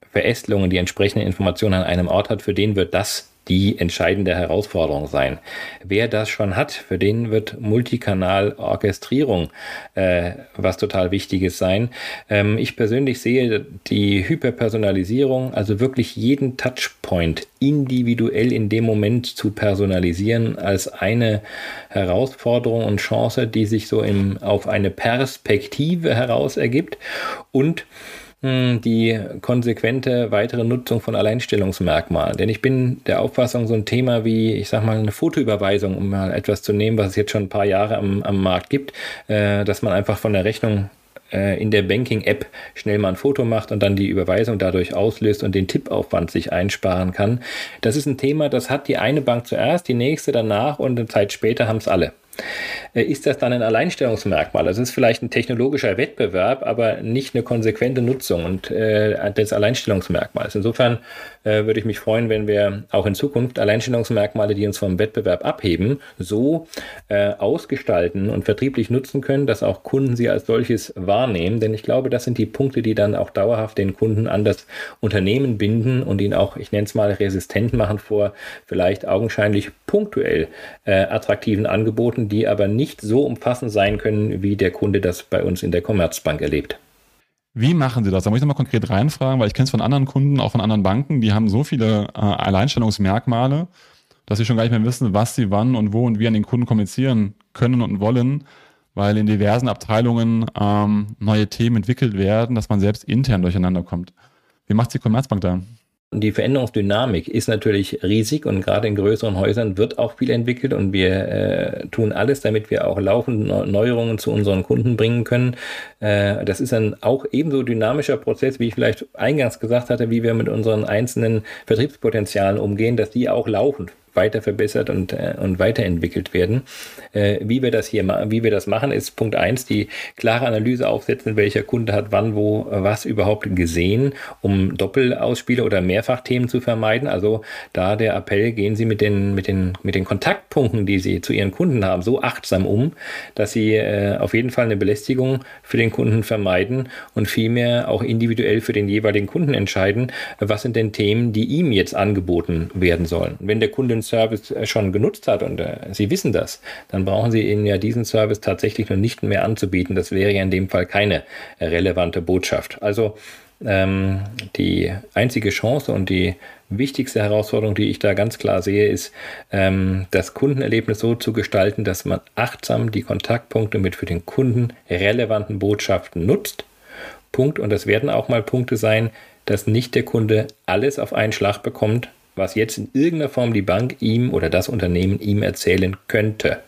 Verästelungen 0.09 0.71
die 0.71 0.77
entsprechenden 0.77 1.27
Informationen 1.27 1.75
an 1.75 1.83
einem 1.83 2.07
Ort 2.07 2.31
hat, 2.31 2.41
für 2.41 2.55
den 2.55 2.75
wird 2.75 2.95
das 2.95 3.34
die 3.47 3.77
entscheidende 3.77 4.35
Herausforderung 4.35 5.07
sein. 5.07 5.39
Wer 5.83 6.07
das 6.07 6.29
schon 6.29 6.55
hat, 6.55 6.71
für 6.71 6.97
den 6.97 7.31
wird 7.31 7.59
Multikanal-Orchestrierung 7.59 9.49
äh, 9.93 10.31
was 10.55 10.77
total 10.77 11.11
Wichtiges 11.11 11.57
sein. 11.57 11.89
Ähm, 12.29 12.57
ich 12.57 12.75
persönlich 12.75 13.21
sehe 13.21 13.65
die 13.87 14.27
Hyperpersonalisierung, 14.27 15.53
also 15.53 15.79
wirklich 15.79 16.15
jeden 16.15 16.57
Touchpoint 16.57 17.47
individuell 17.59 18.51
in 18.51 18.69
dem 18.69 18.83
Moment 18.83 19.25
zu 19.25 19.51
personalisieren, 19.51 20.57
als 20.57 20.87
eine 20.87 21.41
Herausforderung 21.89 22.83
und 22.83 22.97
Chance, 22.97 23.47
die 23.47 23.65
sich 23.65 23.87
so 23.87 24.01
im, 24.01 24.37
auf 24.41 24.67
eine 24.67 24.89
Perspektive 24.89 26.15
heraus 26.15 26.57
ergibt 26.57 26.97
und 27.51 27.85
die 28.45 29.19
konsequente 29.41 30.31
weitere 30.31 30.63
Nutzung 30.63 31.01
von 31.01 31.15
Alleinstellungsmerkmalen. 31.15 32.37
Denn 32.37 32.49
ich 32.49 32.61
bin 32.61 33.01
der 33.05 33.21
Auffassung, 33.21 33.67
so 33.67 33.73
ein 33.73 33.85
Thema 33.85 34.23
wie, 34.25 34.53
ich 34.53 34.69
sag 34.69 34.85
mal, 34.85 34.97
eine 34.97 35.11
Fotoüberweisung, 35.11 35.97
um 35.97 36.09
mal 36.09 36.33
etwas 36.33 36.61
zu 36.61 36.73
nehmen, 36.73 36.97
was 36.97 37.07
es 37.07 37.15
jetzt 37.15 37.31
schon 37.31 37.43
ein 37.43 37.49
paar 37.49 37.65
Jahre 37.65 37.97
am, 37.97 38.23
am 38.23 38.41
Markt 38.41 38.69
gibt, 38.69 38.93
äh, 39.27 39.65
dass 39.65 39.81
man 39.81 39.93
einfach 39.93 40.17
von 40.17 40.33
der 40.33 40.45
Rechnung 40.45 40.89
äh, 41.31 41.61
in 41.61 41.71
der 41.71 41.81
Banking-App 41.81 42.45
schnell 42.75 42.97
mal 42.97 43.09
ein 43.09 43.15
Foto 43.15 43.45
macht 43.45 43.71
und 43.71 43.81
dann 43.81 43.95
die 43.95 44.07
Überweisung 44.07 44.57
dadurch 44.57 44.93
auslöst 44.93 45.43
und 45.43 45.55
den 45.55 45.67
Tippaufwand 45.67 46.31
sich 46.31 46.51
einsparen 46.53 47.11
kann. 47.11 47.41
Das 47.81 47.95
ist 47.95 48.05
ein 48.05 48.17
Thema, 48.17 48.49
das 48.49 48.69
hat 48.69 48.87
die 48.87 48.97
eine 48.97 49.21
Bank 49.21 49.47
zuerst, 49.47 49.87
die 49.87 49.93
nächste 49.93 50.31
danach 50.31 50.79
und 50.79 50.97
eine 50.97 51.07
Zeit 51.07 51.33
später 51.33 51.67
haben 51.67 51.77
es 51.77 51.87
alle. 51.87 52.13
Äh, 52.93 53.03
ist 53.03 53.25
das 53.25 53.37
dann 53.37 53.53
ein 53.53 53.61
Alleinstellungsmerkmal? 53.61 54.65
Das 54.65 54.77
ist 54.77 54.91
vielleicht 54.91 55.21
ein 55.21 55.29
technologischer 55.29 55.97
Wettbewerb, 55.97 56.63
aber 56.63 57.01
nicht 57.01 57.35
eine 57.35 57.43
konsequente 57.43 58.01
Nutzung 58.01 58.45
und 58.45 58.71
äh, 58.71 59.31
des 59.33 59.53
Alleinstellungsmerkmals. 59.53 60.55
Insofern 60.55 60.99
äh, 61.45 61.65
würde 61.65 61.79
ich 61.79 61.85
mich 61.85 61.99
freuen, 61.99 62.27
wenn 62.27 62.47
wir 62.47 62.83
auch 62.91 63.05
in 63.05 63.15
Zukunft 63.15 63.59
Alleinstellungsmerkmale, 63.59 64.55
die 64.55 64.67
uns 64.67 64.77
vom 64.77 64.99
Wettbewerb 64.99 65.45
abheben, 65.45 66.01
so 66.19 66.67
äh, 67.07 67.29
ausgestalten 67.37 68.29
und 68.29 68.43
vertrieblich 68.43 68.89
nutzen 68.89 69.21
können, 69.21 69.47
dass 69.47 69.63
auch 69.63 69.83
Kunden 69.83 70.15
sie 70.15 70.29
als 70.29 70.45
solches 70.45 70.93
wahrnehmen. 70.97 71.59
Denn 71.59 71.73
ich 71.73 71.83
glaube, 71.83 72.09
das 72.09 72.23
sind 72.25 72.37
die 72.37 72.45
Punkte, 72.45 72.81
die 72.81 72.95
dann 72.95 73.15
auch 73.15 73.29
dauerhaft 73.29 73.77
den 73.77 73.95
Kunden 73.95 74.27
an 74.27 74.43
das 74.43 74.67
Unternehmen 74.99 75.57
binden 75.57 76.03
und 76.03 76.19
ihn 76.19 76.33
auch, 76.33 76.57
ich 76.57 76.71
nenne 76.71 76.85
es 76.85 76.95
mal, 76.95 77.11
resistent 77.11 77.73
machen 77.73 77.99
vor 77.99 78.33
vielleicht 78.65 79.07
augenscheinlich 79.07 79.69
punktuell 79.85 80.47
äh, 80.85 81.03
attraktiven 81.03 81.65
Angeboten, 81.65 82.27
die 82.27 82.47
aber 82.47 82.67
nicht 82.67 83.01
so 83.01 83.21
umfassend 83.21 83.71
sein 83.71 83.97
können, 83.97 84.41
wie 84.41 84.55
der 84.55 84.71
Kunde 84.71 84.99
das 84.99 85.23
bei 85.23 85.43
uns 85.43 85.63
in 85.63 85.71
der 85.71 85.81
Commerzbank 85.81 86.41
erlebt. 86.41 86.79
Wie 87.57 87.73
machen 87.73 88.03
Sie 88.03 88.11
das? 88.11 88.25
Da 88.25 88.29
muss 88.29 88.37
ich 88.37 88.41
nochmal 88.41 88.57
konkret 88.57 88.89
reinfragen, 88.89 89.39
weil 89.39 89.47
ich 89.47 89.53
kenne 89.53 89.63
es 89.63 89.71
von 89.71 89.79
anderen 89.79 90.03
Kunden, 90.03 90.41
auch 90.41 90.51
von 90.51 90.59
anderen 90.59 90.83
Banken, 90.83 91.21
die 91.21 91.31
haben 91.31 91.47
so 91.47 91.63
viele 91.63 92.09
äh, 92.13 92.19
Alleinstellungsmerkmale, 92.19 93.69
dass 94.25 94.39
sie 94.39 94.45
schon 94.45 94.57
gar 94.57 94.63
nicht 94.63 94.73
mehr 94.73 94.83
wissen, 94.83 95.13
was 95.13 95.35
sie 95.35 95.51
wann 95.51 95.75
und 95.75 95.93
wo 95.93 96.05
und 96.05 96.19
wie 96.19 96.27
an 96.27 96.33
den 96.33 96.43
Kunden 96.43 96.65
kommunizieren 96.65 97.33
können 97.53 97.81
und 97.81 98.01
wollen, 98.01 98.43
weil 98.93 99.17
in 99.17 99.25
diversen 99.25 99.69
Abteilungen 99.69 100.45
ähm, 100.59 101.07
neue 101.19 101.47
Themen 101.47 101.77
entwickelt 101.77 102.17
werden, 102.17 102.55
dass 102.55 102.67
man 102.67 102.81
selbst 102.81 103.05
intern 103.05 103.41
durcheinander 103.41 103.83
kommt. 103.83 104.13
Wie 104.67 104.73
macht 104.73 104.93
die 104.93 104.99
Commerzbank 104.99 105.39
da? 105.39 105.61
Die 106.21 106.31
Veränderungsdynamik 106.31 107.27
ist 107.27 107.47
natürlich 107.47 108.01
riesig 108.03 108.45
und 108.45 108.61
gerade 108.61 108.87
in 108.87 108.95
größeren 108.95 109.37
Häusern 109.37 109.77
wird 109.77 109.99
auch 109.99 110.17
viel 110.17 110.29
entwickelt 110.29 110.73
und 110.73 110.93
wir 110.93 111.09
äh, 111.11 111.87
tun 111.87 112.13
alles, 112.13 112.41
damit 112.41 112.71
wir 112.71 112.87
auch 112.87 112.99
laufende 112.99 113.67
Neuerungen 113.67 114.17
zu 114.17 114.31
unseren 114.31 114.63
Kunden 114.63 114.95
bringen 114.95 115.25
können. 115.25 115.55
Äh, 115.99 116.45
das 116.45 116.61
ist 116.61 116.73
ein 116.73 116.95
auch 117.01 117.25
ebenso 117.31 117.63
dynamischer 117.63 118.17
Prozess, 118.17 118.59
wie 118.59 118.67
ich 118.67 118.75
vielleicht 118.75 119.05
eingangs 119.13 119.59
gesagt 119.59 119.89
hatte, 119.89 120.09
wie 120.09 120.23
wir 120.23 120.33
mit 120.33 120.47
unseren 120.47 120.85
einzelnen 120.85 121.43
Vertriebspotenzialen 121.65 122.59
umgehen, 122.59 122.95
dass 122.95 123.09
die 123.09 123.29
auch 123.29 123.47
laufend 123.47 123.91
weiter 124.15 124.41
verbessert 124.41 124.89
und, 124.89 125.13
äh, 125.13 125.35
und 125.39 125.59
weiterentwickelt 125.59 126.33
werden. 126.33 126.63
Äh, 127.13 127.39
wie 127.41 127.61
wir 127.61 127.71
das 127.71 127.87
hier 127.87 128.05
wie 128.27 128.43
wir 128.43 128.51
das 128.51 128.67
machen, 128.67 128.91
ist 128.91 129.15
Punkt 129.15 129.35
eins 129.35 129.65
die 129.65 129.87
klare 130.15 130.45
Analyse 130.45 130.87
aufsetzen, 130.87 131.35
welcher 131.35 131.63
Kunde 131.63 131.93
hat 131.93 132.07
wann, 132.11 132.35
wo, 132.35 132.67
was 132.69 133.05
überhaupt 133.05 133.55
gesehen, 133.55 134.13
um 134.41 134.77
Doppelausspiele 134.77 135.63
oder 135.63 135.81
Mehrfachthemen 135.81 136.49
zu 136.49 136.61
vermeiden. 136.61 137.07
Also 137.07 137.41
da 137.73 137.95
der 137.95 138.15
Appell, 138.15 138.51
gehen 138.51 138.75
Sie 138.75 138.85
mit 138.85 139.01
den, 139.01 139.35
mit 139.35 139.47
den, 139.47 139.73
mit 139.83 139.95
den 139.95 140.05
Kontaktpunkten, 140.05 140.85
die 140.85 140.99
Sie 140.99 141.21
zu 141.21 141.33
Ihren 141.33 141.51
Kunden 141.51 141.83
haben, 141.85 142.01
so 142.01 142.21
achtsam 142.21 142.65
um, 142.65 142.93
dass 143.33 143.51
Sie 143.51 143.75
äh, 143.75 144.17
auf 144.17 144.33
jeden 144.33 144.51
Fall 144.51 144.65
eine 144.65 144.77
Belästigung 144.77 145.39
für 145.63 145.77
den 145.77 145.91
Kunden 145.91 146.23
vermeiden 146.23 146.89
und 147.13 147.27
vielmehr 147.27 147.89
auch 147.89 148.03
individuell 148.03 148.61
für 148.61 148.73
den 148.73 148.87
jeweiligen 148.87 149.27
Kunden 149.27 149.53
entscheiden, 149.53 150.11
was 150.39 150.61
sind 150.61 150.75
denn 150.75 150.91
Themen, 150.91 151.33
die 151.33 151.45
ihm 151.45 151.71
jetzt 151.71 151.95
angeboten 151.95 152.69
werden 152.73 153.05
sollen. 153.05 153.35
Wenn 153.39 153.59
der 153.59 153.69
Kunde 153.69 153.93
Service 154.07 154.51
äh, 154.51 154.65
schon 154.65 154.91
genutzt 154.91 155.27
hat 155.27 155.43
und 155.43 155.59
äh, 155.59 155.77
Sie 155.91 156.09
wissen 156.09 156.31
das, 156.31 156.61
dann 156.89 157.05
brauchen 157.05 157.31
Sie 157.31 157.49
Ihnen 157.49 157.65
ja 157.65 157.77
diesen 157.77 158.05
Service 158.05 158.41
tatsächlich 158.41 158.89
noch 158.89 158.97
nicht 158.97 159.23
mehr 159.23 159.43
anzubieten. 159.43 159.95
Das 159.95 160.11
wäre 160.11 160.31
ja 160.31 160.41
in 160.41 160.51
dem 160.51 160.69
Fall 160.69 160.85
keine 160.85 161.23
äh, 161.59 161.65
relevante 161.65 162.21
Botschaft. 162.21 162.81
Also 162.81 163.15
ähm, 163.63 164.21
die 164.55 164.93
einzige 165.13 165.49
Chance 165.49 165.91
und 165.91 166.09
die 166.09 166.35
wichtigste 166.69 167.21
Herausforderung, 167.21 167.75
die 167.75 167.89
ich 167.89 167.99
da 167.99 168.13
ganz 168.13 168.37
klar 168.37 168.61
sehe, 168.61 168.87
ist, 168.87 169.13
ähm, 169.51 170.07
das 170.11 170.33
Kundenerlebnis 170.33 170.99
so 170.99 171.15
zu 171.15 171.31
gestalten, 171.31 171.83
dass 171.83 172.05
man 172.05 172.21
achtsam 172.35 172.91
die 172.91 173.03
Kontaktpunkte 173.03 173.79
mit 173.79 173.95
für 173.95 174.05
den 174.05 174.25
Kunden 174.25 174.73
relevanten 174.89 175.59
Botschaften 175.59 176.25
nutzt. 176.25 176.65
Punkt. 177.31 177.59
Und 177.59 177.69
das 177.69 177.85
werden 177.85 178.09
auch 178.09 178.29
mal 178.29 178.41
Punkte 178.41 178.77
sein, 178.77 179.09
dass 179.45 179.67
nicht 179.67 179.93
der 179.93 180.03
Kunde 180.03 180.47
alles 180.65 180.99
auf 180.99 181.13
einen 181.13 181.33
Schlag 181.33 181.59
bekommt, 181.59 182.09
was 182.35 182.55
jetzt 182.55 182.77
in 182.77 182.89
irgendeiner 182.93 183.29
Form 183.29 183.53
die 183.53 183.61
Bank 183.61 183.97
ihm 183.99 184.33
oder 184.33 184.49
das 184.49 184.69
Unternehmen 184.69 185.19
ihm 185.19 185.43
erzählen 185.43 185.95
könnte. 186.07 186.59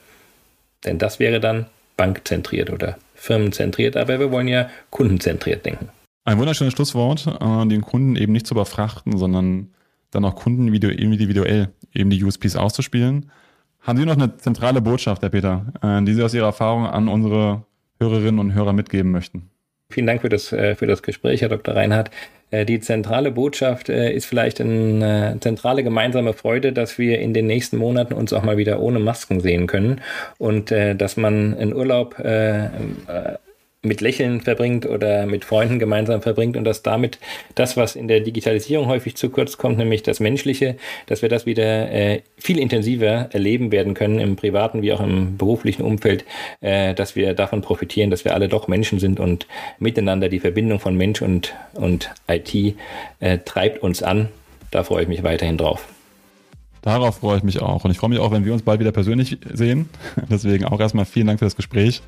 Denn 0.86 0.98
das 0.98 1.20
wäre 1.20 1.40
dann 1.40 1.66
bankzentriert 1.98 2.70
oder 2.70 2.98
firmenzentriert, 3.16 3.98
aber 3.98 4.20
wir 4.20 4.32
wollen 4.32 4.48
ja 4.48 4.70
kundenzentriert 4.92 5.66
denken. 5.66 5.90
Ein 6.24 6.38
wunderschönes 6.38 6.74
Schlusswort, 6.74 7.26
äh, 7.28 7.68
den 7.68 7.82
Kunden 7.82 8.16
eben 8.16 8.34
nicht 8.34 8.48
zu 8.48 8.54
überfrachten, 8.54 9.18
sondern 9.18 9.70
dann 10.12 10.26
auch 10.26 10.36
Kunden 10.36 10.68
individuell 10.68 11.70
eben 11.94 12.10
die 12.10 12.24
USPs 12.24 12.56
auszuspielen. 12.56 13.32
Haben 13.82 13.98
Sie 13.98 14.06
noch 14.06 14.18
eine 14.18 14.36
zentrale 14.38 14.82
Botschaft, 14.82 15.22
Herr 15.22 15.30
Peter, 15.30 15.66
äh, 15.82 16.04
die 16.04 16.14
Sie 16.14 16.24
aus 16.24 16.34
Ihrer 16.34 16.48
Erfahrung 16.48 16.86
an 16.86 17.08
unsere 17.08 17.64
Hörerinnen 18.00 18.40
und 18.40 18.54
Hörer 18.54 18.74
mitgeben 18.74 19.12
möchten? 19.12 19.50
Vielen 19.90 20.08
Dank 20.08 20.22
für 20.22 20.30
das, 20.30 20.52
äh, 20.52 20.76
für 20.76 20.86
das 20.86 21.02
Gespräch, 21.02 21.42
Herr 21.42 21.50
Dr. 21.50 21.76
Reinhardt. 21.76 22.12
Äh, 22.52 22.66
die 22.66 22.80
zentrale 22.80 23.32
Botschaft 23.32 23.90
äh, 23.90 24.12
ist 24.12 24.26
vielleicht 24.26 24.62
eine 24.62 25.38
zentrale 25.40 25.84
gemeinsame 25.84 26.34
Freude, 26.34 26.74
dass 26.74 26.98
wir 26.98 27.20
in 27.20 27.34
den 27.34 27.48
nächsten 27.48 27.78
Monaten 27.78 28.14
uns 28.14 28.34
auch 28.34 28.44
mal 28.44 28.58
wieder 28.58 28.80
ohne 28.80 29.00
Masken 29.00 29.40
sehen 29.42 29.68
können 29.68 30.02
und 30.38 30.72
dass 30.72 31.18
man 31.18 31.58
in 31.58 31.74
Urlaub 31.74 32.16
mit 33.88 34.02
Lächeln 34.02 34.42
verbringt 34.42 34.86
oder 34.86 35.26
mit 35.26 35.46
Freunden 35.46 35.80
gemeinsam 35.80 36.22
verbringt 36.22 36.58
und 36.58 36.64
dass 36.64 36.84
damit 36.84 37.20
das, 37.56 37.78
was 37.78 37.96
in 37.96 38.08
der 38.08 38.20
Digitalisierung 38.20 38.88
häufig 38.88 39.16
zu 39.16 39.30
kurz 39.30 39.58
kommt, 39.58 39.78
nämlich 39.78 40.04
das 40.04 40.20
Menschliche, 40.20 40.76
dass 41.08 41.22
wir 41.22 41.30
das 41.30 41.46
wieder 41.46 41.92
äh, 41.92 42.22
viel 42.38 42.60
intensiver 42.60 43.30
erleben 43.32 43.72
werden 43.72 43.94
können 43.94 44.20
im 44.20 44.36
privaten 44.36 44.82
wie 44.82 44.94
auch 44.94 45.02
im 45.02 45.38
beruflichen 45.38 45.84
Umfeld, 45.84 46.26
äh, 46.62 46.94
dass 46.94 47.16
wir 47.16 47.34
davon 47.34 47.62
profitieren, 47.62 48.10
dass 48.10 48.26
wir 48.26 48.34
alle 48.34 48.48
doch 48.48 48.68
Menschen 48.68 49.00
sind 49.00 49.20
und 49.20 49.48
miteinander 49.80 50.30
die 50.30 50.40
Verbindung 50.40 50.80
von 50.80 50.96
Mensch 50.96 51.22
und, 51.22 51.56
und 51.74 52.12
IT 52.28 52.76
äh, 53.20 53.38
treibt 53.40 53.82
uns 53.82 54.04
an. 54.04 54.30
Da 54.72 54.84
freue 54.84 55.04
ich 55.04 55.08
mich 55.08 55.24
weiterhin 55.24 55.58
drauf. 55.58 55.88
Darauf 56.82 57.18
freue 57.18 57.38
ich 57.38 57.44
mich 57.44 57.62
auch. 57.62 57.84
Und 57.84 57.92
ich 57.92 57.98
freue 57.98 58.10
mich 58.12 58.20
auch, 58.20 58.32
wenn 58.32 58.46
wir 58.46 58.54
uns 58.54 58.62
bald 58.62 58.80
wieder 58.80 58.92
persönlich 58.92 59.38
sehen. 59.52 59.90
Deswegen 60.30 60.66
auch 60.66 60.80
erstmal 60.80 61.06
vielen 61.06 61.28
Dank 61.28 61.40
für 61.40 61.46
das 61.46 61.56
Gespräch 61.56 62.02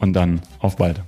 und 0.00 0.12
dann 0.14 0.40
auf 0.58 0.76
bald. 0.76 1.00